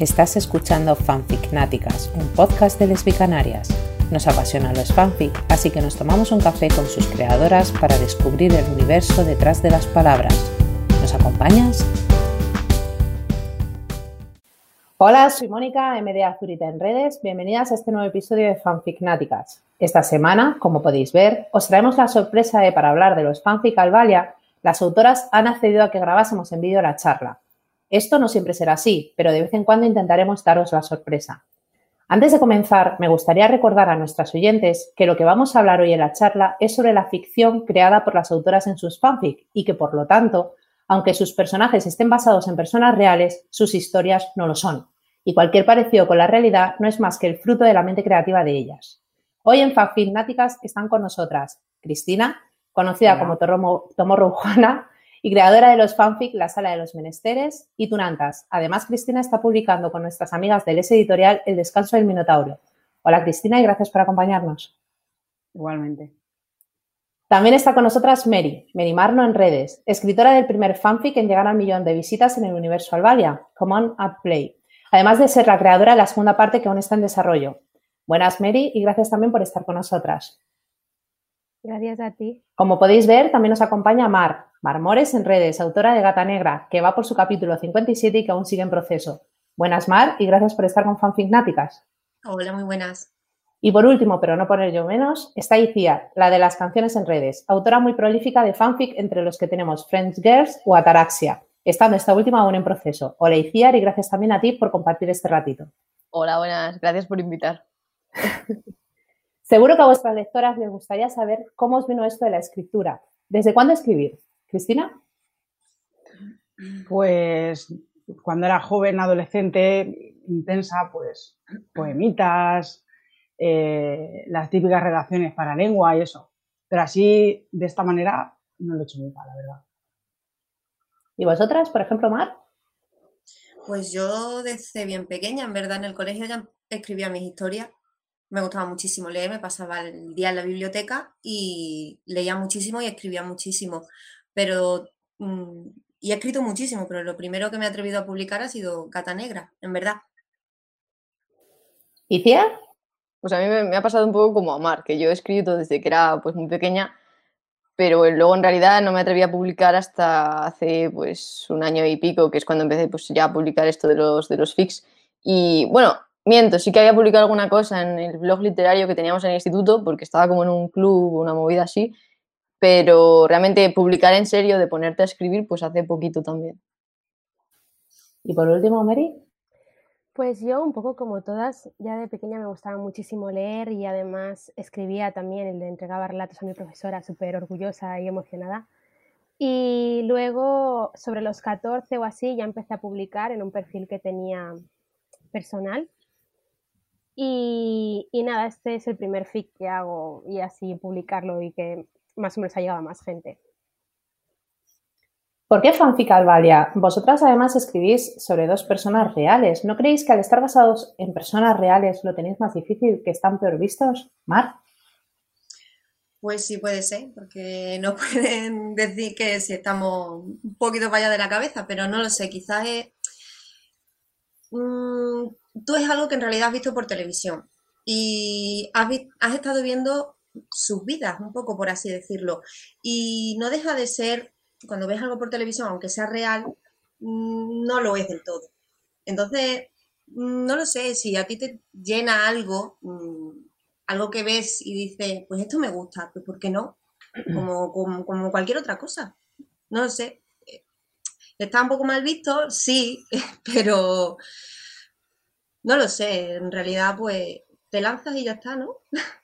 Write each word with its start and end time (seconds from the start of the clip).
Estás 0.00 0.36
escuchando 0.36 0.96
Fanficnáticas, 0.96 2.10
un 2.16 2.26
podcast 2.34 2.80
de 2.80 2.88
lesbicanarias. 2.88 3.68
Nos 4.10 4.26
apasionan 4.26 4.74
los 4.74 4.92
fanfic, 4.92 5.32
así 5.48 5.70
que 5.70 5.80
nos 5.80 5.94
tomamos 5.94 6.32
un 6.32 6.40
café 6.40 6.66
con 6.66 6.86
sus 6.86 7.06
creadoras 7.06 7.70
para 7.70 7.96
descubrir 7.98 8.52
el 8.54 8.64
universo 8.72 9.24
detrás 9.24 9.62
de 9.62 9.70
las 9.70 9.86
palabras. 9.86 10.34
¿Nos 11.00 11.14
acompañas? 11.14 11.86
Hola, 14.98 15.30
soy 15.30 15.46
Mónica, 15.46 15.94
MD 16.02 16.24
Azurita 16.24 16.68
en 16.68 16.80
redes. 16.80 17.20
Bienvenidas 17.22 17.70
a 17.70 17.76
este 17.76 17.92
nuevo 17.92 18.08
episodio 18.08 18.48
de 18.48 18.56
Fanficnáticas. 18.56 19.62
Esta 19.78 20.02
semana, 20.02 20.56
como 20.58 20.82
podéis 20.82 21.12
ver, 21.12 21.46
os 21.52 21.68
traemos 21.68 21.96
la 21.96 22.08
sorpresa 22.08 22.58
de 22.58 22.72
para 22.72 22.90
hablar 22.90 23.14
de 23.14 23.22
los 23.22 23.44
fanfic 23.44 23.78
Albalia, 23.78 24.34
las 24.60 24.82
autoras 24.82 25.28
han 25.30 25.46
accedido 25.46 25.84
a 25.84 25.92
que 25.92 26.00
grabásemos 26.00 26.50
en 26.50 26.62
vídeo 26.62 26.82
la 26.82 26.96
charla. 26.96 27.38
Esto 27.90 28.18
no 28.18 28.28
siempre 28.28 28.54
será 28.54 28.74
así, 28.74 29.14
pero 29.16 29.32
de 29.32 29.42
vez 29.42 29.54
en 29.54 29.64
cuando 29.64 29.86
intentaremos 29.86 30.44
daros 30.44 30.72
la 30.72 30.82
sorpresa. 30.82 31.44
Antes 32.06 32.32
de 32.32 32.38
comenzar, 32.38 32.96
me 33.00 33.08
gustaría 33.08 33.48
recordar 33.48 33.88
a 33.88 33.96
nuestras 33.96 34.34
oyentes 34.34 34.92
que 34.94 35.06
lo 35.06 35.16
que 35.16 35.24
vamos 35.24 35.56
a 35.56 35.60
hablar 35.60 35.80
hoy 35.80 35.92
en 35.92 36.00
la 36.00 36.12
charla 36.12 36.56
es 36.60 36.74
sobre 36.74 36.92
la 36.92 37.06
ficción 37.06 37.64
creada 37.64 38.04
por 38.04 38.14
las 38.14 38.30
autoras 38.30 38.66
en 38.66 38.76
sus 38.76 39.00
fanfic 39.00 39.46
y 39.54 39.64
que, 39.64 39.74
por 39.74 39.94
lo 39.94 40.06
tanto, 40.06 40.54
aunque 40.86 41.14
sus 41.14 41.32
personajes 41.32 41.86
estén 41.86 42.10
basados 42.10 42.46
en 42.46 42.56
personas 42.56 42.96
reales, 42.96 43.46
sus 43.50 43.74
historias 43.74 44.30
no 44.36 44.46
lo 44.46 44.54
son. 44.54 44.88
Y 45.24 45.32
cualquier 45.32 45.64
parecido 45.64 46.06
con 46.06 46.18
la 46.18 46.26
realidad 46.26 46.74
no 46.78 46.88
es 46.88 47.00
más 47.00 47.18
que 47.18 47.26
el 47.26 47.38
fruto 47.38 47.64
de 47.64 47.72
la 47.72 47.82
mente 47.82 48.04
creativa 48.04 48.44
de 48.44 48.52
ellas. 48.52 49.02
Hoy 49.42 49.60
en 49.60 49.72
Fanficnáticas 49.72 50.58
están 50.62 50.88
con 50.88 51.00
nosotras 51.00 51.60
Cristina, 51.80 52.40
conocida 52.72 53.18
como 53.18 53.38
Tomorrow 53.38 54.30
Juana, 54.30 54.90
y 55.24 55.32
creadora 55.32 55.70
de 55.70 55.78
los 55.78 55.96
fanfic 55.96 56.34
La 56.34 56.50
Sala 56.50 56.72
de 56.72 56.76
los 56.76 56.94
Menesteres 56.94 57.70
y 57.78 57.88
Tunantas. 57.88 58.46
Además, 58.50 58.84
Cristina 58.84 59.22
está 59.22 59.40
publicando 59.40 59.90
con 59.90 60.02
nuestras 60.02 60.34
amigas 60.34 60.66
del 60.66 60.80
S 60.80 60.94
Editorial 60.94 61.40
El 61.46 61.56
Descanso 61.56 61.96
del 61.96 62.04
Minotauro. 62.04 62.60
Hola 63.00 63.22
Cristina 63.22 63.58
y 63.58 63.62
gracias 63.62 63.88
por 63.88 64.02
acompañarnos. 64.02 64.78
Igualmente. 65.54 66.12
También 67.26 67.54
está 67.54 67.72
con 67.72 67.84
nosotras 67.84 68.26
Mary, 68.26 68.70
Mary 68.74 68.92
Marno 68.92 69.24
en 69.24 69.32
redes, 69.32 69.82
escritora 69.86 70.34
del 70.34 70.44
primer 70.44 70.76
fanfic 70.76 71.16
en 71.16 71.26
llegar 71.26 71.46
al 71.46 71.56
millón 71.56 71.84
de 71.84 71.94
visitas 71.94 72.36
en 72.36 72.44
el 72.44 72.52
universo 72.52 72.94
Albalia, 72.94 73.46
Common 73.54 73.94
Up 73.98 74.16
Play, 74.22 74.58
además 74.92 75.18
de 75.18 75.28
ser 75.28 75.46
la 75.46 75.58
creadora 75.58 75.92
de 75.92 75.98
la 75.98 76.06
segunda 76.06 76.36
parte 76.36 76.60
que 76.60 76.68
aún 76.68 76.76
está 76.76 76.96
en 76.96 77.00
desarrollo. 77.00 77.60
Buenas 78.06 78.42
Mary 78.42 78.72
y 78.74 78.82
gracias 78.82 79.08
también 79.08 79.32
por 79.32 79.40
estar 79.40 79.64
con 79.64 79.76
nosotras. 79.76 80.38
Gracias 81.62 81.98
a 81.98 82.10
ti. 82.10 82.44
Como 82.54 82.78
podéis 82.78 83.06
ver, 83.06 83.30
también 83.30 83.48
nos 83.48 83.62
acompaña 83.62 84.06
Mar, 84.06 84.48
Marmores 84.64 85.12
en 85.12 85.26
redes, 85.26 85.60
autora 85.60 85.92
de 85.92 86.00
Gata 86.00 86.24
Negra, 86.24 86.68
que 86.70 86.80
va 86.80 86.94
por 86.94 87.04
su 87.04 87.14
capítulo 87.14 87.58
57 87.58 88.16
y 88.16 88.24
que 88.24 88.32
aún 88.32 88.46
sigue 88.46 88.62
en 88.62 88.70
proceso. 88.70 89.20
Buenas, 89.58 89.90
Mar, 89.90 90.16
y 90.18 90.24
gracias 90.24 90.54
por 90.54 90.64
estar 90.64 90.84
con 90.84 90.96
Fanficnáticas. 90.96 91.84
Hola, 92.24 92.50
muy 92.54 92.62
buenas. 92.62 93.12
Y 93.60 93.72
por 93.72 93.84
último, 93.84 94.20
pero 94.20 94.38
no 94.38 94.46
por 94.46 94.62
ello 94.62 94.86
menos, 94.86 95.34
está 95.36 95.58
Iciar, 95.58 96.12
la 96.16 96.30
de 96.30 96.38
las 96.38 96.56
canciones 96.56 96.96
en 96.96 97.04
redes, 97.04 97.44
autora 97.46 97.78
muy 97.78 97.92
prolífica 97.92 98.42
de 98.42 98.54
fanfic 98.54 98.94
entre 98.96 99.20
los 99.20 99.36
que 99.36 99.48
tenemos 99.48 99.86
Friends 99.86 100.22
Girls 100.22 100.58
o 100.64 100.74
Ataraxia, 100.74 101.42
estando 101.62 101.98
esta 101.98 102.14
última 102.14 102.40
aún 102.40 102.54
en 102.54 102.64
proceso. 102.64 103.16
Hola 103.18 103.36
Iciar 103.36 103.76
y 103.76 103.82
gracias 103.82 104.08
también 104.08 104.32
a 104.32 104.40
ti 104.40 104.52
por 104.52 104.70
compartir 104.70 105.10
este 105.10 105.28
ratito. 105.28 105.66
Hola, 106.08 106.38
buenas, 106.38 106.80
gracias 106.80 107.04
por 107.04 107.20
invitar. 107.20 107.66
Seguro 109.42 109.76
que 109.76 109.82
a 109.82 109.86
vuestras 109.86 110.14
lectoras 110.14 110.56
les 110.56 110.70
gustaría 110.70 111.10
saber 111.10 111.44
cómo 111.54 111.76
os 111.76 111.86
vino 111.86 112.06
esto 112.06 112.24
de 112.24 112.30
la 112.30 112.38
escritura. 112.38 113.02
¿Desde 113.28 113.52
cuándo 113.52 113.74
escribir? 113.74 114.18
Cristina. 114.54 115.02
Pues 116.88 117.74
cuando 118.22 118.46
era 118.46 118.60
joven, 118.60 119.00
adolescente, 119.00 120.14
intensa, 120.28 120.90
pues 120.92 121.40
poemitas, 121.74 122.86
eh, 123.36 124.22
las 124.28 124.50
típicas 124.50 124.80
redacciones 124.80 125.34
para 125.34 125.56
lengua 125.56 125.96
y 125.96 126.02
eso. 126.02 126.30
Pero 126.68 126.82
así, 126.82 127.48
de 127.50 127.66
esta 127.66 127.82
manera, 127.82 128.38
no 128.58 128.74
lo 128.74 128.80
he 128.80 128.84
hecho 128.84 129.00
nunca, 129.00 129.22
la 129.26 129.34
verdad. 129.34 129.64
¿Y 131.16 131.24
vosotras, 131.24 131.70
por 131.70 131.80
ejemplo, 131.80 132.08
Mar? 132.08 132.38
Pues 133.66 133.92
yo 133.92 134.44
desde 134.44 134.84
bien 134.84 135.06
pequeña, 135.06 135.46
en 135.46 135.52
verdad, 135.52 135.78
en 135.78 135.84
el 135.84 135.94
colegio 135.94 136.26
ya 136.26 136.48
escribía 136.70 137.10
mis 137.10 137.22
historias 137.22 137.70
me 138.34 138.40
gustaba 138.40 138.66
muchísimo 138.68 139.10
leer, 139.10 139.30
me 139.30 139.38
pasaba 139.38 139.80
el 139.80 140.12
día 140.14 140.30
en 140.30 140.36
la 140.36 140.42
biblioteca 140.42 141.14
y 141.22 142.00
leía 142.04 142.36
muchísimo 142.36 142.82
y 142.82 142.86
escribía 142.86 143.22
muchísimo. 143.22 143.86
Pero, 144.34 144.88
mm, 145.18 145.68
y 146.00 146.12
he 146.12 146.14
escrito 146.14 146.42
muchísimo, 146.42 146.86
pero 146.86 147.02
lo 147.02 147.16
primero 147.16 147.50
que 147.50 147.58
me 147.58 147.64
he 147.64 147.68
atrevido 147.68 147.98
a 147.98 148.06
publicar 148.06 148.42
ha 148.42 148.48
sido 148.48 148.88
Gata 148.90 149.14
Negra, 149.14 149.52
en 149.60 149.72
verdad. 149.72 149.96
¿Y 152.08 152.22
Cia? 152.22 152.46
Pues 153.20 153.32
a 153.32 153.38
mí 153.38 153.46
me, 153.46 153.74
ha 153.74 153.82
pasado 153.82 154.06
un 154.06 154.12
poco 154.12 154.34
como 154.34 154.52
a 154.52 154.58
Mar, 154.58 154.84
que 154.84 154.98
yo 154.98 155.08
he 155.08 155.12
escrito 155.12 155.56
desde 155.56 155.80
que 155.80 155.88
era 155.88 156.20
pues 156.22 156.34
muy 156.34 156.46
pequeña, 156.46 156.94
pero 157.76 158.08
luego 158.10 158.34
en 158.34 158.42
realidad 158.42 158.82
no 158.82 158.92
me 158.92 159.00
atreví 159.00 159.22
a 159.22 159.30
publicar 159.30 159.74
hasta 159.74 160.44
hace 160.44 160.90
pues 160.92 161.46
un 161.48 161.64
año 161.64 161.86
y 161.86 161.96
pico, 161.96 162.30
que 162.30 162.38
es 162.38 162.44
cuando 162.44 162.64
empecé 162.64 162.88
pues 162.88 163.08
ya 163.08 163.24
a 163.24 163.32
publicar 163.32 163.66
esto 163.66 163.88
de 163.88 163.94
los, 163.94 164.28
de 164.28 164.36
los 164.36 164.54
fics. 164.54 164.84
Y 165.22 165.66
bueno, 165.70 165.96
Miento, 166.26 166.58
sí 166.58 166.72
que 166.72 166.80
había 166.80 166.94
publicado 166.94 167.24
alguna 167.24 167.50
cosa 167.50 167.82
en 167.82 167.98
el 167.98 168.16
blog 168.16 168.40
literario 168.40 168.86
que 168.86 168.94
teníamos 168.94 169.22
en 169.24 169.30
el 169.30 169.36
instituto, 169.36 169.84
porque 169.84 170.04
estaba 170.04 170.26
como 170.26 170.42
en 170.42 170.48
un 170.48 170.68
club, 170.68 171.14
una 171.14 171.34
movida 171.34 171.64
así, 171.64 171.94
pero 172.58 173.26
realmente 173.26 173.70
publicar 173.70 174.14
en 174.14 174.26
serio, 174.26 174.58
de 174.58 174.66
ponerte 174.66 175.02
a 175.02 175.04
escribir, 175.04 175.46
pues 175.46 175.62
hace 175.62 175.84
poquito 175.84 176.22
también. 176.22 176.60
Y 178.22 178.34
por 178.34 178.48
último, 178.48 178.82
Mary. 178.84 179.14
Pues 180.14 180.40
yo, 180.40 180.62
un 180.62 180.72
poco 180.72 180.94
como 180.96 181.22
todas, 181.22 181.70
ya 181.78 181.96
de 181.96 182.08
pequeña 182.08 182.38
me 182.38 182.46
gustaba 182.46 182.78
muchísimo 182.78 183.30
leer 183.30 183.72
y 183.72 183.84
además 183.84 184.52
escribía 184.56 185.12
también, 185.12 185.58
le 185.58 185.68
entregaba 185.68 186.06
relatos 186.06 186.40
a 186.42 186.46
mi 186.46 186.54
profesora, 186.54 187.02
súper 187.02 187.36
orgullosa 187.36 188.00
y 188.00 188.06
emocionada. 188.06 188.68
Y 189.38 190.02
luego, 190.04 190.92
sobre 190.94 191.20
los 191.20 191.40
14 191.42 191.98
o 191.98 192.04
así, 192.04 192.36
ya 192.36 192.44
empecé 192.44 192.74
a 192.74 192.80
publicar 192.80 193.32
en 193.32 193.42
un 193.42 193.50
perfil 193.50 193.88
que 193.88 193.98
tenía 193.98 194.54
personal 195.32 195.90
y, 197.16 198.08
nada, 198.24 198.46
este 198.46 198.74
es 198.74 198.88
el 198.88 198.96
primer 198.96 199.24
fic 199.24 199.52
que 199.56 199.68
hago 199.68 200.24
y 200.26 200.40
así 200.40 200.74
publicarlo 200.74 201.40
y 201.42 201.52
que 201.52 201.86
más 202.16 202.36
o 202.36 202.40
menos 202.40 202.56
ha 202.56 202.60
llegado 202.60 202.78
a 202.78 202.82
más 202.82 203.02
gente. 203.02 203.38
¿Por 205.46 205.60
qué 205.60 205.72
fanfic 205.72 206.10
Alvalia? 206.10 206.72
Vosotras 206.74 207.22
además 207.22 207.54
escribís 207.54 208.14
sobre 208.18 208.46
dos 208.46 208.64
personas 208.64 209.14
reales. 209.14 209.64
¿No 209.64 209.76
creéis 209.76 210.04
que 210.04 210.12
al 210.12 210.20
estar 210.20 210.40
basados 210.40 210.94
en 210.98 211.12
personas 211.12 211.58
reales 211.58 212.00
lo 212.02 212.14
tenéis 212.14 212.40
más 212.40 212.54
difícil, 212.54 213.02
que 213.04 213.10
están 213.10 213.38
peor 213.38 213.58
vistos? 213.58 214.10
Mar. 214.26 214.54
Pues 216.20 216.46
sí 216.46 216.56
puede 216.56 216.82
ser, 216.82 217.10
porque 217.14 217.78
no 217.80 217.94
pueden 218.12 218.74
decir 218.74 219.14
que 219.14 219.38
si 219.40 219.52
estamos 219.52 220.24
un 220.24 220.56
poquito 220.58 220.86
para 220.86 221.04
allá 221.04 221.10
de 221.10 221.18
la 221.18 221.28
cabeza, 221.28 221.66
pero 221.66 221.86
no 221.86 221.98
lo 221.98 222.08
sé, 222.08 222.30
quizás 222.30 222.66
es... 222.66 222.86
Mm, 224.50 225.28
tú 225.66 225.76
es 225.76 225.90
algo 225.90 226.08
que 226.08 226.14
en 226.14 226.22
realidad 226.22 226.48
has 226.48 226.54
visto 226.54 226.72
por 226.72 226.86
televisión 226.86 227.48
y 227.84 228.70
has, 228.72 229.34
estado 229.34 229.62
viendo 229.62 230.13
sus 230.50 230.84
vidas, 230.84 231.20
un 231.20 231.32
poco 231.32 231.56
por 231.56 231.68
así 231.68 231.90
decirlo. 231.90 232.42
Y 232.82 233.36
no 233.38 233.50
deja 233.50 233.74
de 233.74 233.86
ser, 233.86 234.34
cuando 234.66 234.86
ves 234.86 235.02
algo 235.02 235.18
por 235.18 235.30
televisión, 235.30 235.68
aunque 235.68 235.88
sea 235.88 236.06
real, 236.06 236.46
mm, 237.00 237.64
no 237.64 237.80
lo 237.80 237.96
es 237.96 238.08
del 238.08 238.22
todo. 238.24 238.50
Entonces, 239.04 239.68
mm, 240.06 240.46
no 240.46 240.56
lo 240.56 240.66
sé, 240.66 240.94
si 240.94 241.16
a 241.16 241.26
ti 241.26 241.36
te 241.38 241.60
llena 241.72 242.28
algo, 242.28 242.78
mm, 242.82 243.30
algo 243.86 244.10
que 244.10 244.22
ves 244.22 244.60
y 244.62 244.74
dices, 244.74 245.24
pues 245.28 245.40
esto 245.42 245.58
me 245.58 245.70
gusta, 245.70 246.10
pues 246.12 246.24
¿por 246.24 246.38
qué 246.38 246.50
no? 246.50 246.78
Como, 247.34 247.72
como, 247.72 248.04
como 248.06 248.30
cualquier 248.30 248.58
otra 248.58 248.76
cosa. 248.78 249.16
No 249.70 249.82
lo 249.82 249.88
sé. 249.88 250.22
Está 251.38 251.62
un 251.62 251.68
poco 251.68 251.84
mal 251.84 252.02
visto, 252.02 252.50
sí, 252.50 253.04
pero 253.44 254.16
no 255.64 255.76
lo 255.76 255.88
sé, 255.88 256.34
en 256.34 256.52
realidad 256.52 256.96
pues 256.96 257.40
te 257.70 257.80
lanzas 257.80 258.14
y 258.16 258.24
ya 258.24 258.32
está, 258.32 258.56
¿no? 258.56 258.78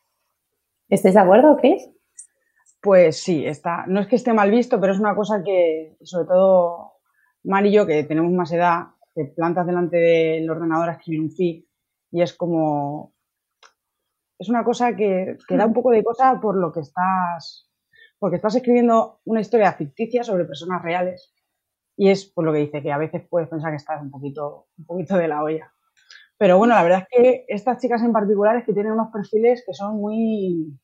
¿Estáis 0.90 1.14
de 1.14 1.20
acuerdo, 1.20 1.56
Chris? 1.56 1.88
Pues 2.82 3.22
sí, 3.22 3.46
está. 3.46 3.84
No 3.86 4.00
es 4.00 4.08
que 4.08 4.16
esté 4.16 4.32
mal 4.32 4.50
visto, 4.50 4.80
pero 4.80 4.92
es 4.92 4.98
una 4.98 5.14
cosa 5.14 5.40
que, 5.44 5.96
sobre 6.02 6.26
todo 6.26 6.94
Mar 7.44 7.64
y 7.64 7.72
yo, 7.72 7.86
que 7.86 8.02
tenemos 8.02 8.32
más 8.32 8.50
edad, 8.52 8.88
te 9.14 9.26
plantas 9.26 9.66
delante 9.66 9.96
del 9.98 10.50
ordenador 10.50 10.88
a 10.88 10.92
escribir 10.94 11.20
un 11.20 11.30
fic 11.30 11.66
y 12.10 12.22
es 12.22 12.34
como. 12.34 13.14
Es 14.36 14.48
una 14.48 14.64
cosa 14.64 14.96
que, 14.96 15.36
que 15.46 15.56
da 15.56 15.66
un 15.66 15.74
poco 15.74 15.92
de 15.92 16.02
cosa 16.02 16.40
por 16.40 16.56
lo 16.56 16.72
que 16.72 16.80
estás. 16.80 17.70
Porque 18.18 18.36
estás 18.36 18.56
escribiendo 18.56 19.20
una 19.24 19.40
historia 19.40 19.72
ficticia 19.72 20.24
sobre 20.24 20.44
personas 20.44 20.82
reales. 20.82 21.32
Y 21.96 22.10
es 22.10 22.24
por 22.24 22.44
lo 22.44 22.52
que 22.52 22.60
dice 22.60 22.82
que 22.82 22.90
a 22.90 22.98
veces 22.98 23.22
puedes 23.28 23.48
pensar 23.48 23.70
que 23.70 23.76
estás 23.76 24.02
un 24.02 24.10
poquito, 24.10 24.66
un 24.76 24.86
poquito 24.86 25.16
de 25.16 25.28
la 25.28 25.42
olla. 25.42 25.72
Pero 26.40 26.56
bueno, 26.56 26.74
la 26.74 26.82
verdad 26.82 27.00
es 27.00 27.08
que 27.10 27.44
estas 27.48 27.82
chicas 27.82 28.02
en 28.02 28.14
particular 28.14 28.56
es 28.56 28.64
que 28.64 28.72
tienen 28.72 28.92
unos 28.92 29.12
perfiles 29.12 29.62
que 29.66 29.74
son 29.74 29.96
muy, 29.96 30.74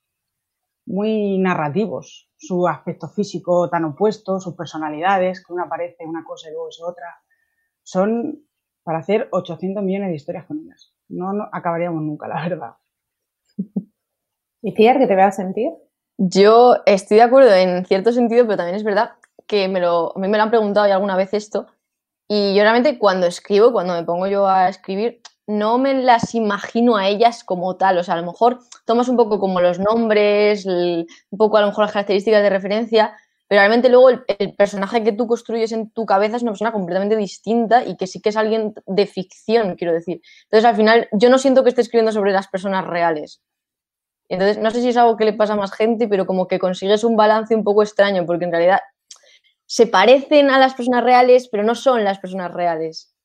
muy 0.85 1.39
narrativos. 1.39 2.29
Su 2.37 2.69
aspecto 2.69 3.09
físico 3.09 3.71
tan 3.71 3.87
opuesto, 3.87 4.39
sus 4.39 4.55
personalidades, 4.55 5.43
que 5.43 5.55
una 5.55 5.67
parece 5.67 6.05
una 6.05 6.25
cosa 6.25 6.51
y 6.51 6.53
luego 6.53 6.69
es 6.69 6.79
otra. 6.87 7.07
Son 7.83 8.39
para 8.83 8.99
hacer 8.99 9.29
800 9.33 9.83
millones 9.83 10.11
de 10.11 10.17
historias 10.17 10.45
con 10.45 10.61
ellas. 10.61 10.93
No, 11.09 11.33
no 11.33 11.49
acabaríamos 11.51 12.03
nunca, 12.03 12.29
la 12.29 12.47
verdad. 12.47 12.75
¿Y 14.61 14.73
Ciar, 14.73 14.99
que 14.99 15.07
te 15.07 15.19
a 15.19 15.33
sentir? 15.33 15.73
Yo 16.19 16.83
estoy 16.85 17.17
de 17.17 17.23
acuerdo 17.23 17.55
en 17.55 17.87
cierto 17.87 18.13
sentido, 18.13 18.45
pero 18.45 18.59
también 18.59 18.77
es 18.77 18.85
verdad 18.85 19.13
que 19.47 19.69
me 19.69 19.81
lo, 19.81 20.15
a 20.15 20.21
mí 20.21 20.29
me 20.29 20.37
lo 20.37 20.43
han 20.43 20.51
preguntado 20.51 20.87
ya 20.87 20.97
alguna 20.97 21.17
vez 21.17 21.33
esto. 21.33 21.67
Y 22.29 22.55
yo 22.55 22.63
realmente 22.63 22.99
cuando 22.99 23.27
escribo, 23.27 23.73
cuando 23.73 23.95
me 23.95 24.05
pongo 24.05 24.27
yo 24.27 24.47
a 24.47 24.69
escribir, 24.69 25.23
no 25.47 25.79
me 25.79 25.95
las 25.95 26.35
imagino 26.35 26.97
a 26.97 27.09
ellas 27.09 27.45
como 27.45 27.77
tal. 27.77 27.99
O 27.99 28.05
sea, 28.05 28.15
a 28.15 28.21
lo 28.21 28.27
mejor 28.27 28.61
tomas 28.85 29.09
un 29.09 29.17
poco 29.17 29.39
como 29.39 29.61
los 29.61 29.79
nombres, 29.79 30.67
un 30.67 31.07
poco 31.37 31.57
a 31.57 31.61
lo 31.61 31.69
mejor 31.69 31.85
las 31.85 31.93
características 31.93 32.43
de 32.43 32.51
referencia, 32.51 33.17
pero 33.49 33.61
realmente 33.61 33.89
luego 33.89 34.11
el, 34.11 34.55
personaje 34.57 35.05
que 35.05 35.13
tú 35.13 35.27
construyes 35.27 35.71
en 35.73 35.91
tu 35.91 36.05
cabeza 36.05 36.37
es 36.37 36.43
una 36.43 36.53
persona 36.53 36.73
completamente 36.73 37.17
distinta 37.17 37.85
y 37.85 37.97
que 37.97 38.07
sí 38.07 38.21
que 38.21 38.31
es 38.31 38.37
alguien 38.37 38.75
de 38.87 39.07
ficción, 39.07 39.77
quiero 39.77 39.93
decir. 39.93 40.21
Entonces, 40.45 40.65
al 40.65 40.77
final, 40.77 41.09
yo 41.13 41.31
no 41.31 41.39
siento 41.39 41.63
que 41.63 41.69
esté 41.69 41.83
escribiendo 41.83 42.13
sobre 42.13 42.33
las 42.33 42.49
personas 42.49 42.85
reales. 42.85 43.41
Entonces, 44.29 44.59
no 44.59 44.71
sé 44.73 44.83
si 44.83 44.89
es 44.89 44.97
algo 44.97 45.17
que 45.17 45.25
le 45.25 45.33
pasa 45.33 45.53
a 45.53 45.57
más 45.57 45.73
gente, 45.73 46.09
pero 46.09 46.27
como 46.27 46.49
que 46.49 46.59
consigues 46.59 47.05
un 47.05 47.17
balance 47.17 47.55
un 47.55 47.63
poco 47.63 47.83
extraño, 47.83 48.27
porque 48.27 48.47
en 48.47 48.51
realidad 48.51 48.81
se 49.67 49.87
parecen 49.87 50.51
a 50.51 50.59
las 50.59 50.75
personas 50.75 51.05
reales, 51.05 51.49
pero 51.49 51.63
no 51.63 51.77
son 51.77 52.03
las 52.03 52.19
personas 52.19 52.53
reales. 52.53 53.16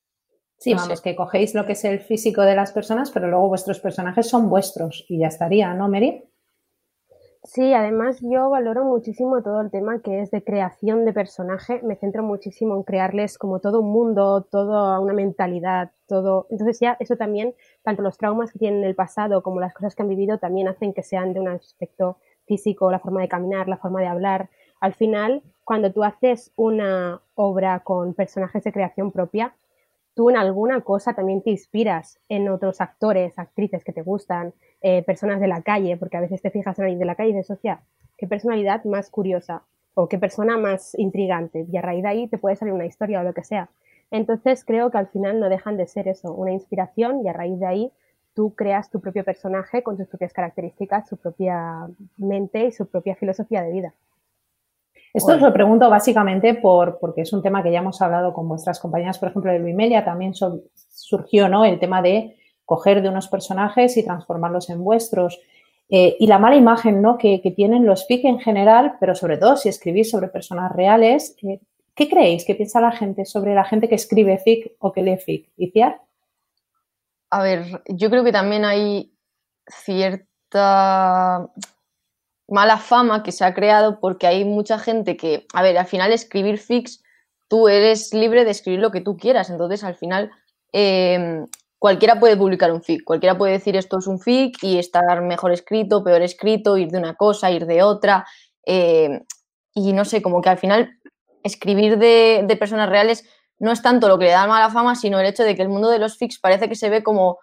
Sí, 0.62 0.74
vamos, 0.74 1.00
que 1.00 1.16
cogéis 1.16 1.56
lo 1.56 1.66
que 1.66 1.72
es 1.72 1.84
el 1.84 1.98
físico 1.98 2.42
de 2.42 2.54
las 2.54 2.70
personas, 2.70 3.10
pero 3.10 3.26
luego 3.26 3.48
vuestros 3.48 3.80
personajes 3.80 4.28
son 4.28 4.48
vuestros 4.48 5.04
y 5.08 5.18
ya 5.18 5.26
estaría, 5.26 5.74
¿no, 5.74 5.88
Mary? 5.88 6.22
Sí, 7.42 7.74
además 7.74 8.20
yo 8.20 8.48
valoro 8.48 8.84
muchísimo 8.84 9.42
todo 9.42 9.60
el 9.60 9.72
tema 9.72 9.98
que 9.98 10.20
es 10.20 10.30
de 10.30 10.44
creación 10.44 11.04
de 11.04 11.12
personaje. 11.12 11.80
Me 11.82 11.96
centro 11.96 12.22
muchísimo 12.22 12.76
en 12.76 12.84
crearles 12.84 13.38
como 13.38 13.58
todo 13.58 13.80
un 13.80 13.90
mundo, 13.90 14.46
toda 14.48 15.00
una 15.00 15.12
mentalidad, 15.12 15.90
todo. 16.06 16.46
Entonces 16.50 16.78
ya 16.78 16.96
eso 17.00 17.16
también, 17.16 17.56
tanto 17.82 18.02
los 18.02 18.16
traumas 18.16 18.52
que 18.52 18.60
tienen 18.60 18.82
en 18.82 18.86
el 18.86 18.94
pasado 18.94 19.42
como 19.42 19.58
las 19.58 19.74
cosas 19.74 19.96
que 19.96 20.02
han 20.02 20.08
vivido 20.08 20.38
también 20.38 20.68
hacen 20.68 20.92
que 20.92 21.02
sean 21.02 21.32
de 21.32 21.40
un 21.40 21.48
aspecto 21.48 22.18
físico, 22.46 22.92
la 22.92 23.00
forma 23.00 23.20
de 23.20 23.28
caminar, 23.28 23.66
la 23.66 23.78
forma 23.78 24.00
de 24.00 24.06
hablar. 24.06 24.48
Al 24.78 24.94
final, 24.94 25.42
cuando 25.64 25.90
tú 25.92 26.04
haces 26.04 26.52
una 26.54 27.20
obra 27.34 27.80
con 27.80 28.14
personajes 28.14 28.62
de 28.62 28.72
creación 28.72 29.10
propia, 29.10 29.56
tú 30.14 30.30
en 30.30 30.36
alguna 30.36 30.80
cosa 30.82 31.14
también 31.14 31.42
te 31.42 31.50
inspiras 31.50 32.18
en 32.28 32.48
otros 32.48 32.80
actores, 32.80 33.38
actrices 33.38 33.84
que 33.84 33.92
te 33.92 34.02
gustan, 34.02 34.52
eh, 34.80 35.02
personas 35.02 35.40
de 35.40 35.48
la 35.48 35.62
calle, 35.62 35.96
porque 35.96 36.16
a 36.16 36.20
veces 36.20 36.42
te 36.42 36.50
fijas 36.50 36.78
en 36.78 36.84
alguien 36.84 36.98
de 36.98 37.06
la 37.06 37.14
calle 37.14 37.30
y 37.30 37.34
dices, 37.34 37.50
hostia, 37.50 37.82
qué 38.18 38.26
personalidad 38.26 38.84
más 38.84 39.10
curiosa 39.10 39.62
o 39.94 40.08
qué 40.08 40.18
persona 40.18 40.58
más 40.58 40.94
intrigante. 40.98 41.66
Y 41.70 41.76
a 41.76 41.82
raíz 41.82 42.02
de 42.02 42.08
ahí 42.08 42.28
te 42.28 42.38
puede 42.38 42.56
salir 42.56 42.74
una 42.74 42.86
historia 42.86 43.20
o 43.20 43.24
lo 43.24 43.32
que 43.32 43.44
sea. 43.44 43.70
Entonces 44.10 44.64
creo 44.64 44.90
que 44.90 44.98
al 44.98 45.08
final 45.08 45.40
no 45.40 45.48
dejan 45.48 45.76
de 45.76 45.86
ser 45.86 46.08
eso, 46.08 46.32
una 46.34 46.52
inspiración 46.52 47.24
y 47.24 47.28
a 47.28 47.32
raíz 47.32 47.58
de 47.58 47.66
ahí 47.66 47.92
tú 48.34 48.54
creas 48.54 48.90
tu 48.90 49.00
propio 49.00 49.24
personaje 49.24 49.82
con 49.82 49.96
sus 49.96 50.06
propias 50.06 50.32
características, 50.32 51.08
su 51.08 51.16
propia 51.16 51.88
mente 52.16 52.66
y 52.66 52.72
su 52.72 52.86
propia 52.86 53.16
filosofía 53.16 53.62
de 53.62 53.72
vida. 53.72 53.94
Esto 55.14 55.34
os 55.34 55.40
lo 55.42 55.52
pregunto 55.52 55.90
básicamente 55.90 56.54
por, 56.54 56.98
porque 56.98 57.20
es 57.22 57.32
un 57.32 57.42
tema 57.42 57.62
que 57.62 57.70
ya 57.70 57.80
hemos 57.80 58.00
hablado 58.00 58.32
con 58.32 58.48
vuestras 58.48 58.80
compañeras, 58.80 59.18
por 59.18 59.28
ejemplo, 59.28 59.52
de 59.52 59.58
Luimelia, 59.58 60.04
también 60.04 60.32
surgió 60.34 61.48
¿no? 61.48 61.66
el 61.66 61.78
tema 61.78 62.00
de 62.00 62.38
coger 62.64 63.02
de 63.02 63.10
unos 63.10 63.28
personajes 63.28 63.96
y 63.98 64.04
transformarlos 64.04 64.70
en 64.70 64.82
vuestros. 64.82 65.38
Eh, 65.90 66.16
y 66.18 66.26
la 66.26 66.38
mala 66.38 66.56
imagen 66.56 67.02
¿no? 67.02 67.18
que, 67.18 67.38
tienen 67.54 67.84
los 67.84 68.06
FIC 68.06 68.24
en 68.24 68.38
general, 68.38 68.94
pero 68.98 69.14
sobre 69.14 69.36
todo 69.36 69.56
si 69.56 69.68
escribís 69.68 70.10
sobre 70.10 70.28
personas 70.28 70.72
reales, 70.72 71.36
eh, 71.42 71.60
¿qué 71.94 72.08
creéis? 72.08 72.46
¿Qué 72.46 72.54
piensa 72.54 72.80
la 72.80 72.92
gente 72.92 73.26
sobre 73.26 73.54
la 73.54 73.64
gente 73.64 73.90
que 73.90 73.96
escribe 73.96 74.38
FIC 74.38 74.76
o 74.78 74.92
que 74.92 75.02
lee 75.02 75.18
FIC? 75.18 75.50
¿Iciar? 75.58 76.00
A 77.28 77.42
ver, 77.42 77.82
yo 77.86 78.08
creo 78.08 78.24
que 78.24 78.32
también 78.32 78.64
hay 78.64 79.12
cierta 79.66 81.50
mala 82.52 82.76
fama 82.76 83.22
que 83.22 83.32
se 83.32 83.44
ha 83.44 83.54
creado 83.54 83.98
porque 83.98 84.26
hay 84.26 84.44
mucha 84.44 84.78
gente 84.78 85.16
que, 85.16 85.46
a 85.54 85.62
ver, 85.62 85.78
al 85.78 85.86
final 85.86 86.12
escribir 86.12 86.58
fix, 86.58 87.02
tú 87.48 87.68
eres 87.68 88.12
libre 88.12 88.44
de 88.44 88.50
escribir 88.50 88.80
lo 88.80 88.90
que 88.90 89.00
tú 89.00 89.16
quieras, 89.16 89.48
entonces 89.48 89.82
al 89.84 89.94
final 89.94 90.30
em, 90.70 91.46
cualquiera 91.78 92.20
puede 92.20 92.36
publicar 92.36 92.70
un 92.70 92.82
fic, 92.82 93.04
cualquiera 93.04 93.38
puede 93.38 93.54
decir 93.54 93.74
esto 93.74 93.98
es 93.98 94.06
un 94.06 94.20
fic 94.20 94.62
y 94.62 94.78
estar 94.78 95.22
mejor 95.22 95.52
escrito, 95.52 96.04
peor 96.04 96.20
escrito, 96.20 96.76
ir 96.76 96.88
de 96.88 96.98
una 96.98 97.14
cosa, 97.14 97.50
ir 97.50 97.64
de 97.64 97.82
otra, 97.82 98.26
em, 98.64 99.24
y 99.74 99.94
no 99.94 100.04
sé, 100.04 100.20
como 100.20 100.42
que 100.42 100.50
al 100.50 100.58
final 100.58 100.90
escribir 101.42 101.98
de, 101.98 102.44
de 102.46 102.56
personas 102.56 102.90
reales 102.90 103.24
no 103.58 103.72
es 103.72 103.80
tanto 103.80 104.08
lo 104.08 104.18
que 104.18 104.26
le 104.26 104.32
da 104.32 104.46
mala 104.46 104.68
fama, 104.68 104.94
sino 104.94 105.18
el 105.18 105.26
hecho 105.26 105.42
de 105.42 105.56
que 105.56 105.62
el 105.62 105.70
mundo 105.70 105.88
de 105.88 105.98
los 105.98 106.18
fics 106.18 106.38
parece 106.38 106.68
que 106.68 106.74
se 106.74 106.90
ve 106.90 107.02
como 107.02 107.38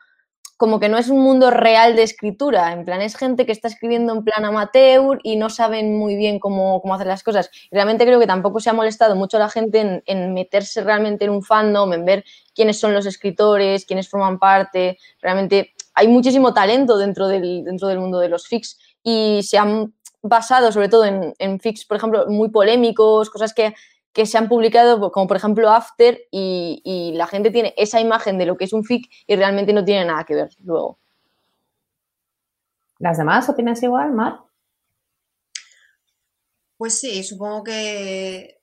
como 0.59 0.81
que 0.81 0.89
no 0.89 0.97
es 0.97 1.07
un 1.07 1.21
mundo 1.21 1.51
real 1.51 1.95
de 1.95 2.03
escritura, 2.03 2.73
en 2.73 2.83
plan 2.83 3.01
es 3.01 3.15
gente 3.15 3.45
que 3.45 3.53
está 3.53 3.69
escribiendo 3.69 4.11
en 4.11 4.25
plan 4.25 4.43
amateur 4.43 5.17
y 5.23 5.37
no 5.37 5.49
saben 5.49 5.97
muy 5.97 6.17
bien 6.17 6.37
cómo, 6.37 6.83
hacer 6.93 7.07
las 7.07 7.23
cosas. 7.23 7.49
realmente 7.71 8.05
creo 8.05 8.19
que 8.19 8.27
tampoco 8.27 8.59
se 8.59 8.69
ha 8.69 8.73
molestado 8.73 9.15
mucho 9.15 9.39
la 9.39 9.47
gente 9.47 10.03
en, 10.05 10.33
meterse 10.33 10.83
realmente 10.83 11.23
en 11.23 11.31
un 11.31 11.43
fandom, 11.43 11.93
en 11.93 12.03
ver 12.03 12.25
quiénes 12.53 12.77
son 12.77 12.93
los 12.93 13.05
escritores, 13.05 13.85
quiénes 13.85 14.09
forman 14.09 14.37
parte. 14.37 14.97
Realmente 15.21 15.71
hay 15.93 16.09
muchísimo 16.09 16.53
talento 16.53 16.97
dentro 16.97 17.29
del, 17.29 17.63
dentro 17.63 17.87
del 17.87 17.99
mundo 17.99 18.19
de 18.19 18.27
los 18.27 18.45
fics 18.45 18.77
y 19.01 19.39
se 19.43 19.57
han 19.57 19.93
basado 20.21 20.73
sobre 20.73 20.89
todo 20.89 21.05
en, 21.05 21.33
en 21.39 21.61
fics, 21.61 21.85
por 21.85 21.95
ejemplo, 21.95 22.25
muy 22.27 22.49
polémicos, 22.49 23.29
cosas 23.29 23.53
que 23.53 23.73
que 24.13 24.25
se 24.25 24.37
han 24.37 24.49
publicado, 24.49 25.11
como 25.11 25.27
por 25.27 25.37
ejemplo 25.37 25.69
After, 25.69 26.19
y, 26.31 27.13
la 27.15 27.27
gente 27.27 27.51
tiene 27.51 27.73
esa 27.77 27.99
imagen 27.99 28.37
de 28.37 28.45
lo 28.45 28.57
que 28.57 28.65
es 28.65 28.73
un 28.73 28.83
fic 28.83 29.09
y 29.27 29.35
realmente 29.35 29.73
no 29.73 29.83
tiene 29.83 30.05
nada 30.05 30.23
que 30.23 30.35
ver 30.35 30.49
luego. 30.63 30.99
¿Las 32.99 33.17
demás 33.17 33.47
opinas 33.49 33.81
igual, 33.83 34.11
Mar? 34.11 34.39
Pues 36.77 36.99
sí, 36.99 37.23
supongo 37.23 37.63
que 37.63 38.59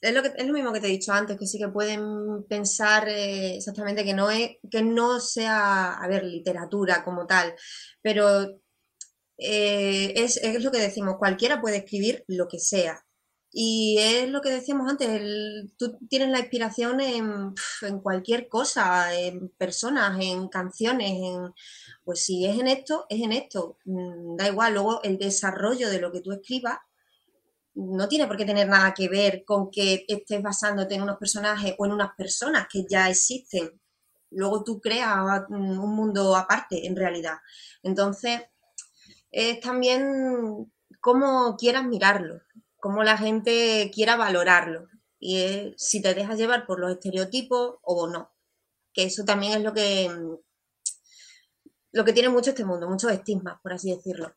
es 0.00 0.14
lo, 0.14 0.22
que, 0.22 0.32
es 0.36 0.46
lo 0.46 0.52
mismo 0.52 0.72
que 0.72 0.80
te 0.80 0.86
he 0.86 0.90
dicho 0.90 1.12
antes, 1.12 1.38
que 1.38 1.46
sí 1.46 1.58
que 1.58 1.68
pueden 1.68 2.44
pensar 2.48 3.08
eh, 3.08 3.56
exactamente 3.56 4.04
que 4.04 4.14
no, 4.14 4.30
es, 4.30 4.56
que 4.70 4.82
no 4.82 5.20
sea, 5.20 5.94
a 5.94 6.08
ver, 6.08 6.24
literatura 6.24 7.04
como 7.04 7.26
tal, 7.26 7.54
pero 8.00 8.60
eh, 9.36 10.12
es, 10.16 10.38
es, 10.38 10.62
lo 10.62 10.70
que 10.70 10.78
decimos, 10.78 11.16
cualquiera 11.18 11.60
puede 11.60 11.78
escribir 11.78 12.24
lo 12.28 12.48
que 12.48 12.58
sea. 12.58 13.04
Y 13.52 13.98
es 13.98 14.28
lo 14.28 14.40
que 14.40 14.50
decíamos 14.50 14.88
antes, 14.88 15.20
tú 15.76 15.98
tienes 16.08 16.28
la 16.28 16.38
inspiración 16.38 17.00
en, 17.00 17.54
cualquier 18.02 18.48
cosa, 18.48 19.12
en 19.14 19.48
personas, 19.50 20.18
en 20.20 20.48
canciones, 20.48 21.10
en, 21.10 21.52
pues 22.04 22.24
si 22.24 22.46
es 22.46 22.58
en 22.60 22.68
esto, 22.68 23.06
es 23.08 23.20
en 23.20 23.32
esto. 23.32 23.78
Mm, 23.84 24.36
da 24.36 24.48
igual, 24.48 24.74
luego 24.74 25.02
el 25.02 25.18
desarrollo 25.18 25.90
de 25.90 26.00
lo 26.00 26.12
que 26.12 26.20
tú 26.20 26.32
escribas 26.32 26.78
no 27.74 28.08
tiene 28.08 28.26
por 28.26 28.36
qué 28.36 28.44
tener 28.44 28.68
nada 28.68 28.94
que 28.94 29.08
ver 29.08 29.44
con 29.44 29.70
que 29.70 30.04
estés 30.08 30.42
basándote 30.42 30.94
en 30.94 31.02
unos 31.02 31.18
personajes 31.18 31.74
o 31.78 31.86
en 31.86 31.92
unas 31.92 32.14
personas 32.16 32.68
que 32.70 32.84
ya 32.88 33.08
existen. 33.10 33.80
Luego 34.30 34.62
tú 34.64 34.80
creas 34.80 35.42
mm, 35.48 35.80
un 35.80 35.96
mundo 35.96 36.36
aparte, 36.36 36.86
en 36.86 36.96
realidad. 36.96 37.38
Entonces, 37.82 38.42
es 39.32 39.60
también 39.60 40.72
cómo 41.00 41.56
quieras 41.56 41.84
mirarlo 41.84 42.40
cómo 42.80 43.02
la 43.02 43.16
gente 43.16 43.90
quiera 43.94 44.16
valorarlo 44.16 44.88
y 45.18 45.74
si 45.76 46.00
te 46.00 46.14
dejas 46.14 46.38
llevar 46.38 46.66
por 46.66 46.80
los 46.80 46.92
estereotipos 46.92 47.76
o 47.82 48.08
no. 48.08 48.30
Que 48.92 49.04
eso 49.04 49.24
también 49.24 49.52
es 49.52 49.62
lo 49.62 49.72
que 49.72 50.08
lo 51.92 52.04
que 52.04 52.12
tiene 52.12 52.28
mucho 52.28 52.50
este 52.50 52.64
mundo, 52.64 52.88
muchos 52.88 53.10
estigmas, 53.12 53.58
por 53.62 53.72
así 53.72 53.90
decirlo. 53.90 54.32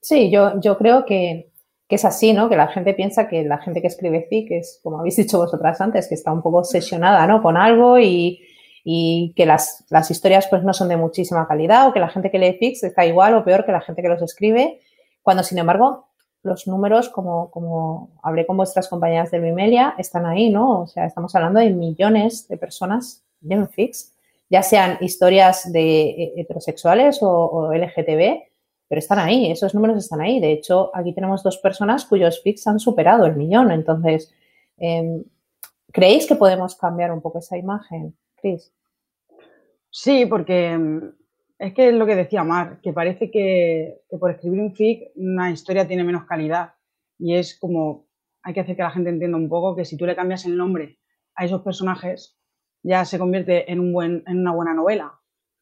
Sí, 0.00 0.30
yo, 0.30 0.60
yo 0.60 0.76
creo 0.78 1.04
que, 1.04 1.50
es 1.88 2.06
así, 2.06 2.32
¿no? 2.32 2.48
Que 2.48 2.56
la 2.56 2.68
gente 2.68 2.94
piensa 2.94 3.28
que 3.28 3.44
la 3.44 3.58
gente 3.58 3.82
que 3.82 3.88
escribe 3.88 4.26
FIC 4.26 4.50
es, 4.52 4.80
como 4.82 4.98
habéis 4.98 5.16
dicho 5.16 5.36
vosotras 5.36 5.78
antes, 5.82 6.08
que 6.08 6.14
está 6.14 6.32
un 6.32 6.40
poco 6.40 6.60
obsesionada, 6.60 7.26
¿no? 7.26 7.42
Con 7.42 7.58
algo 7.58 7.98
y, 7.98 8.40
que 9.36 9.44
las, 9.44 9.84
las, 9.90 10.10
historias 10.10 10.48
pues 10.48 10.64
no 10.64 10.72
son 10.72 10.88
de 10.88 10.96
muchísima 10.96 11.46
calidad 11.46 11.86
o 11.86 11.92
que 11.92 12.00
la 12.00 12.08
gente 12.08 12.30
que 12.30 12.38
lee 12.38 12.56
FIC 12.58 12.82
está 12.82 13.04
igual 13.04 13.34
o 13.34 13.44
peor 13.44 13.66
que 13.66 13.72
la 13.72 13.82
gente 13.82 14.00
que 14.00 14.08
los 14.08 14.22
escribe, 14.22 14.80
cuando 15.20 15.42
sin 15.42 15.58
embargo 15.58 16.08
los 16.42 16.66
números, 16.66 17.08
como, 17.08 17.50
como 17.50 18.10
hablé 18.22 18.46
con 18.46 18.56
vuestras 18.56 18.88
compañeras 18.88 19.30
de 19.30 19.38
Vimelia, 19.38 19.94
están 19.98 20.26
ahí, 20.26 20.50
¿no? 20.50 20.82
O 20.82 20.86
sea, 20.86 21.06
estamos 21.06 21.34
hablando 21.34 21.60
de 21.60 21.70
millones 21.70 22.48
de 22.48 22.56
personas 22.56 23.22
en 23.48 23.68
fix, 23.68 24.12
ya 24.50 24.62
sean 24.62 24.98
historias 25.00 25.72
de 25.72 26.34
heterosexuales 26.36 27.18
o, 27.22 27.72
LGTB, 27.72 28.42
pero 28.88 28.98
están 28.98 29.18
ahí, 29.18 29.50
esos 29.50 29.74
números 29.74 29.96
están 29.96 30.20
ahí. 30.20 30.40
De 30.40 30.52
hecho, 30.52 30.90
aquí 30.94 31.14
tenemos 31.14 31.42
dos 31.42 31.58
personas 31.58 32.04
cuyos 32.04 32.42
fix 32.42 32.66
han 32.66 32.78
superado 32.78 33.24
el 33.24 33.36
millón. 33.36 33.70
Entonces, 33.70 34.30
em, 34.76 35.24
¿creéis 35.90 36.26
que 36.26 36.34
podemos 36.34 36.74
cambiar 36.76 37.12
un 37.12 37.22
poco 37.22 37.38
esa 37.38 37.56
imagen, 37.56 38.14
Cris? 38.36 38.70
Sí, 39.88 40.26
porque 40.26 40.72
em, 40.72 41.12
es 41.62 41.74
que 41.74 41.88
es 41.90 41.94
lo 41.94 42.06
que 42.06 42.16
decía 42.16 42.42
Mar, 42.42 42.80
que 42.82 42.92
parece 42.92 43.30
que, 43.30 44.00
por 44.18 44.32
escribir 44.32 44.60
un 44.60 44.74
fic 44.74 45.12
una 45.14 45.52
historia 45.52 45.86
tiene 45.86 46.02
menos 46.02 46.24
calidad. 46.24 46.74
Y 47.20 47.36
es 47.36 47.56
como, 47.56 48.08
hay 48.42 48.52
que 48.52 48.60
hacer 48.60 48.74
que 48.74 48.82
la 48.82 48.90
gente 48.90 49.10
entienda 49.10 49.38
un 49.38 49.48
poco 49.48 49.76
que 49.76 49.84
si 49.84 49.96
tú 49.96 50.04
le 50.04 50.16
cambias 50.16 50.44
el 50.44 50.56
nombre 50.56 50.98
a 51.36 51.44
esos 51.44 51.62
personajes, 51.62 52.36
ya 52.82 53.04
se 53.04 53.16
convierte 53.16 53.70
en, 53.70 53.78
un 53.78 53.92
buen, 53.92 54.24
en 54.26 54.40
una 54.40 54.52
buena 54.52 54.74
novela. 54.74 55.20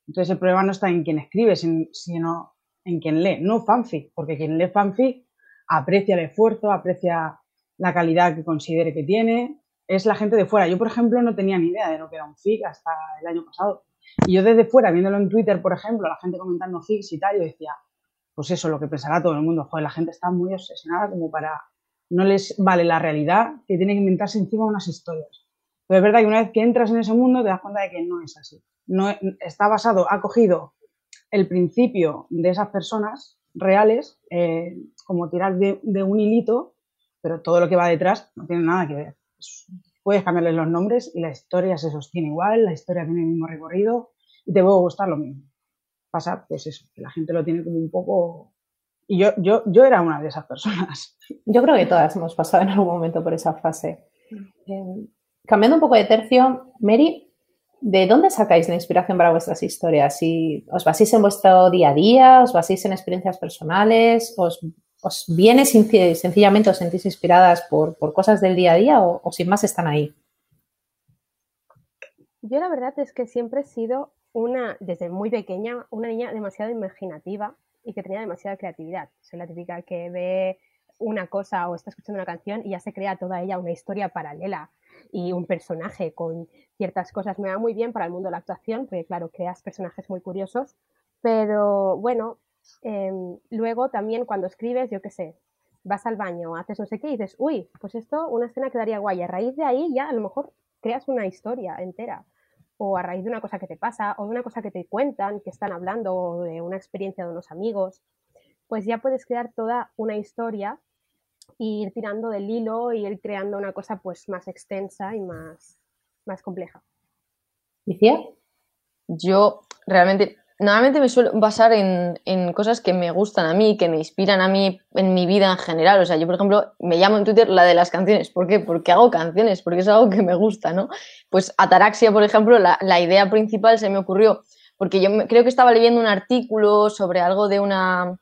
Entonces 0.09 0.31
el 0.31 0.39
problema 0.39 0.63
no 0.63 0.73
está 0.73 0.89
en 0.89 1.05
quien 1.05 1.19
escribe, 1.19 1.55
sino 1.55 2.55
en 2.85 3.01
quien 3.01 3.23
lee, 3.23 3.39
no 3.43 3.61
fanfic, 3.67 4.11
porque 4.15 4.39
quien 4.39 4.57
lee 4.57 4.69
fanfic 4.69 5.27
aprecia 5.69 6.15
el 6.15 6.25
esfuerzo, 6.31 6.73
aprecia 6.73 7.39
la 7.77 7.93
calidad 7.93 8.35
que 8.35 8.45
considere 8.45 8.95
que 8.95 9.05
tiene, 9.05 9.61
es 9.87 10.07
la 10.07 10.15
gente 10.15 10.37
de 10.37 10.47
fuera. 10.47 10.67
Yo, 10.67 10.79
por 10.79 10.87
ejemplo, 10.87 11.21
no 11.21 11.35
tenía 11.35 11.59
ni 11.59 11.69
idea 11.69 11.91
de 11.91 11.99
lo 11.99 12.09
que 12.09 12.17
era 12.17 12.25
un 12.25 12.37
fic 12.37 12.65
hasta 12.65 12.91
el 13.21 13.27
año 13.27 13.45
pasado. 13.45 13.85
Y 14.25 14.35
yo 14.35 14.43
desde 14.43 14.65
fuera, 14.65 14.91
viéndolo 14.91 15.17
en 15.17 15.29
Twitter, 15.29 15.61
por 15.61 15.73
ejemplo, 15.73 16.09
la 16.09 16.17
gente 16.17 16.39
comentando 16.39 16.81
fics 16.81 17.13
y 17.13 17.19
tal, 17.19 17.37
yo 17.37 17.43
decía, 17.45 17.73
pues 18.35 18.51
eso, 18.51 18.69
lo 18.69 18.81
que 18.81 18.89
pensará 18.89 19.23
todo 19.23 19.35
el 19.35 19.43
mundo, 19.43 19.65
joder, 19.65 19.83
la 19.83 19.91
gente 19.91 20.11
está 20.11 20.31
muy 20.31 20.53
obsesionada 20.53 21.11
como 21.11 21.31
para, 21.31 21.61
no 22.11 22.25
les 22.25 22.55
vale 22.59 22.85
la 22.85 22.99
realidad, 22.99 23.55
que 23.67 23.77
tiene 23.77 23.95
que 23.95 24.01
inventarse 24.01 24.39
encima 24.39 24.65
unas 24.65 24.89
historias. 24.89 25.47
Pero 25.87 25.99
es 25.99 26.03
verdad 26.05 26.21
que 26.21 26.27
una 26.27 26.43
vez 26.43 26.53
que 26.53 26.63
entras 26.63 26.91
en 26.91 26.99
ese 26.99 27.13
mundo 27.13 27.43
te 27.43 27.49
das 27.49 27.61
cuenta 27.61 27.83
de 27.83 27.91
que 27.91 28.03
no 28.03 28.23
es 28.23 28.37
así. 28.37 28.63
No, 28.87 29.11
está 29.41 29.69
basado, 29.69 30.07
ha 30.11 30.21
cogido 30.21 30.75
el 31.31 31.49
principio 31.49 32.27
de 32.31 32.51
esas 32.51 32.69
personas 32.69 33.39
reales, 33.55 34.21
eh, 34.31 34.77
como 35.05 35.29
tirar 35.29 35.59
de, 35.59 36.03
un 36.03 36.21
hilito, 36.21 36.75
pero 37.21 37.43
todo 37.43 37.61
lo 37.61 37.69
que 37.69 37.77
va 37.77 37.89
detrás 37.89 38.31
no 38.37 38.47
tiene 38.47 38.63
nada 38.63 38.87
que 38.87 38.95
ver. 38.95 39.17
Puedes 40.03 40.23
cambiarles 40.23 40.55
los 40.55 40.69
nombres 40.69 41.11
y 41.15 41.21
la 41.21 41.31
historia 41.31 41.77
se 41.77 41.91
sostiene 41.91 42.29
igual, 42.29 42.65
la 42.65 42.73
historia 42.73 43.05
tiene 43.05 43.21
el 43.23 43.29
mismo 43.29 43.47
recorrido 43.47 44.11
y 44.45 44.53
te 44.53 44.63
puede 44.63 44.79
gustar 44.79 45.09
lo 45.09 45.17
mismo. 45.17 45.43
Pasa, 46.11 46.45
pues 46.49 46.67
eso, 46.67 46.87
que 46.95 47.03
la 47.03 47.11
gente 47.11 47.33
lo 47.33 47.45
tiene 47.45 47.65
como 47.65 47.77
un 47.77 47.91
poco... 47.91 48.55
Y 49.07 49.19
yo, 49.19 49.31
yo, 49.39 49.63
yo 49.67 49.85
era 49.85 50.01
una 50.01 50.21
de 50.21 50.29
esas 50.29 50.47
personas. 50.47 51.17
Yo 51.45 51.63
creo 51.63 51.77
que 51.77 51.87
todas 51.87 52.15
hemos 52.17 52.35
pasado 52.35 52.63
en 52.65 52.71
algún 52.71 52.87
momento 52.87 53.23
por 53.23 53.35
esa 53.35 53.55
fase. 53.55 54.07
Eh, 54.67 55.07
cambiando 55.47 55.77
un 55.77 55.81
poco 55.81 55.95
de 55.95 56.05
tercio, 56.05 56.73
Mary, 56.81 57.33
¿de 57.81 58.07
dónde 58.07 58.31
sacáis 58.31 58.69
la 58.69 58.75
inspiración 58.75 59.19
para 59.19 59.31
vuestras 59.31 59.63
historias? 59.63 60.19
Si 60.19 60.67
¿Os 60.71 60.85
basáis 60.85 61.13
en 61.13 61.23
vuestro 61.23 61.71
día 61.71 61.91
a 61.91 61.95
día? 61.95 62.43
¿Os 62.43 62.53
basáis 62.53 62.85
en 62.85 62.93
experiencias 62.93 63.39
personales? 63.39 64.35
¿Os, 64.37 64.61
os 65.03 65.25
viene 65.29 65.65
sencillamente, 65.67 66.71
os 66.71 66.79
sentís 66.79 67.07
inspiradas 67.07 67.63
por, 67.71 67.97
cosas 68.13 68.41
del 68.41 68.57
día 68.57 68.73
a 68.73 68.77
día 68.77 69.01
o, 69.03 69.33
sin 69.33 69.49
más 69.49 69.65
están 69.65 69.87
ahí? 69.87 70.15
Yo 72.43 72.59
la 72.59 72.69
verdad 72.69 72.99
es 72.99 73.13
que 73.13 73.27
siempre 73.27 73.61
he 73.61 73.65
sido 73.65 74.13
una, 74.33 74.77
desde 74.81 75.11
muy 75.11 75.31
pequeña, 75.31 75.87
una 75.91 76.09
niña 76.09 76.33
demasiado 76.33 76.71
imaginativa 76.71 77.55
y 77.85 77.93
que 77.93 78.03
tenía 78.03 78.21
demasiada 78.21 78.57
creatividad. 78.57 79.11
Soy 79.21 79.39
la 79.39 79.47
típica 79.47 79.83
que 79.83 80.11
ve 80.11 80.59
una 80.99 81.27
cosa 81.27 81.69
o 81.69 81.75
está 81.75 81.91
escuchando 81.91 82.19
una 82.19 82.27
canción 82.27 82.63
y 82.65 82.71
ya 82.71 82.81
se 82.81 82.93
crea 82.93 83.17
toda 83.17 83.43
ella 83.43 83.59
una 83.59 83.73
historia 83.73 84.11
paralela 84.11 84.71
y 85.13 85.33
un 85.33 85.47
personaje 85.47 86.13
con 86.13 86.49
ciertas 86.77 87.13
cosas. 87.13 87.39
Me 87.39 87.51
va 87.51 87.59
muy 87.59 87.75
bien 87.75 87.93
para 87.93 88.05
el 88.05 88.13
mundo 88.13 88.29
de 88.29 88.33
la 88.33 88.39
actuación, 88.39 88.87
porque 88.87 89.05
claro, 89.05 89.31
creas 89.31 89.63
personajes 89.63 90.09
muy 90.09 90.21
curiosos, 90.21 90.77
pero 91.23 91.97
bueno, 91.97 92.39
em, 92.83 93.39
luego 93.51 93.91
también 93.91 94.25
cuando 94.25 94.47
escribes, 94.47 94.91
yo 94.91 95.01
qué 95.01 95.11
sé, 95.11 95.37
vas 95.85 96.07
al 96.07 96.17
baño, 96.17 96.57
haces 96.57 96.79
no 96.79 96.87
sé 96.87 96.99
qué 96.99 97.09
y 97.09 97.13
dices, 97.13 97.35
uy, 97.39 97.69
pues 97.81 97.95
esto, 97.95 98.29
una 98.29 98.47
escena 98.47 98.71
quedaría 98.71 98.99
guay. 98.99 99.23
A 99.23 99.27
raíz 99.27 99.57
de 99.57 99.65
ahí 99.65 99.93
ya 99.95 100.09
a 100.09 100.13
lo 100.13 100.21
mejor 100.21 100.53
creas 100.81 101.09
una 101.09 101.27
historia 101.27 101.77
entera. 101.79 102.25
O 102.77 102.97
a 102.97 103.03
raíz 103.03 103.25
de 103.25 103.31
una 103.31 103.43
cosa 103.43 103.59
que 103.59 103.67
te 103.67 103.77
pasa, 103.77 104.15
o 104.19 104.25
de 104.25 104.31
una 104.31 104.43
cosa 104.43 104.63
que 104.63 104.71
te 104.71 104.87
cuentan, 104.87 105.41
que 105.41 105.51
están 105.51 105.73
hablando, 105.73 106.15
o 106.15 106.43
de 106.43 106.63
una 106.63 106.77
experiencia 106.77 107.25
de 107.25 107.31
unos 107.31 107.51
amigos, 107.51 108.03
pues 108.69 108.87
ya 108.87 108.99
puedes 108.99 109.27
crear 109.27 109.53
toda 109.53 109.93
una 109.97 110.17
historia 110.17 110.81
y 111.59 111.83
ir 111.83 111.93
tirando 111.93 112.31
del 112.31 112.49
hilo 112.49 112.93
y 112.93 113.07
ir 113.07 113.21
creando 113.21 113.59
una 113.59 113.73
cosa 113.73 113.97
pues 113.97 114.29
más 114.29 114.49
extensa 114.49 115.15
y 115.15 115.21
más, 115.21 115.79
más 116.25 116.41
compleja. 116.43 116.83
¿Licia? 117.85 118.19
Yo 119.09 119.63
realmente, 119.87 120.37
normalmente 120.61 121.01
me 121.01 121.09
suelo 121.09 121.33
basar 121.35 121.73
en, 121.73 122.21
en, 122.25 122.53
cosas 122.53 122.81
que 122.81 122.93
me 122.93 123.11
gustan 123.11 123.47
a 123.47 123.55
mí, 123.55 123.77
que 123.77 123.89
me 123.89 123.97
inspiran 123.97 124.41
a 124.41 124.49
mí 124.49 124.81
en 124.95 125.15
mi 125.15 125.27
vida 125.27 125.51
en 125.51 125.59
general. 125.59 126.01
O 126.01 126.07
sea, 126.07 126.17
yo, 126.17 126.27
por 126.27 126.37
ejemplo, 126.37 126.73
me 126.79 126.99
llamo 126.99 127.17
en 127.17 127.25
Twitter 127.25 127.49
la 127.49 127.65
de 127.65 127.75
las 127.75 127.91
canciones. 127.91 128.31
¿Por 128.31 128.47
qué? 128.47 128.61
Porque 128.61 128.93
hago 128.93 129.11
canciones, 129.11 129.63
porque 129.63 129.81
es 129.81 129.89
algo 129.89 130.11
que 130.11 130.23
me 130.23 130.35
gusta, 130.35 130.73
¿no? 130.73 130.89
Pues 131.31 131.53
Ataraxia, 131.59 132.13
por 132.13 132.23
ejemplo, 132.23 132.59
la, 132.59 132.79
la 132.81 133.01
idea 133.01 133.29
principal 133.31 133.79
se 133.79 133.91
me 133.91 133.99
ocurrió 133.99 134.43
porque 134.81 135.03
yo 135.03 135.11
creo 135.29 135.43
que 135.43 135.51
estaba 135.51 135.73
leyendo 135.73 136.01
un 136.01 136.07
artículo 136.07 136.89
sobre 136.89 137.21
algo 137.21 137.49
de 137.49 137.61
una 137.61 138.19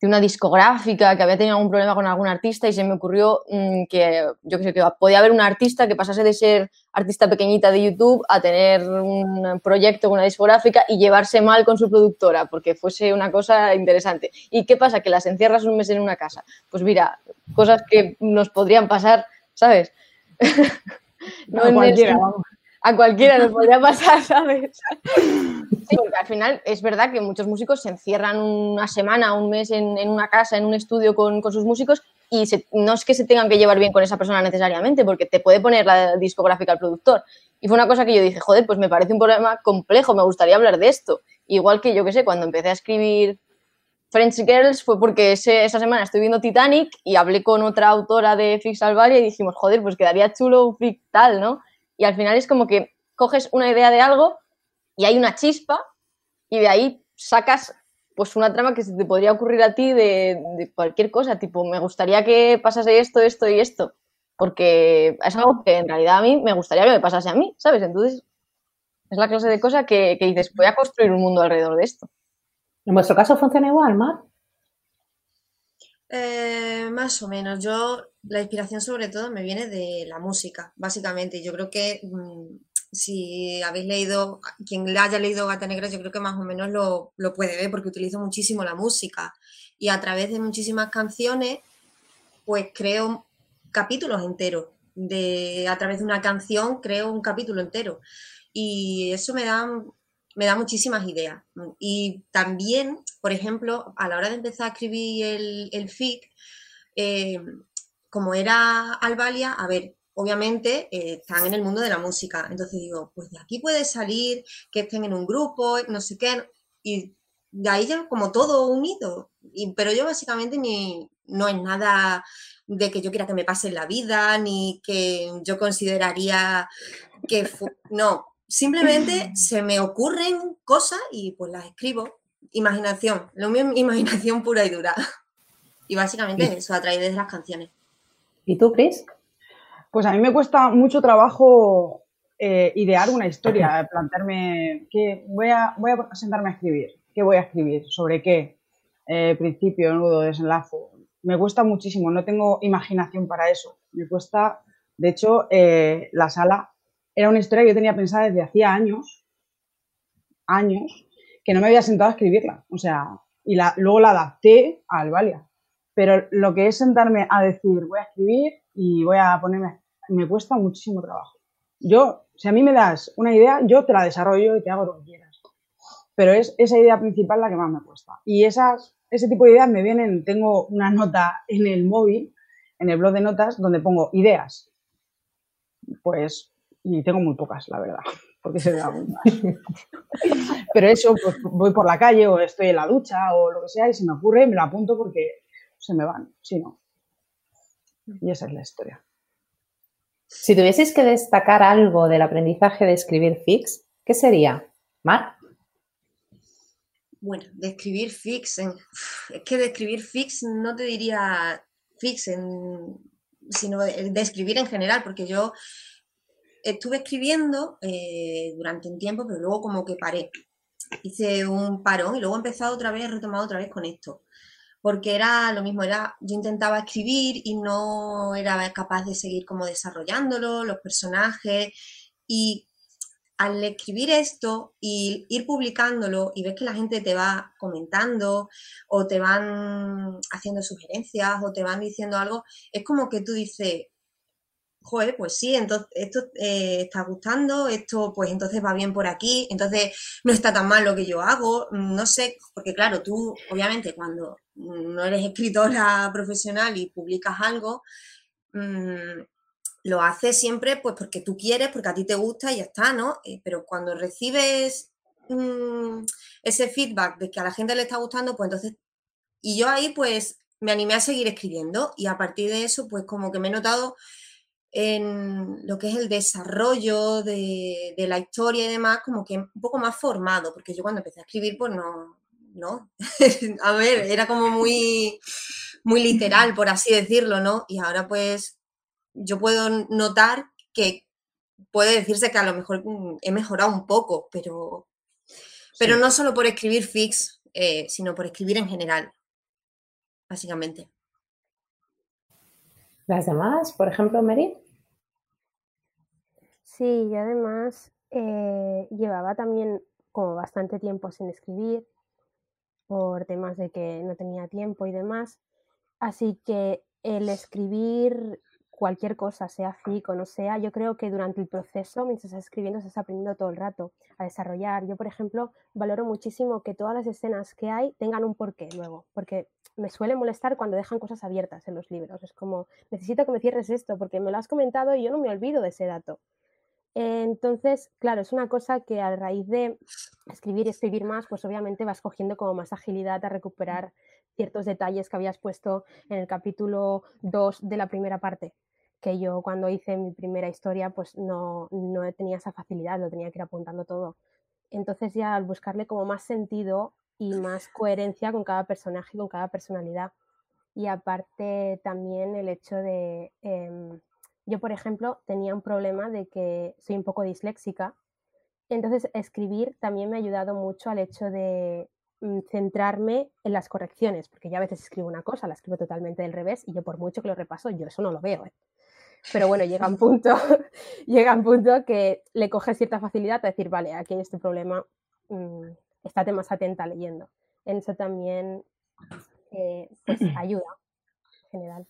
de 0.00 0.06
una 0.06 0.20
discográfica 0.20 1.16
que 1.16 1.22
había 1.22 1.36
tenido 1.36 1.56
algún 1.56 1.70
problema 1.70 1.94
con 1.94 2.06
algún 2.06 2.28
artista 2.28 2.68
y 2.68 2.72
se 2.72 2.84
me 2.84 2.94
ocurrió 2.94 3.40
mm, 3.50 3.84
que 3.88 4.26
yo 4.42 4.58
que 4.58 4.64
sé 4.64 4.72
que 4.72 4.82
podía 4.98 5.18
haber 5.18 5.32
un 5.32 5.40
artista 5.40 5.88
que 5.88 5.96
pasase 5.96 6.22
de 6.22 6.32
ser 6.32 6.70
artista 6.92 7.28
pequeñita 7.28 7.70
de 7.70 7.82
YouTube 7.82 8.24
a 8.28 8.40
tener 8.40 8.88
un 8.88 9.60
proyecto 9.62 10.08
con 10.08 10.18
una 10.18 10.24
discográfica 10.24 10.84
y 10.88 10.98
llevarse 10.98 11.40
mal 11.40 11.64
con 11.64 11.78
su 11.78 11.90
productora 11.90 12.46
porque 12.46 12.74
fuese 12.74 13.12
una 13.12 13.32
cosa 13.32 13.74
interesante. 13.74 14.30
¿Y 14.50 14.66
qué 14.66 14.76
pasa? 14.76 15.00
Que 15.00 15.10
las 15.10 15.26
encierras 15.26 15.64
un 15.64 15.76
mes 15.76 15.90
en 15.90 16.00
una 16.00 16.16
casa. 16.16 16.44
Pues 16.68 16.82
mira, 16.82 17.18
cosas 17.54 17.82
que 17.90 18.16
nos 18.20 18.50
podrían 18.50 18.86
pasar, 18.88 19.26
¿sabes? 19.54 19.92
no, 21.48 21.74
cualquiera, 21.74 22.16
a 22.88 22.96
cualquiera 22.96 23.38
nos 23.38 23.52
podría 23.52 23.80
pasar, 23.80 24.22
¿sabes? 24.22 24.80
Sí, 25.16 25.96
porque 25.96 26.16
al 26.20 26.26
final 26.26 26.62
es 26.64 26.82
verdad 26.82 27.12
que 27.12 27.20
muchos 27.20 27.46
músicos 27.46 27.82
se 27.82 27.90
encierran 27.90 28.38
una 28.38 28.88
semana, 28.88 29.34
un 29.34 29.50
mes 29.50 29.70
en, 29.70 29.96
una 30.08 30.28
casa, 30.28 30.56
en 30.56 30.64
un 30.64 30.74
estudio 30.74 31.14
con, 31.14 31.42
sus 31.42 31.64
músicos 31.64 32.02
y 32.30 32.44
no 32.72 32.92
es 32.92 33.04
que 33.04 33.14
se 33.14 33.24
tengan 33.24 33.48
que 33.48 33.58
llevar 33.58 33.78
bien 33.78 33.92
con 33.92 34.02
esa 34.02 34.18
persona 34.18 34.42
necesariamente, 34.42 35.04
porque 35.04 35.26
te 35.26 35.40
puede 35.40 35.60
poner 35.60 35.86
la 35.86 36.16
discográfica 36.16 36.72
al 36.72 36.78
productor. 36.78 37.22
Y 37.60 37.68
fue 37.68 37.74
una 37.74 37.88
cosa 37.88 38.04
que 38.04 38.14
yo 38.14 38.22
dije, 38.22 38.38
joder, 38.38 38.66
pues 38.66 38.78
me 38.78 38.88
parece 38.88 39.12
un 39.12 39.18
problema 39.18 39.58
complejo, 39.62 40.14
me 40.14 40.22
gustaría 40.22 40.56
hablar 40.56 40.78
de 40.78 40.88
esto. 40.88 41.22
Igual 41.46 41.80
que 41.80 41.94
yo 41.94 42.04
que 42.04 42.12
sé, 42.12 42.24
cuando 42.24 42.44
empecé 42.44 42.68
a 42.68 42.72
escribir 42.72 43.38
French 44.10 44.36
Girls 44.36 44.82
fue 44.82 44.98
porque 44.98 45.32
esa 45.32 45.78
semana 45.78 46.02
estoy 46.02 46.20
viendo 46.20 46.40
Titanic 46.40 46.90
y 47.04 47.16
hablé 47.16 47.42
con 47.42 47.62
otra 47.62 47.88
autora 47.88 48.36
de 48.36 48.60
Fix 48.62 48.82
Alvaria 48.82 49.18
y 49.18 49.24
dijimos, 49.24 49.54
joder, 49.56 49.82
pues 49.82 49.96
quedaría 49.96 50.32
chulo 50.32 50.66
un 50.66 50.76
fic 50.76 51.00
tal, 51.10 51.40
¿no? 51.40 51.60
Y 51.98 52.04
al 52.04 52.16
final 52.16 52.36
es 52.36 52.46
como 52.46 52.66
que 52.66 52.94
coges 53.14 53.50
una 53.52 53.68
idea 53.70 53.90
de 53.90 54.00
algo 54.00 54.38
y 54.96 55.04
hay 55.04 55.18
una 55.18 55.34
chispa 55.34 55.84
y 56.48 56.60
de 56.60 56.68
ahí 56.68 57.04
sacas 57.14 57.74
pues 58.14 58.34
una 58.36 58.52
trama 58.52 58.74
que 58.74 58.82
se 58.82 58.96
te 58.96 59.04
podría 59.04 59.32
ocurrir 59.32 59.62
a 59.62 59.74
ti 59.74 59.92
de, 59.92 60.72
cualquier 60.74 61.10
cosa, 61.10 61.38
tipo, 61.38 61.64
me 61.64 61.78
gustaría 61.78 62.24
que 62.24 62.58
pasase 62.60 62.98
esto, 62.98 63.20
esto 63.20 63.48
y 63.48 63.60
esto, 63.60 63.94
porque 64.36 65.16
es 65.22 65.36
algo 65.36 65.62
que 65.64 65.76
en 65.76 65.88
realidad 65.88 66.18
a 66.18 66.22
mí 66.22 66.40
me 66.42 66.52
gustaría 66.52 66.84
que 66.84 66.90
me 66.90 67.00
pasase 67.00 67.28
a 67.28 67.34
mí, 67.34 67.54
¿sabes? 67.58 67.80
Entonces, 67.82 68.24
es 69.10 69.18
la 69.18 69.28
clase 69.28 69.48
de 69.48 69.60
cosa 69.60 69.86
que, 69.86 70.16
que 70.18 70.26
dices, 70.26 70.52
voy 70.54 70.66
a 70.66 70.74
construir 70.74 71.12
un 71.12 71.20
mundo 71.20 71.42
alrededor 71.42 71.76
de 71.76 71.84
esto. 71.84 72.08
¿En 72.84 72.94
vuestro 72.94 73.14
caso 73.14 73.36
funciona 73.36 73.68
igual, 73.68 73.94
Mar? 73.94 74.16
Eh, 76.08 76.88
más 76.90 77.22
o 77.22 77.28
menos. 77.28 77.62
Yo, 77.62 78.02
la 78.22 78.40
inspiración 78.40 78.80
sobre 78.80 79.08
todo 79.08 79.30
me 79.30 79.42
viene 79.42 79.66
de 79.66 80.04
la 80.06 80.18
música, 80.18 80.72
básicamente. 80.76 81.42
Yo 81.42 81.52
creo 81.52 81.70
que 81.70 82.00
mm, 82.02 82.56
si 82.92 83.62
habéis 83.62 83.86
leído, 83.86 84.40
quien 84.66 84.86
le 84.86 84.98
haya 84.98 85.18
leído 85.18 85.46
Gata 85.46 85.66
Negra, 85.66 85.88
yo 85.88 85.98
creo 86.00 86.12
que 86.12 86.20
más 86.20 86.38
o 86.38 86.44
menos 86.44 86.70
lo, 86.70 87.12
puede 87.34 87.56
ver 87.56 87.70
porque 87.70 87.88
utilizo 87.88 88.18
muchísimo 88.18 88.64
la 88.64 88.74
música. 88.74 89.34
Y 89.78 89.88
a 89.88 90.00
través 90.00 90.30
de 90.30 90.40
muchísimas 90.40 90.90
canciones, 90.90 91.58
pues 92.44 92.68
creo 92.74 93.26
capítulos 93.70 94.22
enteros. 94.24 94.66
De, 94.94 95.68
a 95.68 95.78
través 95.78 95.98
de 95.98 96.04
una 96.04 96.20
canción 96.20 96.80
creo 96.80 97.12
un 97.12 97.20
capítulo 97.20 97.60
entero. 97.60 98.00
Y 98.52 99.12
eso 99.12 99.34
me 99.34 99.44
da 99.44 99.68
me 100.38 100.46
da 100.46 100.54
muchísimas 100.54 101.04
ideas. 101.08 101.42
Y 101.80 102.24
también, 102.30 103.00
por 103.20 103.32
ejemplo, 103.32 103.92
a 103.96 104.06
la 104.06 104.16
hora 104.16 104.28
de 104.28 104.36
empezar 104.36 104.70
a 104.70 104.72
escribir 104.72 105.26
el, 105.72 105.88
FIC, 105.90 106.30
eh, 106.94 107.40
como 108.08 108.34
era 108.34 108.94
Albalia, 108.94 109.52
a 109.52 109.66
ver, 109.66 109.96
obviamente 110.14 110.88
eh, 110.92 111.14
están 111.14 111.44
en 111.44 111.54
el 111.54 111.64
mundo 111.64 111.80
de 111.80 111.88
la 111.88 111.98
música. 111.98 112.46
Entonces 112.48 112.78
digo, 112.78 113.10
pues 113.16 113.30
de 113.30 113.38
aquí 113.40 113.58
puede 113.58 113.84
salir 113.84 114.44
que 114.70 114.80
estén 114.80 115.04
en 115.04 115.12
un 115.12 115.26
grupo, 115.26 115.78
no 115.88 116.00
sé 116.00 116.16
qué, 116.16 116.48
y 116.84 117.16
de 117.50 117.68
ahí 117.68 117.88
ya 117.88 118.06
como 118.08 118.30
todo 118.30 118.68
unido. 118.68 119.32
Pero 119.76 119.92
yo 119.92 120.04
básicamente 120.04 120.56
ni, 120.56 121.10
no 121.24 121.48
es 121.48 121.60
nada 121.60 122.24
de 122.64 122.92
que 122.92 123.00
yo 123.00 123.10
quiera 123.10 123.26
que 123.26 123.34
me 123.34 123.44
pase 123.44 123.68
en 123.68 123.74
la 123.74 123.86
vida, 123.86 124.38
ni 124.38 124.80
que 124.84 125.32
yo 125.42 125.58
consideraría 125.58 126.68
que... 127.26 127.50
No, 127.90 128.24
simplemente 128.48 129.30
se 129.34 129.62
me 129.62 129.78
ocurren 129.78 130.56
cosas 130.64 130.98
y 131.12 131.32
pues 131.32 131.52
las 131.52 131.66
escribo. 131.66 132.18
Imaginación, 132.52 133.30
lo 133.34 133.50
mío 133.50 133.70
imaginación 133.74 134.42
pura 134.42 134.64
y 134.64 134.70
dura. 134.70 134.94
Y 135.86 135.96
básicamente 135.96 136.44
eso, 136.56 136.74
a 136.74 136.80
través 136.80 137.00
de 137.00 137.12
las 137.12 137.30
canciones. 137.30 137.70
¿Y 138.44 138.56
tú, 138.56 138.72
Chris? 138.72 139.04
Pues 139.90 140.06
a 140.06 140.12
mí 140.12 140.18
me 140.18 140.32
cuesta 140.32 140.68
mucho 140.70 141.00
trabajo 141.00 142.02
eh, 142.38 142.72
idear 142.76 143.10
una 143.10 143.26
historia, 143.26 143.86
plantearme 143.90 144.86
que 144.90 145.24
voy 145.28 145.50
a, 145.50 145.74
voy 145.78 145.92
a 145.92 146.14
sentarme 146.14 146.50
a 146.50 146.52
escribir, 146.52 146.90
qué 147.14 147.22
voy 147.22 147.36
a 147.36 147.40
escribir, 147.40 147.84
sobre 147.88 148.22
qué, 148.22 148.58
eh, 149.06 149.34
principio, 149.38 149.94
nudo, 149.94 150.20
desenlace. 150.20 150.76
Me 151.22 151.38
cuesta 151.38 151.64
muchísimo, 151.64 152.10
no 152.10 152.24
tengo 152.24 152.58
imaginación 152.60 153.26
para 153.26 153.50
eso. 153.50 153.78
Me 153.92 154.06
cuesta, 154.06 154.60
de 154.98 155.08
hecho, 155.08 155.46
eh, 155.50 156.10
la 156.12 156.28
sala 156.28 156.70
era 157.18 157.30
una 157.30 157.40
historia 157.40 157.64
que 157.64 157.70
yo 157.70 157.74
tenía 157.74 157.96
pensada 157.96 158.26
desde 158.26 158.42
hacía 158.42 158.72
años, 158.72 159.26
años, 160.46 161.04
que 161.42 161.52
no 161.52 161.60
me 161.60 161.66
había 161.66 161.82
sentado 161.82 162.10
a 162.10 162.12
escribirla. 162.12 162.64
O 162.70 162.78
sea, 162.78 163.08
y 163.44 163.58
luego 163.78 163.98
la 163.98 164.10
adapté 164.10 164.84
a 164.86 165.00
Albalia. 165.00 165.44
Pero 165.94 166.28
lo 166.30 166.54
que 166.54 166.68
es 166.68 166.78
sentarme 166.78 167.26
a 167.28 167.42
decir, 167.42 167.86
voy 167.88 167.98
a 167.98 168.04
escribir 168.04 168.52
y 168.72 169.02
voy 169.02 169.16
a 169.20 169.36
ponerme, 169.40 169.80
me 170.10 170.28
cuesta 170.28 170.54
muchísimo 170.54 171.02
trabajo. 171.02 171.40
Yo, 171.80 172.28
si 172.36 172.46
a 172.46 172.52
mí 172.52 172.62
me 172.62 172.72
das 172.72 173.12
una 173.16 173.34
idea, 173.34 173.62
yo 173.66 173.84
te 173.84 173.94
la 173.94 174.04
desarrollo 174.04 174.54
y 174.54 174.62
te 174.62 174.70
hago 174.70 174.84
lo 174.84 174.98
que 174.98 175.06
quieras. 175.06 175.42
Pero 176.14 176.32
es 176.32 176.54
esa 176.56 176.78
idea 176.78 177.00
principal 177.00 177.40
la 177.40 177.48
que 177.48 177.56
más 177.56 177.68
me 177.68 177.82
cuesta. 177.82 178.20
Y 178.24 178.44
esas, 178.44 178.96
ese 179.10 179.28
tipo 179.28 179.44
de 179.44 179.50
ideas 179.50 179.68
me 179.68 179.82
vienen, 179.82 180.24
tengo 180.24 180.66
una 180.66 180.92
nota 180.92 181.42
en 181.48 181.66
el 181.66 181.84
móvil, 181.84 182.32
en 182.78 182.90
el 182.90 182.98
blog 182.98 183.12
de 183.12 183.22
notas, 183.22 183.60
donde 183.60 183.80
pongo 183.80 184.10
ideas. 184.12 184.70
Pues, 186.04 186.54
y 186.88 187.02
tengo 187.02 187.20
muy 187.20 187.34
pocas, 187.34 187.68
la 187.68 187.80
verdad, 187.80 188.00
porque 188.42 188.60
se 188.60 188.72
me 188.72 188.78
da 188.78 188.90
muy 188.90 189.06
mal. 189.06 189.22
Pero 190.74 190.88
eso, 190.88 191.14
pues 191.22 191.36
voy 191.42 191.72
por 191.72 191.86
la 191.86 191.98
calle 191.98 192.26
o 192.26 192.38
estoy 192.40 192.68
en 192.68 192.76
la 192.76 192.86
ducha 192.86 193.34
o 193.34 193.50
lo 193.50 193.62
que 193.62 193.68
sea 193.68 193.88
y 193.88 193.94
se 193.94 194.04
me 194.04 194.12
ocurre, 194.12 194.46
me 194.46 194.54
lo 194.54 194.62
apunto 194.62 194.96
porque 194.96 195.42
se 195.76 195.94
me 195.94 196.04
van, 196.04 196.34
si 196.40 196.58
no. 196.58 196.80
Y 198.20 198.30
esa 198.30 198.46
es 198.46 198.52
la 198.52 198.62
historia. 198.62 199.04
Si 200.26 200.54
tuvieses 200.54 200.92
que 200.92 201.02
destacar 201.04 201.62
algo 201.62 202.08
del 202.08 202.22
aprendizaje 202.22 202.84
de 202.84 202.92
escribir 202.92 203.38
fix, 203.44 203.86
¿qué 204.04 204.14
sería? 204.14 204.66
Mar. 205.02 205.36
Bueno, 207.20 207.44
de 207.52 207.68
escribir 207.68 208.10
fix, 208.10 208.58
es 208.58 209.42
que 209.44 209.56
de 209.56 209.66
escribir 209.66 210.02
fix 210.02 210.42
no 210.42 210.76
te 210.76 210.84
diría 210.84 211.62
fix, 211.98 212.30
sino 213.50 213.78
de, 213.80 214.20
escribir 214.20 214.58
en 214.58 214.66
general, 214.66 215.02
porque 215.02 215.26
yo 215.26 215.52
estuve 216.62 216.98
escribiendo 216.98 217.78
eh, 217.80 218.54
durante 218.56 218.88
un 218.88 218.98
tiempo, 218.98 219.26
pero 219.26 219.40
luego 219.40 219.60
como 219.60 219.84
que 219.84 219.96
paré. 219.96 220.30
Hice 221.02 221.46
un 221.46 221.82
parón 221.82 222.16
y 222.16 222.20
luego 222.20 222.36
he 222.36 222.38
empezado 222.38 222.74
otra 222.74 222.90
vez, 222.90 223.04
he 223.04 223.08
retomado 223.08 223.44
otra 223.44 223.58
vez 223.58 223.68
con 223.70 223.84
esto 223.84 224.22
porque 224.80 225.14
era 225.16 225.52
lo 225.52 225.62
mismo, 225.62 225.82
era, 225.82 226.16
yo 226.20 226.34
intentaba 226.34 226.78
escribir 226.78 227.42
y 227.44 227.56
no 227.56 228.34
era 228.34 228.72
capaz 228.72 229.04
de 229.04 229.14
seguir 229.14 229.44
como 229.44 229.66
desarrollándolo, 229.66 230.64
los 230.64 230.78
personajes, 230.78 231.72
y 232.26 232.68
al 233.38 233.62
escribir 233.64 234.10
esto 234.10 234.74
y 234.80 235.26
ir 235.28 235.46
publicándolo 235.46 236.32
y 236.34 236.42
ves 236.42 236.54
que 236.56 236.64
la 236.64 236.74
gente 236.74 237.00
te 237.00 237.14
va 237.14 237.54
comentando 237.58 238.48
o 238.88 239.06
te 239.06 239.20
van 239.20 240.18
haciendo 240.32 240.62
sugerencias 240.62 241.40
o 241.44 241.52
te 241.52 241.62
van 241.62 241.80
diciendo 241.80 242.16
algo, 242.18 242.44
es 242.72 242.84
como 242.84 243.08
que 243.08 243.20
tú 243.22 243.32
dices, 243.32 243.84
joder, 244.88 245.16
pues 245.16 245.36
sí, 245.38 245.54
entonces 245.54 245.86
esto 245.92 246.20
eh, 246.34 246.82
está 246.82 247.02
gustando, 247.02 247.68
esto 247.68 248.12
pues 248.14 248.30
entonces 248.30 248.64
va 248.64 248.72
bien 248.72 248.92
por 248.94 249.06
aquí, 249.06 249.46
entonces 249.50 249.94
no 250.24 250.32
está 250.32 250.52
tan 250.52 250.66
mal 250.66 250.84
lo 250.84 250.96
que 250.96 251.04
yo 251.04 251.20
hago, 251.20 251.68
no 251.72 252.06
sé, 252.06 252.38
porque 252.54 252.74
claro, 252.74 253.02
tú 253.02 253.34
obviamente 253.50 253.94
cuando 253.94 254.36
no 254.54 255.04
eres 255.04 255.24
escritora 255.24 256.10
profesional 256.14 256.76
y 256.76 256.90
publicas 256.90 257.36
algo, 257.40 257.82
mm, 258.54 259.22
lo 259.84 260.02
haces 260.02 260.38
siempre 260.38 260.78
pues 260.78 260.94
porque 260.98 261.20
tú 261.20 261.36
quieres, 261.36 261.68
porque 261.68 261.88
a 261.88 261.94
ti 261.94 262.04
te 262.04 262.14
gusta 262.14 262.52
y 262.52 262.58
ya 262.58 262.64
está, 262.64 262.92
¿no? 262.92 263.18
Eh, 263.24 263.40
pero 263.44 263.64
cuando 263.66 263.94
recibes 263.94 264.90
mm, 265.28 266.04
ese 266.42 266.68
feedback 266.68 267.18
de 267.18 267.30
que 267.30 267.40
a 267.40 267.44
la 267.44 267.52
gente 267.52 267.74
le 267.74 267.82
está 267.82 267.98
gustando, 267.98 268.36
pues 268.36 268.48
entonces, 268.48 268.74
y 269.42 269.58
yo 269.58 269.68
ahí 269.68 269.90
pues 269.90 270.38
me 270.60 270.72
animé 270.72 270.94
a 270.94 271.00
seguir 271.00 271.28
escribiendo 271.28 271.92
y 271.96 272.06
a 272.06 272.18
partir 272.18 272.50
de 272.50 272.64
eso 272.64 272.88
pues 272.88 273.04
como 273.04 273.30
que 273.30 273.38
me 273.38 273.48
he 273.48 273.50
notado 273.50 273.96
en 274.72 275.66
lo 275.66 275.78
que 275.78 275.88
es 275.88 275.96
el 275.96 276.08
desarrollo 276.08 277.22
de, 277.22 277.94
la 277.96 278.18
historia 278.18 278.66
y 278.66 278.68
demás, 278.68 279.00
como 279.04 279.24
que 279.24 279.38
un 279.38 279.60
poco 279.60 279.78
más 279.78 279.96
formado, 279.96 280.52
porque 280.52 280.74
yo 280.74 280.82
cuando 280.82 281.00
empecé 281.00 281.20
a 281.20 281.22
escribir, 281.22 281.56
pues 281.56 281.72
no, 281.72 282.18
no, 282.54 282.90
a 283.62 283.72
ver, 283.72 284.10
era 284.10 284.26
como 284.26 284.50
muy, 284.50 285.18
muy 285.84 286.02
literal, 286.02 286.54
por 286.54 286.68
así 286.68 286.92
decirlo, 286.92 287.40
¿no? 287.40 287.64
Y 287.68 287.78
ahora 287.78 288.08
pues 288.08 288.58
yo 289.14 289.38
puedo 289.38 289.86
notar 289.88 290.46
que 290.72 291.06
puede 291.70 291.94
decirse 291.94 292.30
que 292.30 292.38
a 292.38 292.44
lo 292.44 292.54
mejor 292.54 292.82
mm, 292.84 293.18
he 293.22 293.32
mejorado 293.32 293.72
un 293.72 293.86
poco, 293.86 294.28
pero, 294.30 294.86
pero 295.78 295.96
no 295.96 296.10
solo 296.10 296.34
por 296.34 296.46
escribir 296.46 296.86
fix, 296.86 297.40
eh, 297.54 297.86
sino 297.88 298.14
por 298.14 298.26
escribir 298.26 298.58
en 298.58 298.68
general, 298.68 299.12
básicamente. 300.28 300.88
¿Las 303.06 303.24
demás? 303.24 303.72
Por 303.72 303.88
ejemplo, 303.88 304.22
Mary. 304.22 304.54
Sí, 306.78 307.08
y 307.10 307.16
además 307.16 307.90
eh, 308.12 308.86
llevaba 308.92 309.34
también 309.34 309.82
como 310.12 310.36
bastante 310.36 310.78
tiempo 310.78 311.10
sin 311.10 311.28
escribir 311.28 311.84
por 312.86 313.24
temas 313.24 313.56
de 313.56 313.70
que 313.70 314.04
no 314.04 314.14
tenía 314.14 314.46
tiempo 314.46 314.86
y 314.86 314.92
demás. 314.92 315.40
Así 315.98 316.40
que 316.46 316.84
el 317.02 317.28
escribir 317.30 318.40
cualquier 318.70 319.16
cosa, 319.16 319.48
sea 319.48 319.72
fic 319.74 320.08
o 320.08 320.14
no 320.14 320.24
sea, 320.24 320.56
yo 320.58 320.70
creo 320.70 320.96
que 320.96 321.10
durante 321.10 321.40
el 321.40 321.48
proceso, 321.48 322.04
mientras 322.04 322.26
estás 322.26 322.44
escribiendo, 322.44 322.78
estás 322.78 322.96
aprendiendo 322.96 323.34
todo 323.34 323.50
el 323.50 323.56
rato 323.56 323.90
a 324.16 324.22
desarrollar. 324.22 324.86
Yo, 324.86 324.94
por 324.94 325.08
ejemplo, 325.08 325.52
valoro 325.74 326.04
muchísimo 326.04 326.62
que 326.62 326.74
todas 326.74 326.94
las 326.94 327.08
escenas 327.08 327.56
que 327.56 327.70
hay 327.70 327.92
tengan 327.98 328.22
un 328.22 328.36
porqué 328.36 328.68
luego, 328.76 329.04
porque 329.14 329.48
me 329.76 329.90
suele 329.90 330.14
molestar 330.14 330.56
cuando 330.56 330.76
dejan 330.76 331.00
cosas 331.00 331.24
abiertas 331.24 331.66
en 331.66 331.74
los 331.74 331.90
libros. 331.90 332.22
Es 332.22 332.32
como, 332.34 332.68
necesito 332.92 333.26
que 333.26 333.32
me 333.32 333.40
cierres 333.40 333.68
esto 333.68 333.98
porque 333.98 334.20
me 334.20 334.30
lo 334.30 334.38
has 334.38 334.46
comentado 334.46 334.94
y 334.94 335.02
yo 335.02 335.10
no 335.10 335.18
me 335.18 335.28
olvido 335.28 335.60
de 335.60 335.70
ese 335.70 335.86
dato. 335.86 336.20
Entonces, 336.94 337.90
claro, 337.98 338.22
es 338.22 338.32
una 338.32 338.48
cosa 338.48 338.80
que 338.80 339.00
a 339.00 339.14
raíz 339.14 339.46
de 339.46 339.78
escribir 340.26 340.66
y 340.66 340.70
escribir 340.70 341.04
más, 341.04 341.26
pues 341.28 341.44
obviamente 341.44 341.84
vas 341.84 342.00
cogiendo 342.00 342.36
como 342.36 342.54
más 342.54 342.72
agilidad 342.72 343.24
a 343.24 343.28
recuperar 343.28 343.92
ciertos 344.34 344.64
detalles 344.64 345.08
que 345.08 345.16
habías 345.16 345.38
puesto 345.38 345.84
en 346.08 346.18
el 346.18 346.26
capítulo 346.26 347.02
2 347.22 347.58
de 347.60 347.76
la 347.76 347.88
primera 347.88 348.18
parte, 348.18 348.54
que 349.00 349.18
yo 349.18 349.42
cuando 349.42 349.68
hice 349.68 349.96
mi 349.96 350.12
primera 350.12 350.48
historia 350.48 350.90
pues 350.90 351.16
no, 351.16 351.68
no 351.70 352.12
tenía 352.12 352.36
esa 352.36 352.52
facilidad, 352.52 352.98
lo 352.98 353.10
tenía 353.10 353.30
que 353.30 353.38
ir 353.38 353.42
apuntando 353.42 353.84
todo. 353.84 354.16
Entonces 354.70 355.14
ya 355.14 355.34
al 355.34 355.44
buscarle 355.44 355.86
como 355.86 356.04
más 356.04 356.22
sentido 356.22 356.94
y 357.18 357.34
más 357.34 357.68
coherencia 357.68 358.32
con 358.32 358.44
cada 358.44 358.64
personaje, 358.64 359.18
con 359.18 359.28
cada 359.28 359.48
personalidad. 359.48 360.12
Y 360.74 360.86
aparte 360.86 361.80
también 361.82 362.36
el 362.36 362.48
hecho 362.48 362.76
de, 362.76 363.32
em, 363.42 364.00
yo 364.48 364.58
por 364.58 364.72
ejemplo 364.72 365.20
tenía 365.26 365.54
un 365.54 365.60
problema 365.60 366.08
de 366.08 366.26
que 366.26 366.74
soy 366.78 366.96
un 366.96 367.04
poco 367.04 367.22
disléxica, 367.22 367.94
entonces 368.70 369.10
escribir 369.12 369.76
también 369.78 370.08
me 370.08 370.16
ha 370.16 370.20
ayudado 370.20 370.54
mucho 370.54 370.88
al 370.90 370.98
hecho 370.98 371.26
de 371.26 371.88
mm, 372.20 372.40
centrarme 372.50 373.30
en 373.44 373.52
las 373.52 373.68
correcciones, 373.68 374.28
porque 374.28 374.48
yo 374.50 374.56
a 374.56 374.60
veces 374.60 374.80
escribo 374.80 375.06
una 375.06 375.22
cosa, 375.22 375.48
la 375.48 375.54
escribo 375.54 375.76
totalmente 375.76 376.22
del 376.22 376.32
revés 376.32 376.62
y 376.66 376.72
yo 376.72 376.82
por 376.82 376.98
mucho 376.98 377.20
que 377.20 377.28
lo 377.28 377.34
repaso, 377.34 377.68
yo 377.70 377.86
eso 377.86 378.00
no 378.00 378.10
lo 378.10 378.20
veo. 378.20 378.46
¿eh? 378.46 378.52
Pero 379.32 379.48
bueno, 379.48 379.64
llega 379.64 379.86
un 379.86 379.96
punto, 379.96 380.30
llega 381.06 381.34
un 381.34 381.44
punto 381.44 381.84
que 381.84 382.22
le 382.32 382.48
coge 382.48 382.74
cierta 382.74 383.00
facilidad 383.00 383.40
a 383.44 383.48
decir, 383.48 383.68
vale, 383.68 383.92
aquí 383.92 384.14
hay 384.14 384.20
este 384.20 384.38
problema, 384.38 384.84
mm, 385.28 385.64
estate 386.04 386.32
más 386.32 386.50
atenta 386.50 386.86
leyendo. 386.86 387.28
En 387.66 387.78
eso 387.78 387.94
también 387.94 388.64
eh, 389.50 389.90
pues 390.06 390.20
ayuda 390.38 390.78
en 391.44 391.50
general. 391.50 391.86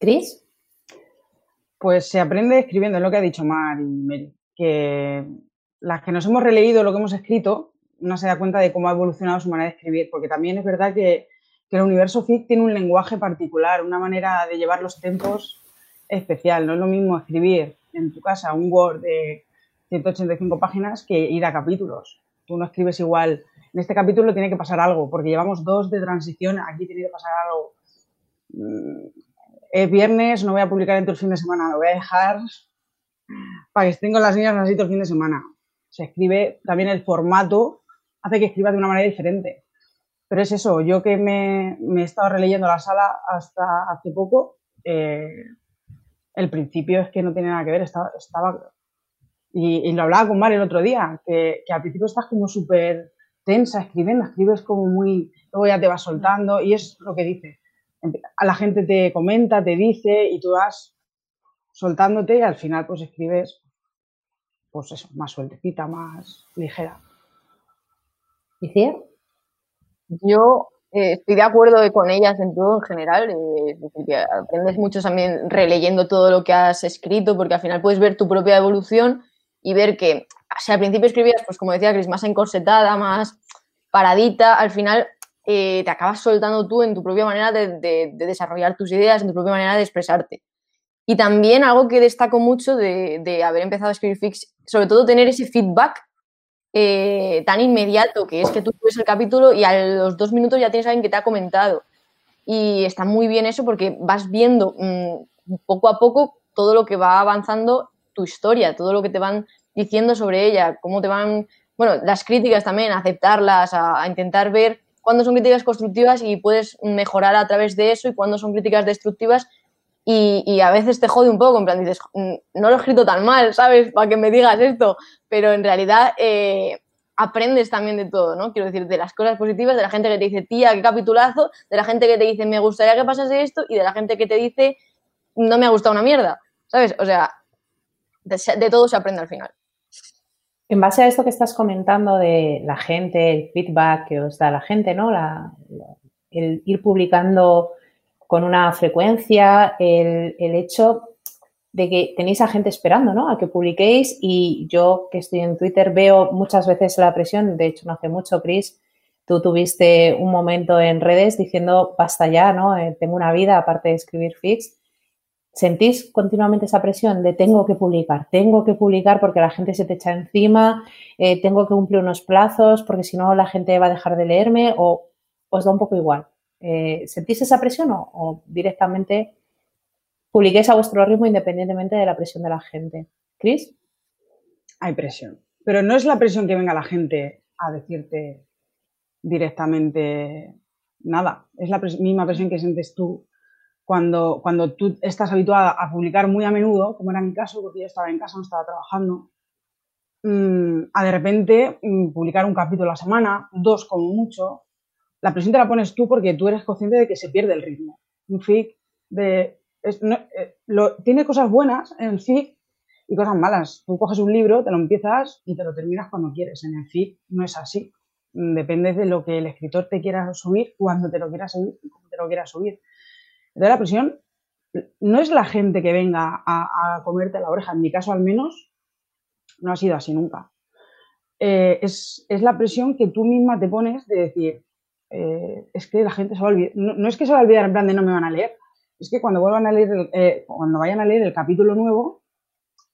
Cris. 0.00 0.43
Pues 1.84 2.08
se 2.08 2.18
aprende 2.18 2.60
escribiendo, 2.60 2.96
es 2.96 3.02
lo 3.02 3.10
que 3.10 3.18
ha 3.18 3.20
dicho 3.20 3.44
Mar 3.44 3.78
y 3.78 3.84
Mary, 3.84 4.34
que 4.56 5.22
las 5.80 6.02
que 6.02 6.12
nos 6.12 6.24
hemos 6.24 6.42
releído 6.42 6.82
lo 6.82 6.92
que 6.92 6.96
hemos 6.96 7.12
escrito, 7.12 7.74
no 8.00 8.16
se 8.16 8.26
da 8.26 8.38
cuenta 8.38 8.58
de 8.58 8.72
cómo 8.72 8.88
ha 8.88 8.92
evolucionado 8.92 9.38
su 9.38 9.50
manera 9.50 9.68
de 9.68 9.76
escribir, 9.76 10.08
porque 10.10 10.26
también 10.26 10.56
es 10.56 10.64
verdad 10.64 10.94
que, 10.94 11.28
que 11.68 11.76
el 11.76 11.82
universo 11.82 12.24
FIC 12.24 12.46
tiene 12.46 12.62
un 12.62 12.72
lenguaje 12.72 13.18
particular, 13.18 13.84
una 13.84 13.98
manera 13.98 14.46
de 14.50 14.56
llevar 14.56 14.82
los 14.82 14.98
tempos 14.98 15.60
especial. 16.08 16.66
No 16.66 16.72
es 16.72 16.78
lo 16.78 16.86
mismo 16.86 17.18
escribir 17.18 17.76
en 17.92 18.14
tu 18.14 18.22
casa 18.22 18.54
un 18.54 18.72
Word 18.72 19.02
de 19.02 19.44
185 19.90 20.58
páginas 20.58 21.04
que 21.06 21.18
ir 21.18 21.44
a 21.44 21.52
capítulos 21.52 22.24
tú 22.46 22.56
no 22.56 22.64
escribes 22.64 22.98
igual. 23.00 23.44
En 23.74 23.80
este 23.80 23.94
capítulo 23.94 24.32
tiene 24.32 24.48
que 24.48 24.56
pasar 24.56 24.80
algo, 24.80 25.10
porque 25.10 25.28
llevamos 25.28 25.64
dos 25.64 25.90
de 25.90 26.00
transición, 26.00 26.58
aquí 26.58 26.86
tiene 26.86 27.02
que 27.02 27.08
pasar 27.08 27.32
algo. 27.44 27.74
Es 29.74 29.90
viernes, 29.90 30.44
no 30.44 30.52
voy 30.52 30.60
a 30.60 30.68
publicar 30.68 30.96
en 30.98 31.08
el 31.08 31.16
fin 31.16 31.30
de 31.30 31.36
semana, 31.36 31.68
lo 31.68 31.78
voy 31.78 31.88
a 31.88 31.94
dejar 31.94 32.38
para 33.72 33.86
que 33.86 33.90
estén 33.90 34.12
con 34.12 34.22
las 34.22 34.36
niñas 34.36 34.54
así 34.54 34.74
todo 34.74 34.84
el 34.84 34.90
fin 34.90 35.00
de 35.00 35.04
semana. 35.04 35.42
Se 35.88 36.04
escribe 36.04 36.60
también 36.64 36.90
el 36.90 37.02
formato, 37.02 37.82
hace 38.22 38.38
que 38.38 38.44
escriba 38.46 38.70
de 38.70 38.78
una 38.78 38.86
manera 38.86 39.10
diferente. 39.10 39.64
Pero 40.28 40.42
es 40.42 40.52
eso, 40.52 40.80
yo 40.80 41.02
que 41.02 41.16
me, 41.16 41.76
he 42.00 42.04
estado 42.04 42.28
releyendo 42.28 42.68
la 42.68 42.78
sala 42.78 43.18
hasta 43.26 43.90
hace 43.90 44.12
poco, 44.12 44.58
eh, 44.84 45.26
el 46.34 46.50
principio 46.50 47.00
es 47.00 47.10
que 47.10 47.24
no 47.24 47.32
tiene 47.32 47.48
nada 47.48 47.64
que 47.64 47.72
ver, 47.72 47.82
estaba, 47.82 48.12
estaba 48.16 48.70
y, 49.52 49.90
lo 49.90 50.02
hablaba 50.02 50.28
con 50.28 50.38
Mario 50.38 50.58
el 50.58 50.68
otro 50.68 50.82
día, 50.82 51.20
que, 51.26 51.64
al 51.68 51.82
principio 51.82 52.06
estás 52.06 52.26
como 52.26 52.46
súper 52.46 53.10
tensa 53.44 53.82
escribiendo, 53.82 54.24
escribes 54.24 54.62
como 54.62 54.86
muy, 54.86 55.32
luego 55.52 55.66
ya 55.66 55.80
te 55.80 55.88
vas 55.88 56.02
soltando 56.02 56.60
y 56.60 56.74
es 56.74 56.96
lo 57.00 57.16
que 57.16 57.24
dice. 57.24 57.58
A 58.36 58.44
la 58.44 58.54
gente 58.54 58.84
te 58.84 59.12
comenta, 59.12 59.64
te 59.64 59.76
dice 59.76 60.28
y 60.30 60.40
tú 60.40 60.52
vas 60.52 60.94
soltándote 61.72 62.38
y 62.38 62.42
al 62.42 62.56
final 62.56 62.86
pues 62.86 63.00
escribes 63.02 63.60
pues 64.70 64.90
eso, 64.92 65.08
más 65.14 65.30
sueltecita, 65.30 65.86
más 65.86 66.46
ligera. 66.56 67.00
¿Y? 68.60 68.92
Yo 70.08 70.68
eh, 70.92 71.12
estoy 71.12 71.36
de 71.36 71.42
acuerdo 71.42 71.92
con 71.92 72.10
ellas 72.10 72.38
en 72.40 72.54
todo 72.54 72.76
en 72.78 72.82
general. 72.82 73.30
eh, 73.30 73.76
que 74.06 74.16
aprendes 74.16 74.76
mucho 74.76 75.00
también 75.00 75.48
releyendo 75.48 76.08
todo 76.08 76.30
lo 76.30 76.44
que 76.44 76.52
has 76.52 76.84
escrito, 76.84 77.36
porque 77.36 77.54
al 77.54 77.60
final 77.60 77.82
puedes 77.82 78.00
ver 78.00 78.16
tu 78.16 78.28
propia 78.28 78.56
evolución 78.56 79.22
y 79.62 79.74
ver 79.74 79.96
que, 79.96 80.26
o 80.28 80.60
sea, 80.60 80.74
al 80.74 80.80
principio 80.80 81.06
escribías, 81.06 81.42
pues 81.46 81.58
como 81.58 81.72
decía 81.72 81.92
Chris, 81.92 82.08
más 82.08 82.24
encorsetada, 82.24 82.96
más 82.96 83.38
paradita, 83.90 84.54
al 84.54 84.70
final 84.70 85.06
eh, 85.46 85.82
te 85.84 85.90
acabas 85.90 86.20
soltando 86.20 86.66
tú 86.68 86.82
en 86.82 86.94
tu 86.94 87.02
propia 87.02 87.24
manera 87.24 87.52
de, 87.52 87.78
de- 87.80 88.10
de 88.14 88.26
desarrollar 88.26 88.76
tus 88.76 88.92
ideas, 88.92 89.22
en 89.22 89.28
tu 89.28 89.34
propia 89.34 89.52
manera 89.52 89.76
de 89.76 89.82
expresarte. 89.82 90.42
Y 91.06 91.16
también 91.16 91.64
algo 91.64 91.88
que 91.88 92.00
destaco 92.00 92.40
mucho 92.40 92.76
de, 92.76 93.20
de 93.24 93.44
haber 93.44 93.62
empezado 93.62 93.90
a 93.90 93.92
escribir 93.92 94.18
fix, 94.18 94.54
sobre 94.66 94.86
todo 94.86 95.04
tener 95.06 95.28
ese 95.28 95.46
feedback 95.46 96.02
eh, 96.72 97.42
tan 97.46 97.60
inmediato, 97.60 98.26
que 98.26 98.42
es 98.42 98.50
que 98.50 98.62
tú 98.62 98.72
ves 98.82 98.96
el 98.96 99.04
capítulo 99.04 99.52
y 99.52 99.64
a 99.64 99.86
los 99.86 100.16
dos 100.16 100.32
minutos 100.32 100.58
ya 100.60 100.70
tienes 100.70 100.86
a 100.86 100.90
alguien 100.90 101.02
que 101.02 101.08
te 101.08 101.16
ha 101.16 101.22
comentado. 101.24 101.82
Y 102.46 102.84
está 102.84 103.04
muy 103.04 103.28
bien 103.28 103.46
eso 103.46 103.64
porque 103.64 103.96
vas 104.00 104.30
viendo 104.30 104.74
mm, 104.78 105.56
poco 105.66 105.88
a 105.88 105.98
poco 105.98 106.38
todo 106.54 106.74
lo 106.74 106.84
que 106.86 106.96
va 106.96 107.20
avanzando 107.20 107.90
tu 108.14 108.24
historia, 108.24 108.76
todo 108.76 108.92
lo 108.92 109.02
que 109.02 109.10
te 109.10 109.18
van 109.18 109.46
diciendo 109.74 110.14
sobre 110.14 110.46
ella, 110.46 110.78
cómo 110.82 111.02
te 111.02 111.08
van, 111.08 111.48
bueno, 111.76 111.96
las 112.04 112.24
críticas 112.24 112.64
también, 112.64 112.92
aceptarlas, 112.92 113.74
a, 113.74 114.02
a 114.02 114.08
intentar 114.08 114.52
ver 114.52 114.80
cuándo 115.04 115.24
son 115.24 115.34
críticas 115.34 115.62
constructivas 115.64 116.22
y 116.22 116.36
puedes 116.38 116.78
mejorar 116.82 117.36
a 117.36 117.46
través 117.46 117.76
de 117.76 117.92
eso 117.92 118.08
y 118.08 118.14
cuándo 118.14 118.38
son 118.38 118.52
críticas 118.52 118.86
destructivas 118.86 119.46
y, 120.06 120.60
a 120.60 120.70
veces 120.70 121.00
te 121.00 121.08
jode 121.08 121.30
un 121.30 121.38
poco, 121.38 121.58
en 121.58 121.64
plan 121.64 121.80
dices, 121.80 121.98
"Mm, 122.12 122.34
no 122.54 122.68
lo 122.68 122.74
he 122.74 122.78
escrito 122.78 123.06
tan 123.06 123.24
mal, 123.24 123.54
¿sabes? 123.54 123.92
Para 123.92 124.08
que 124.08 124.16
me 124.18 124.30
digas 124.30 124.60
esto, 124.60 124.96
pero 125.28 125.52
en 125.52 125.64
realidad 125.64 126.12
eh, 126.18 126.80
aprendes 127.16 127.70
también 127.70 127.96
de 127.96 128.06
todo, 128.06 128.36
¿no? 128.36 128.52
Quiero 128.52 128.66
decir, 128.66 128.86
de 128.86 128.98
las 128.98 129.14
cosas 129.14 129.38
positivas, 129.38 129.76
de 129.76 129.82
la 129.82 129.90
gente 129.90 130.08
que 130.08 130.18
te 130.18 130.24
dice, 130.24 130.42
tía, 130.42 130.74
qué 130.74 130.82
capitulazo, 130.82 131.50
de 131.70 131.76
la 131.76 131.84
gente 131.84 132.06
que 132.06 132.18
te 132.18 132.24
dice, 132.24 132.44
me 132.46 132.58
gustaría 132.58 132.96
que 132.96 133.04
pasase 133.04 133.42
esto, 133.42 133.64
y 133.68 133.76
de 133.76 133.84
la 133.84 133.92
gente 133.92 134.18
que 134.18 134.26
te 134.26 134.34
dice, 134.36 134.76
no 135.36 135.58
me 135.58 135.66
ha 135.66 135.70
gustado 135.70 135.92
una 135.92 136.02
mierda, 136.02 136.40
¿sabes? 136.66 136.94
O 136.98 137.04
sea, 137.06 137.30
de 138.24 138.70
todo 138.70 138.88
se 138.88 138.96
aprende 138.96 139.20
al 139.22 139.28
final. 139.28 139.50
En 140.74 140.80
base 140.80 141.04
a 141.04 141.06
esto 141.06 141.22
que 141.22 141.30
estás 141.30 141.54
comentando 141.54 142.16
de 142.16 142.60
la 142.64 142.76
gente, 142.76 143.30
el 143.30 143.50
feedback 143.52 144.08
que 144.08 144.20
os 144.20 144.38
da 144.38 144.50
la 144.50 144.60
gente, 144.60 144.92
¿no? 144.92 145.08
La- 145.12 145.52
el 146.32 146.62
ir 146.64 146.82
publicando 146.82 147.70
con 148.26 148.42
una 148.42 148.72
frecuencia, 148.72 149.76
el, 149.78 150.34
el 150.36 150.54
hecho 150.56 150.86
de 151.70 151.88
que 151.88 152.14
tenéis 152.16 152.40
a 152.40 152.48
gente 152.48 152.70
esperando, 152.70 153.14
¿no? 153.14 153.30
A 153.30 153.38
que 153.38 153.46
publiquéis 153.46 154.18
y 154.20 154.66
yo 154.68 155.06
que 155.12 155.18
estoy 155.18 155.40
en 155.40 155.56
Twitter 155.56 155.92
veo 155.92 156.32
muchas 156.32 156.66
veces 156.66 156.98
la 156.98 157.14
presión, 157.14 157.56
de 157.56 157.66
hecho 157.66 157.86
no 157.86 157.92
hace 157.92 158.08
mucho, 158.08 158.42
Chris, 158.42 158.80
tú 159.28 159.40
tuviste 159.40 160.16
un 160.18 160.32
momento 160.32 160.80
en 160.80 161.00
redes 161.00 161.38
diciendo 161.38 161.94
basta 161.96 162.26
ya, 162.26 162.52
¿no? 162.52 162.76
Eh, 162.76 162.96
tengo 162.98 163.14
una 163.14 163.32
vida 163.32 163.58
aparte 163.58 163.90
de 163.90 163.94
escribir 163.94 164.34
fix. 164.34 164.76
¿Sentís 165.54 166.10
continuamente 166.10 166.66
esa 166.66 166.82
presión 166.82 167.22
de 167.22 167.32
tengo 167.32 167.64
que 167.64 167.76
publicar, 167.76 168.26
tengo 168.28 168.64
que 168.64 168.74
publicar 168.74 169.20
porque 169.20 169.38
la 169.38 169.50
gente 169.50 169.72
se 169.72 169.84
te 169.84 169.94
echa 169.94 170.10
encima, 170.10 170.84
eh, 171.16 171.40
tengo 171.40 171.68
que 171.68 171.74
cumplir 171.74 172.00
unos 172.00 172.22
plazos 172.22 172.82
porque 172.82 173.04
si 173.04 173.16
no 173.16 173.36
la 173.36 173.46
gente 173.46 173.78
va 173.78 173.86
a 173.86 173.90
dejar 173.90 174.16
de 174.16 174.26
leerme 174.26 174.74
o 174.76 175.10
os 175.50 175.64
da 175.64 175.70
un 175.70 175.78
poco 175.78 175.94
igual? 175.94 176.26
Eh, 176.58 177.04
¿Sentís 177.06 177.40
esa 177.40 177.60
presión 177.60 177.88
o, 177.92 178.42
directamente 178.46 179.36
publiquéis 180.32 180.68
a 180.70 180.74
vuestro 180.74 181.04
ritmo 181.04 181.26
independientemente 181.26 181.94
de 181.94 182.06
la 182.06 182.16
presión 182.16 182.42
de 182.42 182.50
la 182.50 182.60
gente? 182.60 183.06
¿Cris? 183.38 183.76
Hay 184.80 184.94
presión. 184.94 185.38
Pero 185.64 185.82
no 185.82 185.94
es 185.94 186.04
la 186.04 186.18
presión 186.18 186.48
que 186.48 186.56
venga 186.56 186.74
la 186.74 186.82
gente 186.82 187.44
a 187.58 187.70
decirte 187.70 188.44
directamente 189.22 190.52
nada. 191.04 191.46
Es 191.56 191.68
la 191.68 191.78
misma 191.78 192.26
presión 192.26 192.50
que 192.50 192.58
sientes 192.58 192.92
tú 192.92 193.24
cuando, 193.84 194.40
cuando 194.42 194.72
tú 194.74 194.96
estás 195.02 195.32
habituada 195.32 195.70
a 195.72 195.90
publicar 195.90 196.28
muy 196.28 196.44
a 196.44 196.50
menudo, 196.50 196.96
como 196.96 197.10
era 197.10 197.20
mi 197.20 197.34
caso, 197.34 197.62
porque 197.62 197.80
yo 197.80 197.86
estaba 197.86 198.10
en 198.10 198.18
casa, 198.18 198.36
no 198.38 198.42
estaba 198.42 198.64
trabajando, 198.64 199.30
mm, 200.22 200.82
a 200.92 201.04
de 201.04 201.10
repente 201.12 201.78
mm, 201.82 202.12
publicar 202.12 202.44
un 202.46 202.54
capítulo 202.54 202.90
a 202.90 202.92
la 202.92 202.96
semana, 202.96 203.48
dos 203.52 203.84
como 203.86 204.12
mucho. 204.14 204.62
La 205.22 205.32
presión 205.32 205.52
te 205.52 205.58
la 205.58 205.68
pones 205.68 205.94
tú 205.94 206.08
porque 206.08 206.34
tú 206.34 206.48
eres 206.48 206.64
consciente 206.64 206.96
de 206.98 207.08
que 207.08 207.16
se 207.16 207.30
pierde 207.30 207.54
el 207.54 207.62
ritmo. 207.62 208.00
Un 208.28 208.40
fic 208.40 208.76
de, 209.10 209.60
es- 209.82 210.02
no- 210.02 210.16
eh, 210.38 210.56
lo- 210.66 210.96
tiene 210.98 211.24
cosas 211.26 211.50
buenas 211.50 211.94
en 211.98 212.10
el 212.10 212.20
fic 212.20 212.56
y 213.08 213.16
cosas 213.16 213.36
malas. 213.36 213.84
Tú 213.86 213.98
coges 213.98 214.18
un 214.18 214.32
libro, 214.32 214.64
te 214.64 214.70
lo 214.70 214.76
empiezas 214.78 215.42
y 215.44 215.56
te 215.56 215.64
lo 215.64 215.74
terminas 215.74 216.08
cuando 216.10 216.32
quieres. 216.32 216.64
En 216.64 216.74
el 216.76 216.86
fic 216.88 217.18
no 217.28 217.44
es 217.44 217.56
así. 217.56 217.92
Mm, 218.34 218.54
Depende 218.54 218.92
de 218.94 219.06
lo 219.06 219.24
que 219.24 219.38
el 219.38 219.46
escritor 219.46 219.88
te 219.90 220.00
quiera 220.00 220.32
subir, 220.34 220.74
cuando 220.78 221.10
te 221.10 221.18
lo 221.18 221.28
quiera 221.30 221.48
subir 221.48 221.78
y 221.82 221.88
cómo 221.88 222.08
te 222.08 222.16
lo 222.16 222.26
quiera 222.28 222.46
subir. 222.46 222.80
Entonces 223.54 223.70
la 223.70 223.78
presión 223.78 224.20
no 225.00 225.20
es 225.20 225.30
la 225.30 225.44
gente 225.44 225.82
que 225.82 225.92
venga 225.92 226.42
a, 226.46 227.02
comerte 227.04 227.40
la 227.40 227.50
oreja, 227.50 227.72
en 227.72 227.80
mi 227.80 227.92
caso 227.92 228.12
al 228.12 228.20
menos, 228.20 228.72
no 229.58 229.72
ha 229.72 229.76
sido 229.76 229.94
así 229.94 230.12
nunca. 230.12 230.50
Eh, 231.38 231.78
es, 231.82 232.26
es 232.28 232.42
la 232.42 232.56
presión 232.56 232.96
que 232.96 233.08
tú 233.08 233.24
misma 233.24 233.58
te 233.58 233.68
pones 233.68 234.06
de 234.06 234.16
decir, 234.16 234.64
eh, 235.10 235.68
es 235.72 235.88
que 235.88 236.02
la 236.02 236.10
gente 236.10 236.34
se 236.34 236.40
va 236.40 236.48
a 236.48 236.50
olvidar, 236.50 236.72
no, 236.74 237.08
es 237.08 237.16
que 237.16 237.26
se 237.26 237.32
va 237.32 237.38
a 237.38 237.42
olvidar 237.42 237.66
en 237.66 237.72
plan 237.72 237.86
de 237.86 237.94
no 237.94 238.02
me 238.02 238.12
van 238.12 238.24
a 238.24 238.30
leer, 238.30 238.56
es 238.98 239.10
que 239.10 239.20
cuando 239.20 239.40
vuelvan 239.40 239.66
a 239.66 239.72
leer, 239.72 240.10
eh, 240.12 240.44
cuando 240.46 240.78
vayan 240.78 241.00
a 241.00 241.04
leer 241.04 241.22
el 241.22 241.32
capítulo 241.32 241.74
nuevo, 241.74 242.22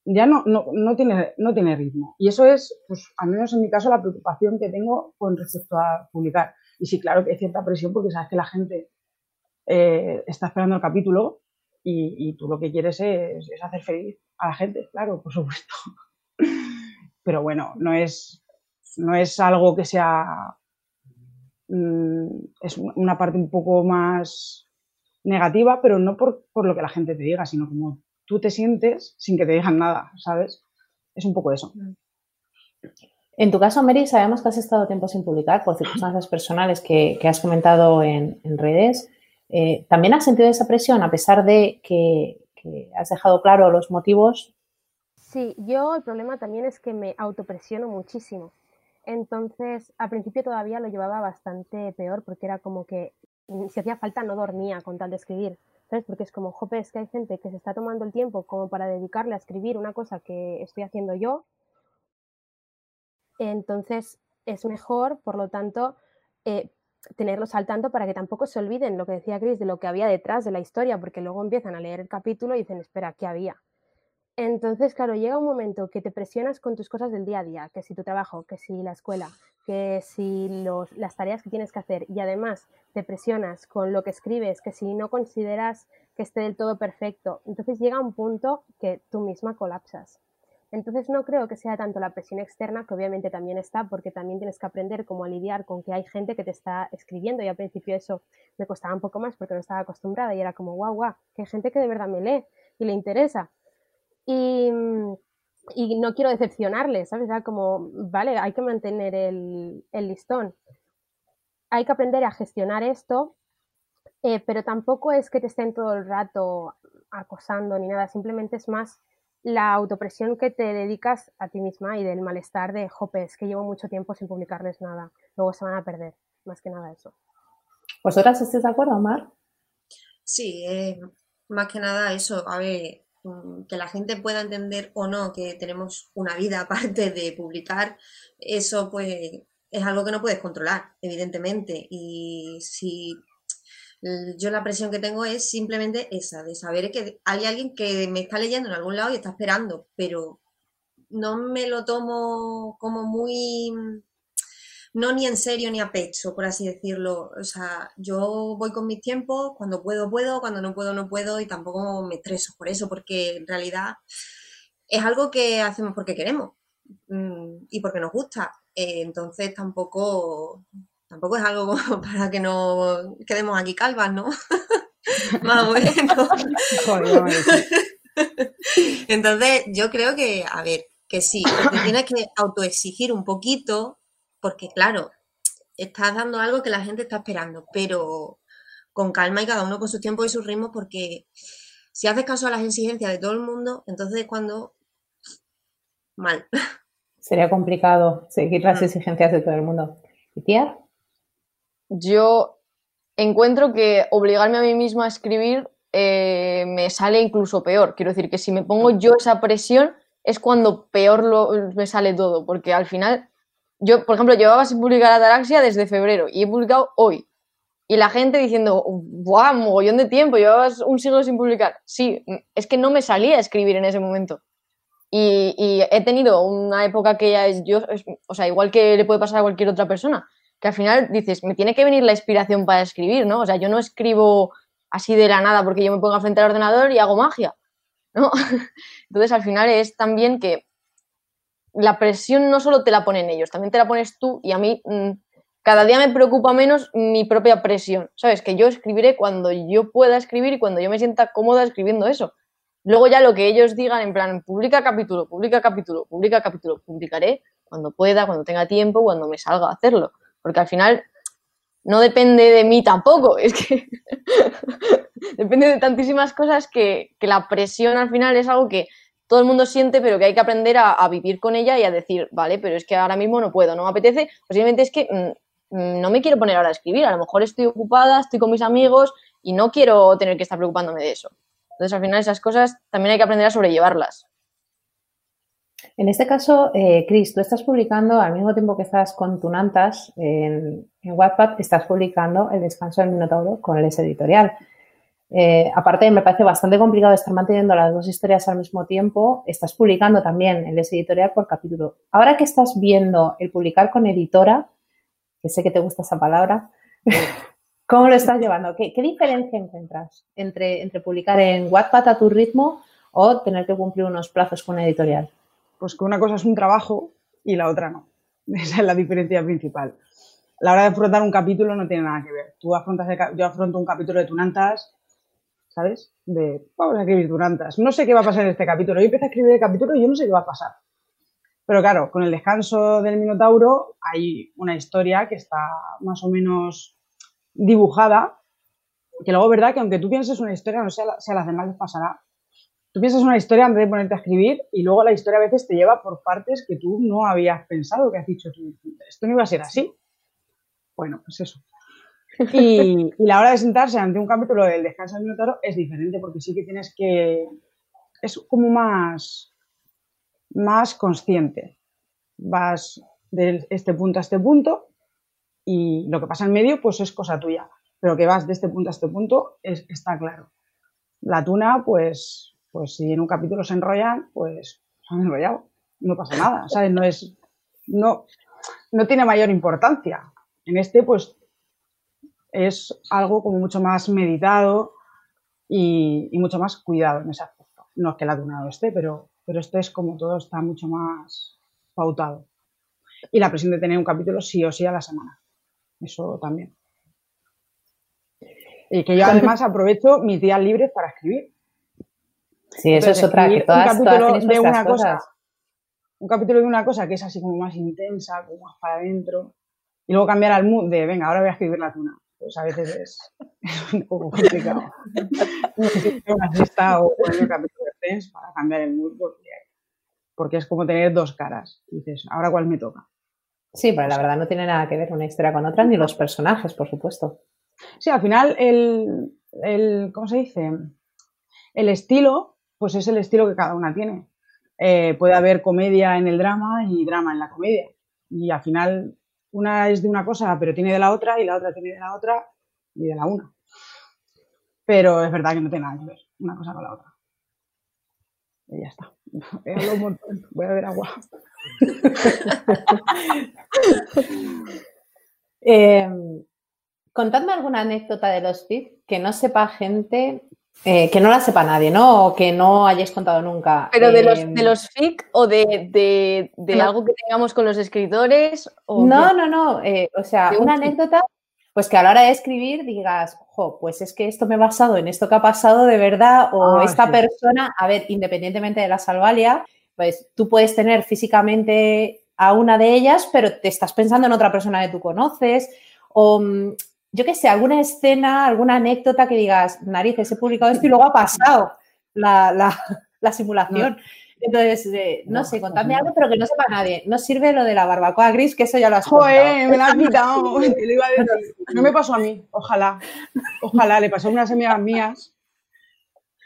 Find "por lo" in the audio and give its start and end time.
26.53-26.75, 65.25-65.49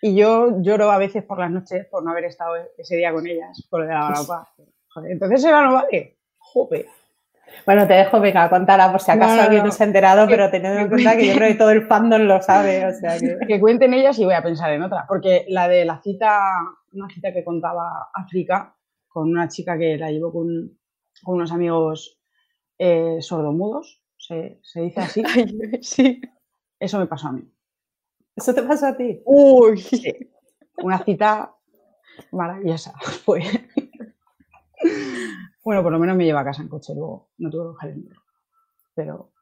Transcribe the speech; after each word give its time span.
Y 0.02 0.16
yo 0.16 0.60
lloro 0.60 0.90
a 0.90 0.98
veces 0.98 1.22
por 1.22 1.38
las 1.38 1.50
noches 1.50 1.86
por 1.86 2.04
no 2.04 2.10
haber 2.10 2.24
estado 2.24 2.56
ese 2.76 2.96
día 2.96 3.12
con 3.12 3.26
ellas, 3.26 3.62
por 3.70 3.80
lo 3.80 3.86
de 3.86 3.94
la 3.94 4.00
barbacoa. 4.00 4.48
Joder, 4.88 5.12
entonces 5.12 5.44
era 5.44 5.62
no 5.62 5.74
vale. 5.74 6.18
Joder. 6.38 6.86
Bueno, 7.66 7.86
te 7.86 7.94
dejo, 7.94 8.20
venga, 8.20 8.48
contarla 8.50 8.90
por 8.92 9.00
si 9.00 9.10
acaso 9.10 9.40
alguien 9.40 9.64
no 9.64 9.70
se 9.70 9.82
ha 9.82 9.86
enterado, 9.86 10.26
pero 10.28 10.50
teniendo 10.50 10.80
en 10.80 10.88
cuenta 10.88 11.16
que 11.16 11.28
yo 11.28 11.34
creo 11.34 11.48
que 11.48 11.54
todo 11.54 11.70
el 11.70 11.86
fandom 11.86 12.22
lo 12.22 12.42
sabe. 12.42 12.84
O 12.86 12.92
sea 12.92 13.16
que... 13.48 13.60
cuenten 13.60 13.94
ellas 13.94 14.18
y 14.18 14.24
voy 14.24 14.34
a 14.34 14.42
pensar 14.42 14.72
en 14.72 14.82
otra. 14.82 15.04
Porque 15.08 15.46
la 15.48 15.68
de 15.68 15.84
la 15.84 16.00
cita, 16.02 16.40
una 16.92 17.08
cita 17.08 17.32
que 17.32 17.44
contaba 17.44 18.10
África 18.12 18.76
con 19.08 19.30
una 19.30 19.48
chica 19.48 19.78
que 19.78 19.96
la 19.96 20.10
llevó 20.10 20.32
con, 20.32 20.78
unos 21.26 21.52
amigos 21.52 22.18
eh, 22.78 23.18
sordomudos, 23.20 24.02
¿se, 24.16 24.58
dice 24.74 25.00
así? 25.00 25.22
sí. 25.80 26.20
Eso 26.78 26.98
me 26.98 27.06
pasó 27.06 27.28
a 27.28 27.32
mí. 27.32 27.42
¿Eso 28.36 28.52
te 28.52 28.62
pasó 28.62 28.88
a 28.88 28.96
ti? 28.96 29.22
Uy, 29.24 29.78
sí. 29.78 30.12
Una 30.82 31.02
cita 31.04 31.54
maravillosa 32.32 32.92
fue. 33.24 33.42
Bueno, 35.64 35.82
por 35.82 35.92
lo 35.92 35.98
menos 35.98 36.16
me 36.16 36.24
lleva 36.24 36.40
a 36.40 36.44
casa 36.44 36.62
en 36.62 36.68
coche, 36.68 36.94
luego 36.94 37.30
no 37.38 37.50
tuve 37.50 37.62
que 37.62 37.68
coger 37.68 37.90
el 37.90 37.96
metro. 37.96 38.22
Pero 38.94 39.32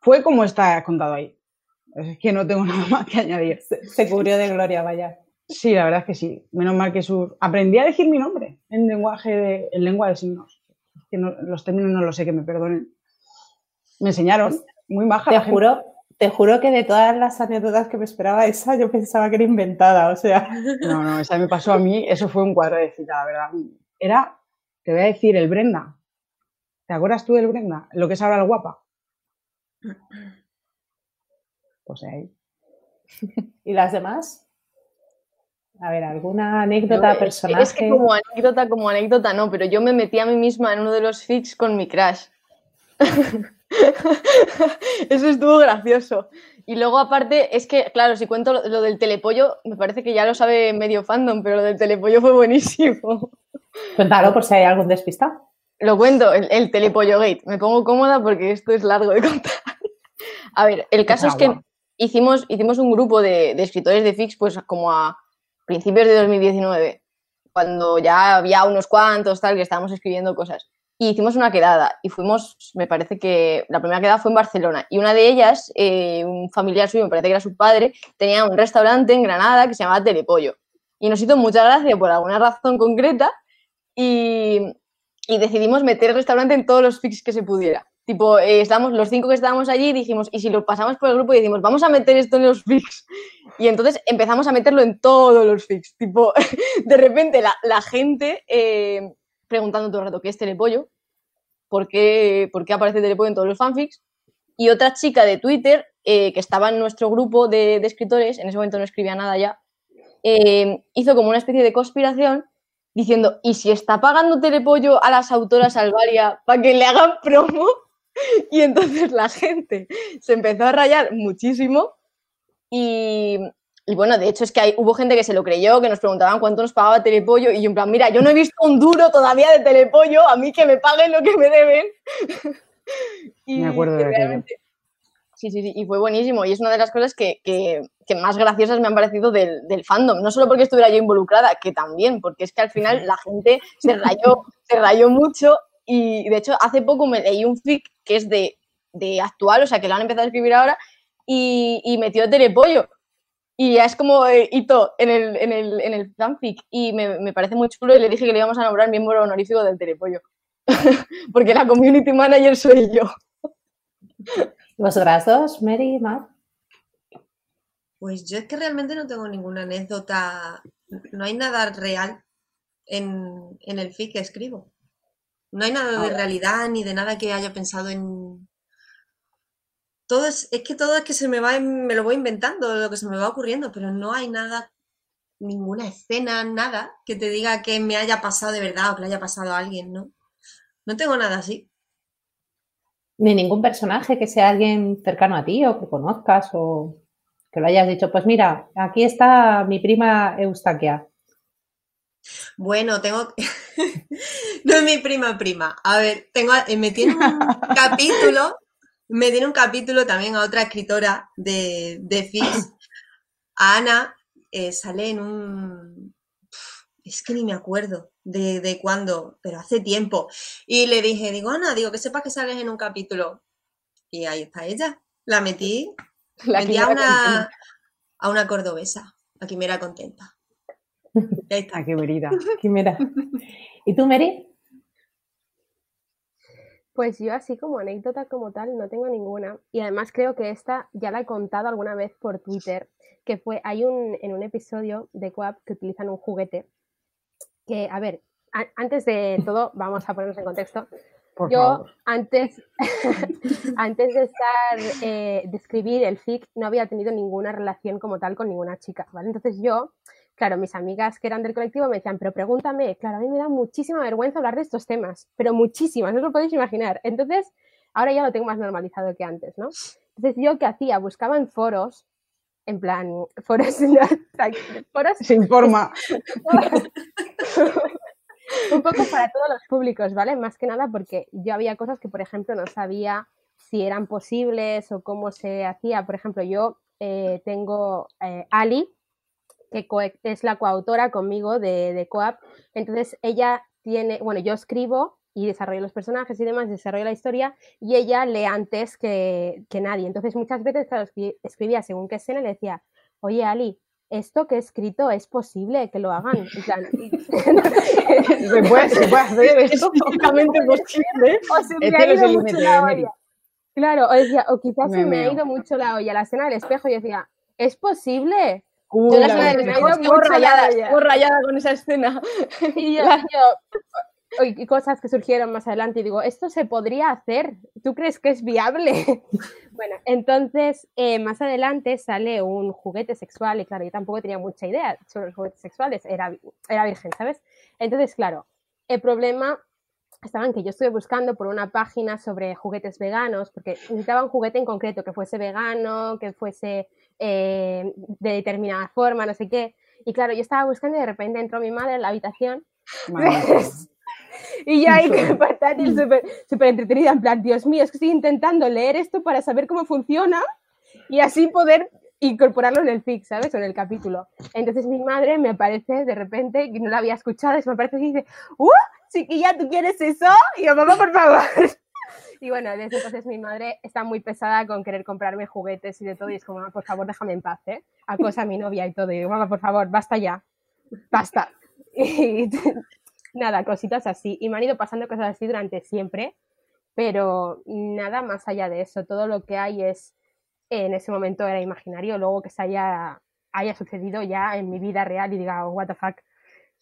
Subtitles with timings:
[0.00, 1.36] fue como está contado ahí.
[1.94, 3.60] Es que no tengo nada más que añadir.
[3.60, 5.18] Se, cubrió de gloria, vaya.
[5.48, 6.46] Sí, la verdad es que sí.
[6.52, 7.36] Menos mal que su...
[7.40, 10.62] Aprendí a decir mi nombre en lenguaje de, en lengua de signos.
[11.10, 12.94] que los términos no lo sé, que me perdonen.
[13.98, 14.60] Me enseñaron.
[14.88, 15.30] Muy maja.
[15.30, 15.82] Te juro,
[16.18, 19.44] te juro que de todas las anécdotas que me esperaba esa, yo pensaba que era
[19.44, 20.48] inventada, o sea.
[20.82, 23.50] No, no, esa me pasó a mí, eso fue un cuadro de cita, la verdad.
[23.98, 24.39] Era
[24.82, 25.96] te voy a decir el Brenda.
[26.86, 27.88] ¿Te acuerdas tú del Brenda?
[27.92, 28.82] Lo que es ahora el guapa.
[31.84, 32.34] Pues ahí.
[33.64, 34.46] ¿Y las demás?
[35.80, 37.62] A ver, ¿alguna anécdota personal?
[37.62, 40.80] Es que como anécdota, como anécdota no, pero yo me metí a mí misma en
[40.80, 42.26] uno de los fix con mi crash.
[45.08, 46.28] Eso estuvo gracioso.
[46.66, 50.26] Y luego, aparte, es que, claro, si cuento lo, del telepollo, me parece que ya
[50.26, 53.30] lo sabe medio fandom, pero lo del telepollo fue buenísimo.
[53.96, 55.48] Cuéntalo por si hay algún despistado.
[55.78, 57.42] Lo cuento, el, telepollo gate.
[57.46, 59.52] Me pongo cómoda porque esto es largo de contar.
[60.54, 61.58] A ver, el caso es que
[61.96, 65.16] hicimos, hicimos un grupo de, de escritores de Fix, pues como a
[65.64, 67.02] principios de 2019,
[67.52, 72.10] cuando ya había unos cuantos, tal, que estábamos escribiendo cosas y hicimos una quedada y
[72.10, 76.26] fuimos, me parece que la primera quedada fue en Barcelona y una de ellas, eh,
[76.26, 79.72] un familiar suyo, me parece que era su padre, tenía un restaurante en Granada que
[79.72, 80.56] se llamaba Telepollo
[80.98, 83.32] y nos hizo mucha gracia por alguna razón concreta
[84.00, 87.86] y, decidimos meter el restaurante en todos los fix que se pudiera.
[88.06, 91.16] Tipo, eh, estamos, los cinco que estábamos allí dijimos, y si lo pasamos por el
[91.16, 93.06] grupo y decimos, vamos a meter esto en los fix.
[93.58, 95.94] Y entonces empezamos a meterlo en todos los fix.
[95.96, 96.32] Tipo,
[96.84, 99.12] de repente la, gente eh,
[99.48, 100.88] preguntando todo el rato qué es Telepollo,
[101.68, 104.02] por qué, por aparece Telepollo en todos los fanfics.
[104.56, 108.56] Y otra chica de Twitter, eh, que estaba en nuestro grupo de, escritores, en ese
[108.56, 109.60] momento no escribía nada ya,
[110.22, 112.49] eh, hizo como una especie de conspiración
[112.94, 117.66] diciendo, ¿y si está pagando Telepollo a las autoras Alvaria para que le hagan promo?
[118.50, 119.86] Y entonces la gente
[120.20, 121.94] se empezó a rayar muchísimo
[122.68, 123.38] y,
[123.86, 126.00] y bueno, de hecho es que hay, hubo gente que se lo creyó, que nos
[126.00, 128.80] preguntaban cuánto nos pagaba Telepollo y yo en plan, mira, yo no he visto un
[128.80, 131.86] duro todavía de Telepollo, a mí que me paguen lo que me deben.
[133.46, 134.60] y me acuerdo de realmente,
[135.40, 136.44] Sí, sí, sí, y fue buenísimo.
[136.44, 137.40] Y es una de las cosas que,
[138.14, 140.20] que, más graciosas me han parecido del, del, fandom.
[140.22, 143.60] No solo porque estuviera yo involucrada, que también, porque es que al final la gente
[143.78, 145.56] se rayó, se rayó mucho.
[145.86, 148.58] Y de hecho, hace poco me leí un fic que es de,
[148.92, 150.78] de actual, o sea, que lo han empezado a escribir ahora,
[151.26, 152.88] y, y metió Telepollo
[153.62, 157.18] y ya es como eh, hito en el, en, el, en el fanfic y me,
[157.20, 159.76] me, parece muy chulo y le dije que le íbamos a nombrar miembro honorífico del
[159.76, 160.22] Telepollo.
[161.30, 163.02] Porque la community manager soy yo.
[164.78, 166.30] ¿Vosotras dos, Mary y Matt?
[168.00, 170.60] Pues yo es que realmente no tengo ninguna anécdota
[171.12, 172.22] no hay nada real
[172.86, 174.72] en, el fic que escribo.
[175.52, 178.48] No hay nada de realidad ni de nada que haya pensado en.
[180.06, 182.90] Todo es, es que todo es que se me va, me lo voy inventando, lo
[182.90, 184.72] que se me va ocurriendo, pero no hay nada,
[185.38, 189.08] ninguna escena, nada que te diga que me haya pasado de verdad o que le
[189.08, 190.10] haya pasado a alguien, ¿no?
[190.84, 191.70] No tengo nada así.
[193.18, 196.96] Ni ningún personaje que sea alguien cercano a ti o que conozcas o
[197.52, 201.06] que lo hayas dicho, pues mira, aquí está mi prima Eustaquia.
[202.56, 203.34] Bueno, tengo.
[204.64, 205.76] no es mi prima prima.
[205.82, 207.20] A ver, tengo, eh, me tiene un
[207.74, 208.56] capítulo,
[209.08, 212.72] me tiene un capítulo también a otra escritora de, de FIS,
[213.56, 214.16] a Ana,
[214.50, 216.14] eh, sale en un.
[217.02, 220.28] Es que ni me acuerdo de, de cuándo, pero hace tiempo.
[220.66, 223.42] Y le dije, digo, Ana, digo, que sepas que sales en un capítulo.
[224.10, 225.02] Y ahí está ella.
[225.24, 225.94] La metí,
[226.44, 227.50] la metí a una,
[228.18, 230.36] a una cordobesa, a Quimera Contenta.
[231.14, 231.84] Ahí está.
[231.86, 232.30] qué verida.
[232.60, 232.98] Quimera.
[233.84, 234.46] ¿Y tú, Mary?
[236.92, 239.58] Pues yo así como anécdota como tal no tengo ninguna.
[239.72, 242.88] Y además creo que esta ya la he contado alguna vez por Twitter,
[243.24, 246.68] que fue, hay un, en un episodio de Coap que utilizan un juguete
[247.66, 248.22] que, a ver,
[248.74, 250.88] antes de todo, vamos a ponernos en contexto.
[251.50, 252.62] Yo antes,
[253.76, 258.34] antes de estar, eh, de escribir el FIC, no había tenido ninguna relación como tal
[258.34, 259.28] con ninguna chica, ¿vale?
[259.28, 259.92] Entonces yo,
[260.34, 263.38] claro, mis amigas que eran del colectivo me decían, pero pregúntame, claro, a mí me
[263.38, 267.00] da muchísima vergüenza hablar de estos temas, pero muchísimas, no os lo podéis imaginar.
[267.04, 267.50] Entonces,
[267.94, 269.68] ahora ya lo tengo más normalizado que antes, ¿no?
[270.16, 270.98] Entonces yo, ¿qué hacía?
[270.98, 272.06] Buscaba en foros,
[272.66, 273.76] en plan, foros,
[274.92, 275.92] foros se informa.
[278.72, 280.36] Un poco para todos los públicos, ¿vale?
[280.36, 284.90] Más que nada porque yo había cosas que, por ejemplo, no sabía si eran posibles
[284.92, 286.06] o cómo se hacía.
[286.06, 288.88] Por ejemplo, yo eh, tengo eh, Ali,
[289.70, 289.86] que
[290.22, 292.40] es la coautora conmigo de, de Coap.
[292.74, 297.56] Entonces, ella tiene, bueno, yo escribo y desarrollo los personajes y demás, desarrollo la historia
[297.78, 300.06] y ella lee antes que, que nadie.
[300.06, 300.88] Entonces, muchas veces,
[301.42, 302.82] escribía según qué escena le decía,
[303.20, 303.78] oye, Ali,
[304.10, 306.46] esto que he escrito es posible que lo hagan.
[306.48, 306.62] se,
[308.68, 311.40] puede, hacer, es físicamente posible.
[311.50, 313.12] O se me ha ido mucho la olla.
[313.74, 316.12] Claro, o, decía, o quizás se me ha ido mucho la olla.
[316.12, 318.64] La escena del espejo y decía, ¿es posible?
[318.90, 322.20] Uh, yo la escena del espejo estuvo rayada, rayada con esa escena.
[322.74, 323.04] Y yo,
[324.42, 328.30] y cosas que surgieron más adelante y digo, esto se podría hacer, ¿tú crees que
[328.30, 329.24] es viable?
[329.72, 334.66] bueno, entonces eh, más adelante sale un juguete sexual y claro, yo tampoco tenía mucha
[334.66, 336.36] idea sobre los juguetes sexuales, era,
[336.68, 337.42] era virgen, ¿sabes?
[337.78, 338.46] Entonces, claro,
[338.88, 339.58] el problema
[340.22, 344.28] estaba en que yo estuve buscando por una página sobre juguetes veganos, porque necesitaba un
[344.28, 349.74] juguete en concreto que fuese vegano, que fuese eh, de determinada forma, no sé qué.
[350.04, 352.64] Y claro, yo estaba buscando y de repente entró mi madre en la habitación.
[354.66, 358.10] Y ya hay que portátil súper super entretenida, en plan, Dios mío, es que estoy
[358.10, 360.40] intentando leer esto para saber cómo funciona
[361.08, 363.54] y así poder incorporarlo en el fic, ¿sabes?
[363.54, 364.28] O en el capítulo.
[364.52, 367.98] Entonces mi madre me aparece de repente, que no la había escuchado, y me aparece
[367.98, 368.26] y dice,
[368.58, 368.68] ¡Uh!
[369.12, 370.26] Chiquilla, ¿tú quieres eso?
[370.56, 371.42] Y yo, mamá, por favor.
[372.42, 376.16] Y bueno, desde entonces mi madre está muy pesada con querer comprarme juguetes y de
[376.16, 377.84] todo, y es como, por favor, déjame en paz, ¿eh?
[378.06, 379.12] Acosa a mi novia y todo.
[379.12, 380.42] Y digo, mamá, por favor, basta ya.
[381.10, 381.50] Basta.
[381.92, 382.48] Y
[383.34, 384.38] nada, cositas así.
[384.40, 386.36] Y me han ido pasando cosas así durante siempre,
[386.94, 389.04] pero nada más allá de eso.
[389.04, 390.14] Todo lo que hay es,
[390.70, 393.20] en ese momento era imaginario, luego que se haya,
[393.52, 396.16] haya sucedido ya en mi vida real y diga, oh, what the fuck.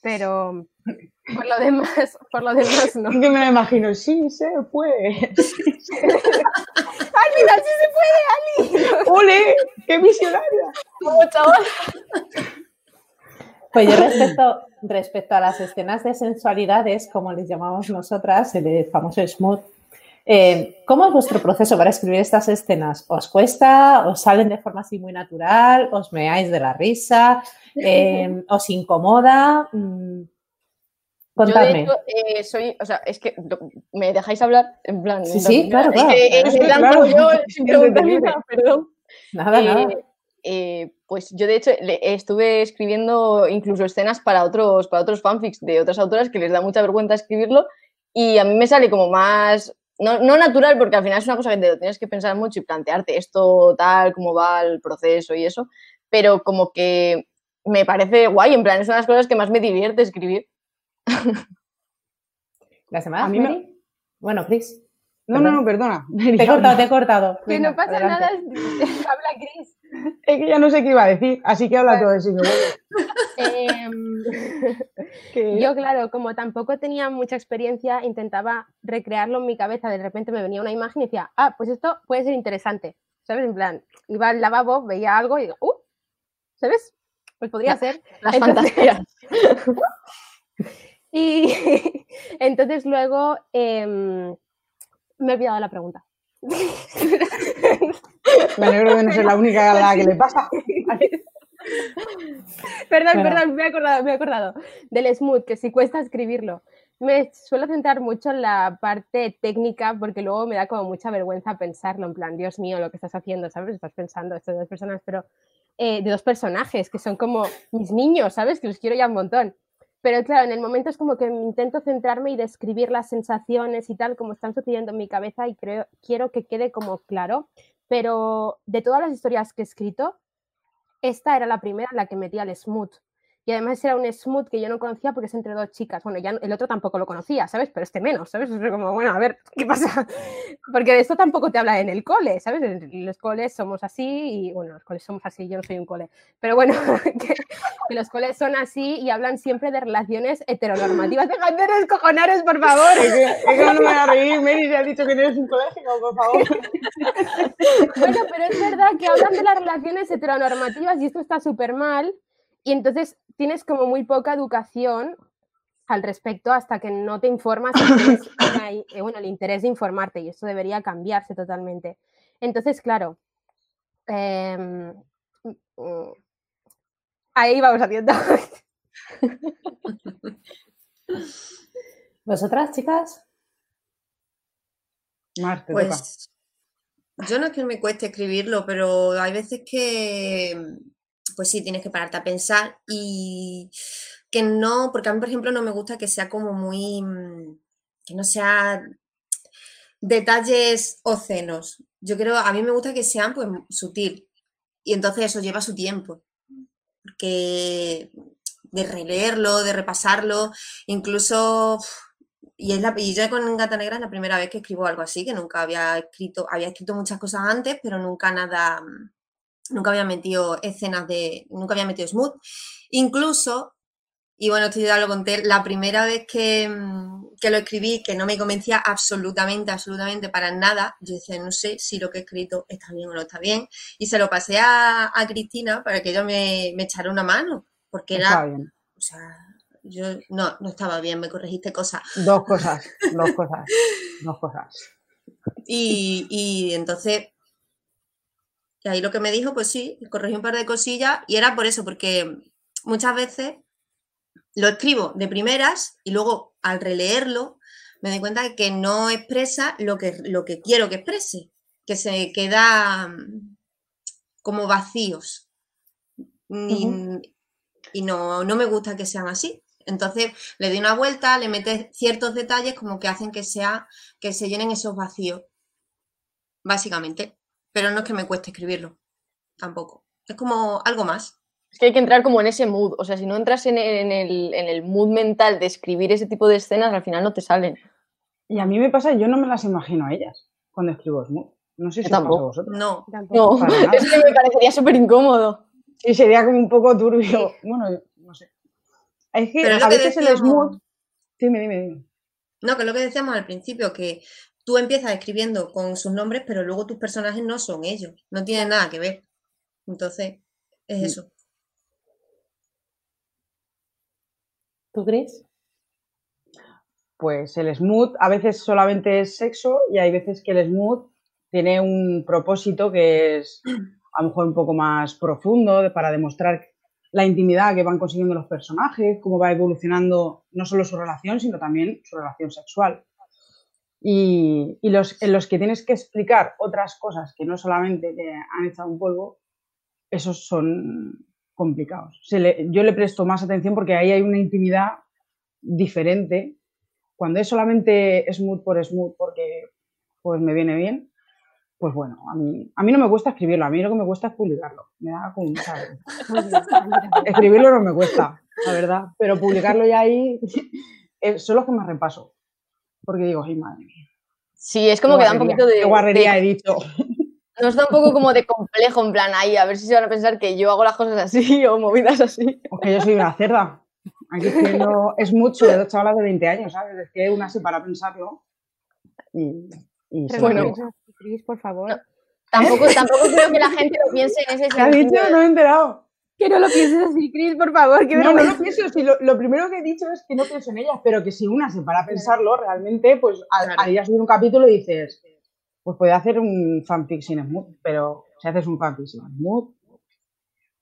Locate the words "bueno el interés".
169.01-169.63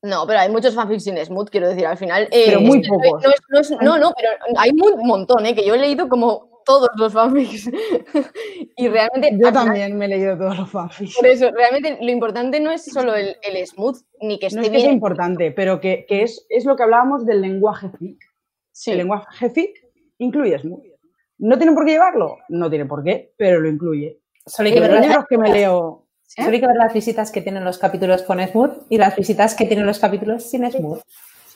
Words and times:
No, 0.02 0.26
pero 0.26 0.38
hay 0.40 0.50
muchos 0.50 0.74
fanfics 0.74 1.04
sin 1.04 1.16
smooth, 1.24 1.48
quiero 1.48 1.68
decir, 1.68 1.86
al 1.86 1.96
final. 1.96 2.24
eh, 2.30 2.44
Pero 2.46 2.60
muy 2.60 2.78
es 2.80 2.86
que 2.86 2.92
no- 2.92 2.98
pocos. 3.02 3.22
No, 3.24 3.30
es- 3.30 3.42
no 3.48 3.58
es- 3.60 3.82
no, 3.82 3.98
no, 3.98 4.12
pero 4.14 4.28
hay 4.58 4.70
un 4.70 5.06
montón, 5.06 5.46
¿eh? 5.46 5.54
Que 5.54 5.66
yo 5.66 5.74
he 5.74 5.78
leído 5.78 6.08
como 6.08 6.55
todos 6.66 6.90
los 6.96 7.12
fanfics. 7.12 7.70
y 8.76 8.88
realmente. 8.88 9.30
yo 9.38 9.52
también 9.52 9.96
me 9.96 10.04
he 10.04 10.08
leído 10.08 10.36
todos 10.36 10.58
los 10.58 10.70
fanfics. 10.70 11.16
Por 11.16 11.26
eso, 11.26 11.50
realmente 11.52 11.96
lo 12.02 12.10
importante 12.10 12.60
no 12.60 12.70
es 12.70 12.84
solo 12.84 13.14
el, 13.14 13.36
el 13.42 13.66
smooth, 13.66 13.96
ni 14.20 14.38
que 14.38 14.46
esté 14.48 14.58
No 14.58 14.62
es 14.64 14.70
que 14.70 14.76
bien. 14.76 14.92
importante, 14.92 15.52
pero 15.52 15.80
que, 15.80 16.04
que 16.06 16.22
es, 16.22 16.44
es 16.50 16.66
lo 16.66 16.76
que 16.76 16.82
hablábamos 16.82 17.24
del 17.24 17.40
lenguaje 17.40 17.88
fic. 17.98 18.18
Sí, 18.72 18.90
El 18.90 18.98
lenguaje 18.98 19.48
fic 19.48 19.70
incluye 20.18 20.58
smooth. 20.58 20.82
¿No 21.38 21.56
tiene 21.56 21.72
por 21.72 21.84
qué 21.84 21.92
llevarlo? 21.92 22.38
No 22.48 22.68
tiene 22.68 22.86
por 22.86 23.04
qué, 23.04 23.32
pero 23.36 23.60
lo 23.60 23.68
incluye. 23.68 24.20
Solo 24.44 24.68
hay 24.68 24.74
que 24.74 24.80
ver 24.80 24.90
los 24.90 25.00
las, 25.00 25.08
libros 25.08 25.26
que 25.28 25.38
me 25.38 25.52
leo... 25.52 26.06
¿eh? 26.36 26.42
solo 26.42 26.50
hay 26.54 26.60
que 26.60 26.66
ver 26.66 26.76
las 26.76 26.92
visitas 26.92 27.30
que 27.30 27.40
tienen 27.40 27.64
los 27.64 27.78
capítulos 27.78 28.22
con 28.22 28.40
Smooth 28.40 28.86
y 28.88 28.98
las 28.98 29.14
visitas 29.16 29.54
que 29.54 29.66
tienen 29.66 29.86
los 29.86 29.98
capítulos 29.98 30.42
sin 30.44 30.70
Smooth. 30.70 31.00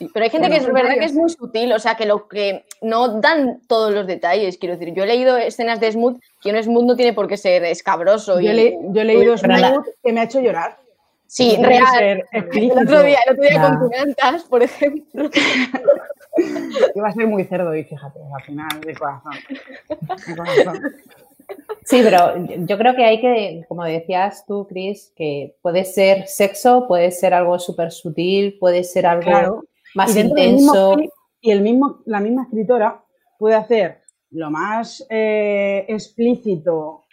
Sí, 0.05 0.09
Pero 0.13 0.23
hay 0.23 0.29
gente 0.29 0.47
Bueno, 0.47 0.61
que 0.63 0.67
es 0.67 0.73
verdad 0.73 0.99
que 0.99 1.05
es 1.05 1.13
muy 1.13 1.29
sutil, 1.29 1.71
o 1.73 1.79
sea, 1.79 1.95
que 1.95 2.05
lo 2.05 2.27
que 2.27 2.65
no 2.81 3.19
dan 3.21 3.61
todos 3.67 3.93
los 3.93 4.07
detalles. 4.07 4.57
Quiero 4.57 4.75
decir, 4.77 4.93
yo 4.93 5.03
he 5.03 5.07
leído 5.07 5.37
escenas 5.37 5.79
de 5.79 5.91
smooth 5.91 6.19
que 6.41 6.49
un 6.51 6.63
smooth 6.63 6.85
no 6.85 6.95
tiene 6.95 7.13
por 7.13 7.27
qué 7.27 7.37
ser 7.37 7.63
escabroso. 7.65 8.35
Yo, 8.39 8.41
y- 8.41 8.47
he 8.49 8.53
le- 8.53 8.77
yo 8.91 9.01
he 9.01 9.05
leído 9.05 9.35
la- 9.43 9.69
Smooth 9.69 9.85
que 10.03 10.11
me 10.13 10.21
ha 10.21 10.23
hecho 10.23 10.39
llorar. 10.41 10.77
Sí, 11.27 11.57
real. 11.61 11.85
ser 11.97 12.25
El 12.31 12.71
otro 12.71 13.03
día, 13.03 13.19
el 13.25 13.33
otro 13.33 13.43
día 13.49 13.61
con 13.61 13.79
Tunantas, 13.79 14.43
por 14.43 14.63
ejemplo. 14.63 15.29
Iba 16.95 17.07
a 17.07 17.13
ser 17.13 17.27
muy 17.27 17.43
cerdo 17.45 17.75
y 17.75 17.83
fíjate, 17.83 18.19
al 18.35 18.43
final, 18.43 18.67
de 18.85 18.93
corazón. 18.95 19.33
De 20.27 20.35
corazón. 20.35 20.81
Sí, 21.83 22.01
pero 22.03 22.33
yo 22.65 22.77
creo 22.77 22.95
que 22.95 23.03
hay 23.03 23.19
que, 23.19 23.65
como 23.67 23.83
decías 23.83 24.45
tú, 24.45 24.65
Chris, 24.67 25.11
que 25.15 25.55
puede 25.61 25.83
ser 25.83 26.27
sexo, 26.27 26.87
puede 26.87 27.11
ser 27.11 27.33
algo 27.33 27.59
súper 27.59 27.91
sutil, 27.91 28.57
puede 28.59 28.83
ser 28.85 29.05
algo 29.05 29.23
Claro. 29.23 29.63
Más 29.95 30.15
y 30.15 30.23
mismo 30.23 30.37
intenso. 30.37 30.95
y 31.41 31.51
el 31.51 31.61
mismo, 31.61 32.01
la 32.05 32.19
misma 32.19 32.43
escritora 32.43 33.03
puede 33.39 33.55
hacer 33.55 34.03
lo 34.31 34.49
más 34.49 35.05
eh, 35.09 35.85
explícito, 35.89 37.05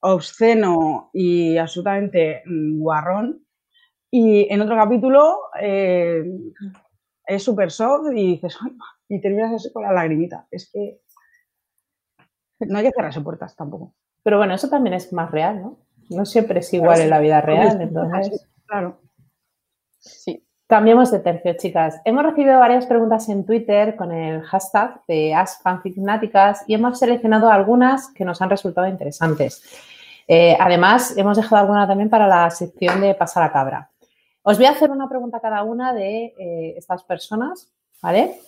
obsceno 0.00 1.10
y 1.12 1.56
absolutamente 1.56 2.42
mm, 2.46 2.80
guarrón. 2.80 3.44
Y 4.10 4.52
en 4.52 4.60
otro 4.60 4.76
capítulo 4.76 5.38
eh, 5.60 6.24
es 7.26 7.42
súper 7.42 7.70
soft 7.70 8.08
y 8.12 8.32
dices, 8.34 8.56
y 9.08 9.20
terminas 9.20 9.52
así 9.54 9.72
con 9.72 9.82
la 9.84 9.92
lagrimita. 9.92 10.46
Es 10.50 10.70
que 10.72 11.00
no 12.60 12.78
hay 12.78 12.84
que 12.84 12.92
cerrarse 12.94 13.20
puertas 13.20 13.56
tampoco. 13.56 13.94
Pero 14.22 14.36
bueno, 14.38 14.54
eso 14.54 14.68
también 14.68 14.94
es 14.94 15.12
más 15.12 15.30
real, 15.30 15.62
¿no? 15.62 15.78
No 16.10 16.24
siempre 16.26 16.60
es 16.60 16.72
igual 16.74 16.90
Claro, 16.96 17.02
en 17.04 17.10
la 17.10 17.20
vida 17.20 17.40
real, 17.40 17.68
es- 17.80 17.88
entonces. 17.88 18.48
Claro. 18.66 19.00
Sí. 19.98 20.44
Cambiemos 20.70 21.10
de 21.10 21.18
tercio, 21.18 21.54
chicas. 21.54 22.00
Hemos 22.04 22.22
recibido 22.22 22.56
varias 22.60 22.86
preguntas 22.86 23.28
en 23.28 23.44
Twitter 23.44 23.96
con 23.96 24.12
el 24.12 24.40
hashtag 24.42 25.04
de 25.08 25.34
AskFanficnáticas 25.34 26.62
y 26.68 26.74
hemos 26.74 26.96
seleccionado 26.96 27.50
algunas 27.50 28.06
que 28.12 28.24
nos 28.24 28.40
han 28.40 28.50
resultado 28.50 28.86
interesantes. 28.86 29.64
Eh, 30.28 30.56
además, 30.60 31.16
hemos 31.16 31.36
dejado 31.36 31.56
alguna 31.56 31.88
también 31.88 32.08
para 32.08 32.28
la 32.28 32.48
sección 32.50 33.00
de 33.00 33.16
Pasa 33.16 33.40
la 33.40 33.50
Cabra. 33.50 33.90
Os 34.42 34.58
voy 34.58 34.66
a 34.66 34.70
hacer 34.70 34.92
una 34.92 35.08
pregunta 35.08 35.38
a 35.38 35.40
cada 35.40 35.64
una 35.64 35.92
de 35.92 36.34
eh, 36.38 36.74
estas 36.76 37.02
personas, 37.02 37.68
¿vale? 38.00 38.38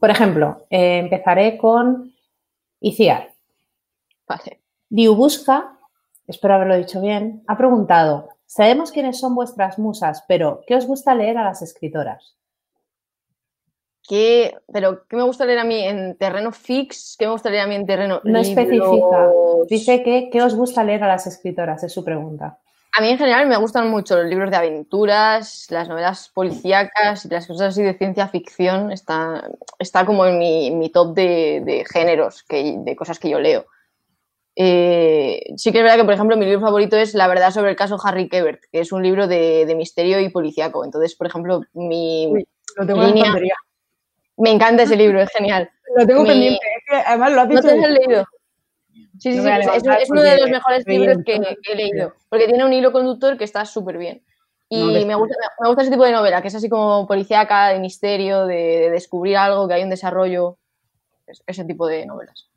Por 0.00 0.10
ejemplo, 0.10 0.62
eh, 0.70 0.98
empezaré 0.98 1.56
con 1.56 2.12
Iciar. 2.80 3.28
Vale. 4.26 4.58
Diubusca, 4.88 5.78
espero 6.26 6.54
haberlo 6.54 6.76
dicho 6.76 7.00
bien, 7.00 7.44
ha 7.46 7.56
preguntado, 7.56 8.30
sabemos 8.52 8.92
quiénes 8.92 9.18
son 9.18 9.34
vuestras 9.34 9.78
musas, 9.78 10.24
pero 10.28 10.60
¿qué 10.66 10.76
os 10.76 10.86
gusta 10.86 11.14
leer 11.14 11.38
a 11.38 11.44
las 11.44 11.62
escritoras? 11.62 12.36
¿Qué, 14.06 14.54
pero, 14.70 15.06
¿qué 15.08 15.16
me 15.16 15.22
gusta 15.22 15.46
leer 15.46 15.60
a 15.60 15.64
mí 15.64 15.80
en 15.82 16.18
terreno 16.18 16.52
fix? 16.52 17.16
¿Qué 17.18 17.24
me 17.24 17.32
gusta 17.32 17.48
leer 17.48 17.62
a 17.62 17.66
mí 17.66 17.76
en 17.76 17.86
terreno 17.86 18.20
No 18.24 18.40
especifica. 18.40 18.92
libros? 18.92 19.68
Dice 19.68 20.02
que 20.02 20.28
¿qué 20.30 20.42
os 20.42 20.54
gusta 20.54 20.84
leer 20.84 21.02
a 21.02 21.08
las 21.08 21.26
escritoras? 21.26 21.82
Es 21.82 21.92
su 21.94 22.04
pregunta. 22.04 22.58
A 22.94 23.00
mí 23.00 23.08
en 23.08 23.16
general 23.16 23.46
me 23.46 23.56
gustan 23.56 23.88
mucho 23.88 24.16
los 24.16 24.26
libros 24.26 24.50
de 24.50 24.56
aventuras, 24.58 25.68
las 25.70 25.88
novelas 25.88 26.28
policíacas 26.34 27.24
y 27.24 27.28
las 27.28 27.46
cosas 27.46 27.68
así 27.68 27.82
de 27.82 27.94
ciencia 27.96 28.28
ficción. 28.28 28.92
Está, 28.92 29.48
está 29.78 30.04
como 30.04 30.26
en 30.26 30.38
mi, 30.38 30.66
en 30.66 30.78
mi 30.78 30.90
top 30.90 31.14
de, 31.14 31.62
de 31.64 31.86
géneros, 31.90 32.42
que, 32.42 32.74
de 32.76 32.96
cosas 32.96 33.18
que 33.18 33.30
yo 33.30 33.40
leo. 33.40 33.64
Eh, 34.54 35.54
sí 35.56 35.72
que 35.72 35.78
es 35.78 35.84
verdad 35.84 35.96
que, 35.96 36.04
por 36.04 36.14
ejemplo, 36.14 36.36
mi 36.36 36.44
libro 36.44 36.60
favorito 36.60 36.96
es 36.96 37.14
La 37.14 37.26
verdad 37.26 37.50
sobre 37.50 37.70
el 37.70 37.76
caso 37.76 37.96
Harry 38.04 38.28
Quebert, 38.28 38.60
que 38.70 38.80
es 38.80 38.92
un 38.92 39.02
libro 39.02 39.26
de, 39.26 39.64
de 39.66 39.74
misterio 39.74 40.20
y 40.20 40.28
policíaco. 40.28 40.84
Entonces, 40.84 41.14
por 41.16 41.26
ejemplo, 41.26 41.62
mi, 41.72 42.26
Uy, 42.30 42.46
Lo 42.76 42.86
tengo 42.86 43.02
en 43.02 43.14
Línea. 43.14 43.32
me 44.36 44.50
encanta 44.50 44.82
ese 44.82 44.96
libro, 44.96 45.20
es 45.22 45.30
genial. 45.30 45.70
Lo 45.96 46.06
tengo 46.06 46.22
Mi- 46.22 46.28
pendiente. 46.28 46.66
Es 46.78 46.84
que 46.88 46.96
además 47.06 47.32
lo 47.32 47.40
has 47.40 47.48
¿No 47.48 47.54
dicho. 47.56 47.68
te 47.68 47.76
lo 47.76 47.82
has 47.82 47.90
leído? 47.90 48.24
Sí, 49.18 49.32
sí, 49.32 49.36
No 49.38 49.42
sí, 49.44 49.48
es, 49.48 49.58
es- 49.58 49.66
levantar 49.66 50.02
es 50.02 50.10
uno 50.10 50.22
de 50.22 50.40
los 50.40 50.50
mejores 50.50 50.86
libros 50.86 51.16
que, 51.24 51.40
he 51.70 51.74
leído, 51.74 52.14
porque 52.28 52.46
tiene 52.46 52.64
un 52.64 52.72
hilo 52.72 52.92
conductor 52.92 53.38
que 53.38 53.44
está 53.44 53.64
súper 53.64 53.96
bien. 53.98 54.22
Y 54.68 54.78
No, 54.80 55.06
me, 55.06 55.14
gusta, 55.14 55.34
me 55.60 55.68
gusta 55.68 55.82
ese 55.82 55.90
tipo 55.90 56.04
de 56.04 56.12
novela, 56.12 56.40
que 56.42 56.48
es 56.48 56.54
así 56.54 56.68
como 56.68 57.06
policíaca, 57.06 57.68
de 57.68 57.78
misterio, 57.78 58.46
de, 58.46 58.54
de 58.54 58.90
descubrir 58.90 59.36
algo, 59.36 59.68
que 59.68 59.74
hay 59.74 59.82
un 59.82 59.90
desarrollo, 59.90 60.56
es- 61.26 61.42
ese 61.46 61.64
tipo 61.64 61.86
de 61.86 62.04
novelas. 62.06 62.48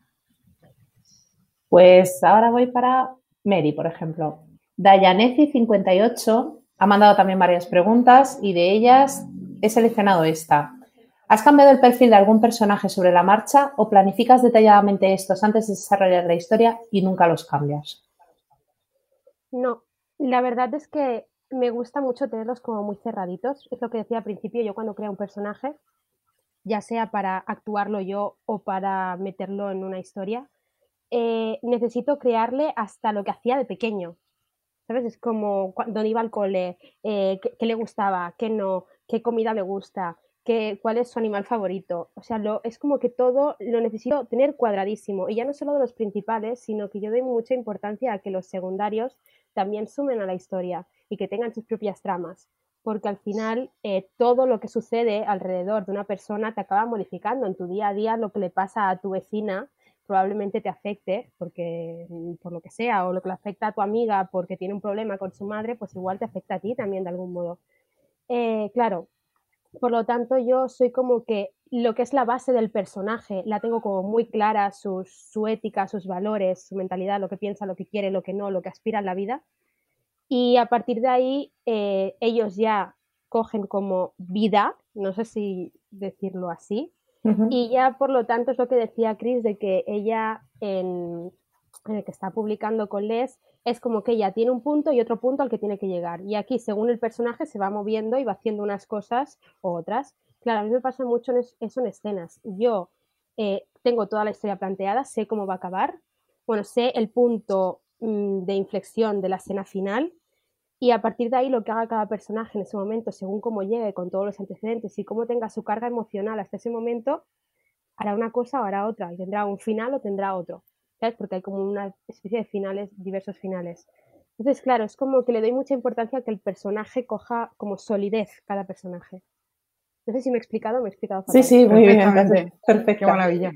Pues 1.69 2.23
ahora 2.23 2.51
voy 2.51 2.67
para 2.67 3.09
Mary, 3.43 3.71
por 3.71 3.87
ejemplo. 3.87 4.39
Dayanezi58 4.77 6.59
ha 6.77 6.85
mandado 6.85 7.15
también 7.15 7.39
varias 7.39 7.65
preguntas 7.65 8.39
y 8.41 8.53
de 8.53 8.71
ellas 8.71 9.25
he 9.61 9.69
seleccionado 9.69 10.23
esta. 10.23 10.73
¿Has 11.27 11.41
cambiado 11.41 11.71
el 11.71 11.79
perfil 11.79 12.11
de 12.11 12.17
algún 12.17 12.39
personaje 12.39 12.87
sobre 12.87 13.11
la 13.11 13.23
marcha 13.23 13.73
o 13.77 13.89
planificas 13.89 14.43
detalladamente 14.43 15.13
estos 15.13 15.43
antes 15.43 15.67
de 15.67 15.73
desarrollar 15.73 16.25
la 16.25 16.35
historia 16.35 16.79
y 16.91 17.01
nunca 17.01 17.27
los 17.27 17.45
cambias? 17.45 18.03
No, 19.51 19.83
la 20.19 20.41
verdad 20.41 20.73
es 20.75 20.87
que 20.87 21.25
me 21.49 21.71
gusta 21.71 22.01
mucho 22.01 22.29
tenerlos 22.29 22.59
como 22.59 22.83
muy 22.83 22.97
cerraditos. 22.97 23.67
Es 23.71 23.81
lo 23.81 23.89
que 23.89 23.99
decía 23.99 24.17
al 24.17 24.23
principio, 24.23 24.61
yo 24.61 24.75
cuando 24.75 24.93
creo 24.93 25.09
un 25.09 25.17
personaje, 25.17 25.73
ya 26.63 26.81
sea 26.81 27.09
para 27.09 27.37
actuarlo 27.37 28.01
yo 28.01 28.37
o 28.45 28.59
para 28.59 29.17
meterlo 29.17 29.71
en 29.71 29.83
una 29.83 29.99
historia, 29.99 30.47
eh, 31.17 31.59
necesito 31.61 32.19
crearle 32.19 32.73
hasta 32.75 33.13
lo 33.13 33.23
que 33.23 33.31
hacía 33.31 33.55
de 33.55 33.63
pequeño. 33.63 34.17
¿Sabes? 34.85 35.05
Es 35.05 35.17
como 35.17 35.73
cuando 35.73 36.03
iba 36.03 36.19
al 36.19 36.29
cole, 36.29 36.77
eh, 37.03 37.39
qué, 37.41 37.65
le 37.65 37.73
gustaba, 37.73 38.35
qué 38.37 38.49
no, 38.49 38.85
qué 39.07 39.21
comida 39.21 39.53
le 39.53 39.61
gusta, 39.61 40.19
qué, 40.43 40.77
cuál 40.81 40.97
es 40.97 41.09
su 41.09 41.17
animal 41.17 41.45
favorito. 41.45 42.11
O 42.15 42.21
sea, 42.21 42.37
lo, 42.37 42.59
es 42.65 42.77
como 42.77 42.99
que 42.99 43.07
todo 43.07 43.55
lo 43.61 43.79
necesito 43.79 44.25
tener 44.25 44.57
cuadradísimo. 44.57 45.29
Y 45.29 45.35
ya 45.35 45.45
no 45.45 45.53
solo 45.53 45.71
de 45.75 45.79
los 45.79 45.93
principales, 45.93 46.59
sino 46.59 46.89
que 46.89 46.99
yo 46.99 47.09
doy 47.09 47.21
mucha 47.21 47.53
importancia 47.53 48.11
a 48.11 48.19
que 48.19 48.29
los 48.29 48.47
secundarios 48.47 49.17
también 49.53 49.87
sumen 49.87 50.19
a 50.19 50.25
la 50.25 50.33
historia 50.33 50.85
y 51.07 51.15
que 51.15 51.29
tengan 51.29 51.53
sus 51.53 51.63
propias 51.63 52.01
tramas. 52.01 52.49
Porque 52.83 53.07
al 53.07 53.17
final 53.17 53.71
eh, 53.83 54.09
todo 54.17 54.47
lo 54.47 54.59
que 54.59 54.67
sucede 54.67 55.23
alrededor 55.23 55.85
de 55.85 55.93
una 55.93 56.03
persona 56.03 56.53
te 56.53 56.59
acaba 56.59 56.85
modificando 56.85 57.47
en 57.47 57.55
tu 57.55 57.67
día 57.67 57.87
a 57.87 57.93
día, 57.93 58.17
lo 58.17 58.33
que 58.33 58.39
le 58.39 58.49
pasa 58.49 58.89
a 58.89 58.99
tu 58.99 59.11
vecina 59.11 59.69
probablemente 60.05 60.61
te 60.61 60.69
afecte 60.69 61.31
porque 61.37 62.05
mm, 62.09 62.35
por 62.35 62.51
lo 62.51 62.61
que 62.61 62.69
sea 62.69 63.07
o 63.07 63.13
lo 63.13 63.21
que 63.21 63.29
le 63.29 63.33
afecta 63.33 63.67
a 63.67 63.71
tu 63.73 63.81
amiga 63.81 64.29
porque 64.31 64.57
tiene 64.57 64.73
un 64.73 64.81
problema 64.81 65.17
con 65.17 65.33
su 65.33 65.45
madre 65.45 65.75
pues 65.75 65.95
igual 65.95 66.19
te 66.19 66.25
afecta 66.25 66.55
a 66.55 66.59
ti 66.59 66.75
también 66.75 67.03
de 67.03 67.09
algún 67.09 67.33
modo. 67.33 67.59
Eh, 68.27 68.71
claro 68.73 69.07
por 69.79 69.91
lo 69.91 70.05
tanto 70.05 70.37
yo 70.37 70.69
soy 70.69 70.91
como 70.91 71.23
que 71.25 71.51
lo 71.71 71.95
que 71.95 72.03
es 72.03 72.13
la 72.13 72.25
base 72.25 72.53
del 72.53 72.71
personaje 72.71 73.43
la 73.45 73.59
tengo 73.59 73.81
como 73.81 74.03
muy 74.03 74.27
clara 74.27 74.71
sus, 74.71 75.11
su 75.11 75.47
ética 75.47 75.87
sus 75.87 76.07
valores 76.07 76.67
su 76.67 76.75
mentalidad 76.75 77.19
lo 77.19 77.29
que 77.29 77.37
piensa 77.37 77.65
lo 77.65 77.75
que 77.75 77.85
quiere 77.85 78.11
lo 78.11 78.23
que 78.23 78.33
no 78.33 78.51
lo 78.51 78.61
que 78.61 78.69
aspira 78.69 78.99
en 78.99 79.05
la 79.05 79.15
vida. 79.15 79.43
Y 80.27 80.57
a 80.57 80.65
partir 80.67 81.01
de 81.01 81.07
ahí 81.07 81.53
eh, 81.65 82.15
ellos 82.19 82.55
ya 82.55 82.95
cogen 83.29 83.67
como 83.67 84.13
vida 84.17 84.75
no 84.93 85.13
sé 85.13 85.25
si 85.25 85.73
decirlo 85.91 86.49
así 86.49 86.93
Y 87.49 87.69
ya, 87.69 87.97
por 87.97 88.09
lo 88.09 88.25
tanto, 88.25 88.51
es 88.51 88.57
lo 88.57 88.67
que 88.67 88.75
decía 88.75 89.17
Chris, 89.17 89.41
de 89.41 89.57
que 89.57 89.83
ella 89.87 90.43
en, 90.59 91.31
en 91.85 91.95
el 91.95 92.03
que 92.03 92.11
está 92.11 92.31
publicando 92.31 92.87
con 92.87 93.07
Les, 93.07 93.39
es 93.63 93.79
como 93.79 94.03
que 94.03 94.11
ella 94.11 94.31
tiene 94.31 94.51
un 94.51 94.61
punto 94.61 94.91
y 94.91 95.01
otro 95.01 95.19
punto 95.19 95.41
al 95.41 95.49
que 95.49 95.57
tiene 95.57 95.79
que 95.79 95.87
llegar. 95.87 96.21
Y 96.21 96.35
aquí, 96.35 96.59
según 96.59 96.89
el 96.89 96.99
personaje, 96.99 97.45
se 97.45 97.57
va 97.57 97.69
moviendo 97.69 98.17
y 98.19 98.23
va 98.23 98.33
haciendo 98.33 98.61
unas 98.63 98.85
cosas 98.85 99.39
u 99.61 99.69
otras. 99.69 100.15
Claro, 100.41 100.59
a 100.59 100.63
mí 100.63 100.69
me 100.69 100.81
pasa 100.81 101.03
mucho 101.03 101.33
eso 101.59 101.81
en 101.81 101.87
escenas. 101.87 102.39
Yo 102.43 102.91
eh, 103.37 103.65
tengo 103.81 104.07
toda 104.07 104.23
la 104.23 104.31
historia 104.31 104.57
planteada, 104.57 105.03
sé 105.03 105.27
cómo 105.27 105.47
va 105.47 105.55
a 105.55 105.57
acabar, 105.57 105.99
bueno, 106.47 106.63
sé 106.63 106.89
el 106.95 107.09
punto 107.09 107.81
mm, 107.99 108.43
de 108.45 108.53
inflexión 108.53 109.21
de 109.21 109.29
la 109.29 109.37
escena 109.37 109.65
final 109.65 110.13
y 110.79 110.91
a 110.91 111.01
partir 111.01 111.29
de 111.29 111.37
ahí 111.37 111.49
lo 111.49 111.63
que 111.63 111.71
haga 111.71 111.87
cada 111.87 112.07
personaje 112.07 112.57
en 112.57 112.63
ese 112.63 112.77
momento, 112.77 113.11
según 113.11 113.41
cómo 113.41 113.63
llegue 113.63 113.93
con 113.93 114.09
todos 114.09 114.25
los 114.25 114.39
antecedentes 114.39 114.97
y 114.99 115.05
cómo 115.05 115.25
tenga 115.25 115.49
su 115.49 115.63
carga 115.63 115.87
emocional 115.87 116.39
hasta 116.39 116.57
ese 116.57 116.69
momento, 116.69 117.23
hará 117.97 118.13
una 118.13 118.31
cosa 118.31 118.61
o 118.61 118.65
hará 118.65 118.87
otra 118.87 119.13
y 119.13 119.17
tendrá 119.17 119.45
un 119.45 119.57
final 119.57 119.93
o 119.93 120.01
tendrá 120.01 120.35
otro, 120.35 120.63
¿sabes? 120.99 121.15
Porque 121.15 121.35
hay 121.35 121.41
como 121.41 121.57
una 121.57 121.93
especie 122.07 122.39
de 122.39 122.45
finales, 122.45 122.89
diversos 122.97 123.37
finales. 123.37 123.87
Entonces, 124.37 124.61
claro, 124.61 124.83
es 124.83 124.97
como 124.97 125.23
que 125.23 125.31
le 125.31 125.39
doy 125.39 125.53
mucha 125.53 125.73
importancia 125.73 126.19
a 126.19 126.21
que 126.21 126.31
el 126.31 126.39
personaje 126.39 127.05
coja 127.05 127.51
como 127.55 127.77
solidez 127.77 128.41
cada 128.45 128.65
personaje. 128.65 129.21
No 130.05 130.13
sé 130.13 130.21
si 130.21 130.29
me 130.29 130.35
he 130.35 130.39
explicado, 130.39 130.81
me 130.81 130.89
he 130.89 130.91
explicado. 130.91 131.23
Sí, 131.29 131.41
sí, 131.41 131.65
muy 131.65 131.83
bien. 131.83 132.13
Perfecto. 132.67 132.99
Qué 132.99 133.05
maravilla. 133.05 133.51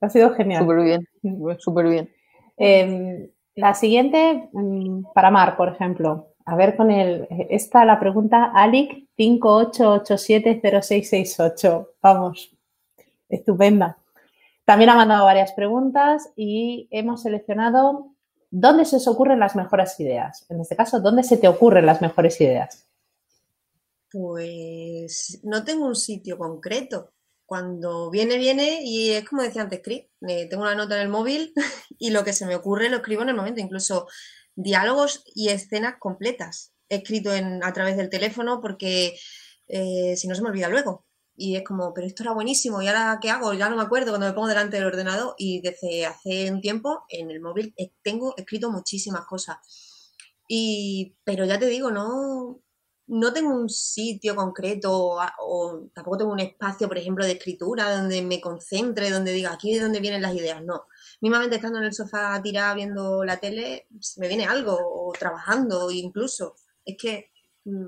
Ha 0.00 0.08
sido 0.08 0.30
genial. 0.30 0.62
Súper 0.62 0.82
bien, 0.82 1.58
súper 1.58 1.88
bien. 1.88 2.10
Em, 2.56 3.30
la 3.54 3.74
siguiente, 3.74 4.48
mm, 4.52 5.12
para 5.14 5.30
Mar, 5.30 5.56
por 5.56 5.68
ejemplo. 5.68 6.28
A 6.48 6.56
ver 6.56 6.74
con 6.76 6.90
el. 6.90 7.28
Esta 7.50 7.84
la 7.84 8.00
pregunta 8.00 8.50
Alic 8.54 9.06
58870668. 9.18 11.88
Vamos. 12.00 12.56
Estupenda. 13.28 13.98
También 14.64 14.88
ha 14.88 14.94
mandado 14.94 15.26
varias 15.26 15.52
preguntas 15.52 16.30
y 16.36 16.88
hemos 16.90 17.20
seleccionado 17.20 18.14
dónde 18.50 18.86
se 18.86 18.96
os 18.96 19.06
ocurren 19.08 19.40
las 19.40 19.56
mejores 19.56 20.00
ideas. 20.00 20.46
En 20.48 20.62
este 20.62 20.74
caso, 20.74 21.00
¿dónde 21.00 21.22
se 21.22 21.36
te 21.36 21.48
ocurren 21.48 21.84
las 21.84 22.00
mejores 22.00 22.40
ideas? 22.40 22.86
Pues 24.10 25.40
no 25.42 25.64
tengo 25.64 25.84
un 25.84 25.96
sitio 25.96 26.38
concreto. 26.38 27.12
Cuando 27.44 28.08
viene, 28.08 28.38
viene 28.38 28.80
y 28.82 29.10
es 29.10 29.28
como 29.28 29.42
decía 29.42 29.60
antes, 29.60 29.82
Chris, 29.84 30.06
tengo 30.48 30.62
una 30.62 30.74
nota 30.74 30.96
en 30.96 31.02
el 31.02 31.10
móvil 31.10 31.52
y 31.98 32.08
lo 32.08 32.24
que 32.24 32.32
se 32.32 32.46
me 32.46 32.56
ocurre 32.56 32.88
lo 32.88 32.96
escribo 32.96 33.20
en 33.20 33.28
el 33.28 33.36
momento, 33.36 33.60
incluso 33.60 34.06
diálogos 34.58 35.22
y 35.34 35.48
escenas 35.48 35.94
completas. 35.98 36.72
Escrito 36.88 37.32
en, 37.32 37.62
a 37.62 37.72
través 37.72 37.96
del 37.96 38.10
teléfono 38.10 38.60
porque 38.60 39.16
eh, 39.68 40.16
si 40.16 40.26
no 40.26 40.34
se 40.34 40.42
me 40.42 40.48
olvida 40.48 40.68
luego. 40.68 41.06
Y 41.36 41.54
es 41.54 41.62
como, 41.62 41.94
pero 41.94 42.06
esto 42.06 42.24
era 42.24 42.32
buenísimo, 42.32 42.82
¿y 42.82 42.88
ahora 42.88 43.18
qué 43.22 43.30
hago? 43.30 43.54
Ya 43.54 43.68
no 43.68 43.76
me 43.76 43.82
acuerdo 43.82 44.10
cuando 44.10 44.26
me 44.26 44.32
pongo 44.32 44.48
delante 44.48 44.76
del 44.76 44.86
ordenador 44.86 45.36
y 45.38 45.60
desde 45.60 46.04
hace 46.04 46.50
un 46.50 46.60
tiempo 46.60 47.04
en 47.08 47.30
el 47.30 47.40
móvil 47.40 47.72
tengo 48.02 48.34
escrito 48.36 48.72
muchísimas 48.72 49.24
cosas. 49.24 49.58
Y, 50.48 51.16
pero 51.22 51.44
ya 51.44 51.58
te 51.60 51.66
digo, 51.66 51.92
no, 51.92 52.60
no 53.06 53.32
tengo 53.32 53.54
un 53.54 53.68
sitio 53.68 54.34
concreto 54.34 55.18
o, 55.38 55.88
tampoco 55.94 56.18
tengo 56.18 56.32
un 56.32 56.40
espacio, 56.40 56.88
por 56.88 56.98
ejemplo, 56.98 57.24
de 57.24 57.32
escritura 57.32 57.94
donde 57.96 58.20
me 58.22 58.40
concentre, 58.40 59.10
donde 59.10 59.32
diga 59.32 59.52
aquí 59.52 59.74
de 59.74 59.80
dónde 59.80 60.00
vienen 60.00 60.22
las 60.22 60.34
ideas. 60.34 60.64
No. 60.64 60.86
Mismamente 61.20 61.56
estando 61.56 61.78
en 61.78 61.84
el 61.84 61.92
sofá 61.92 62.40
tirada 62.42 62.74
viendo 62.74 63.24
la 63.24 63.38
tele, 63.38 63.88
me 64.18 64.28
viene 64.28 64.46
algo, 64.46 64.76
o 64.76 65.12
trabajando 65.12 65.90
incluso. 65.90 66.54
Es 66.84 66.96
que 66.96 67.30
mm, 67.64 67.86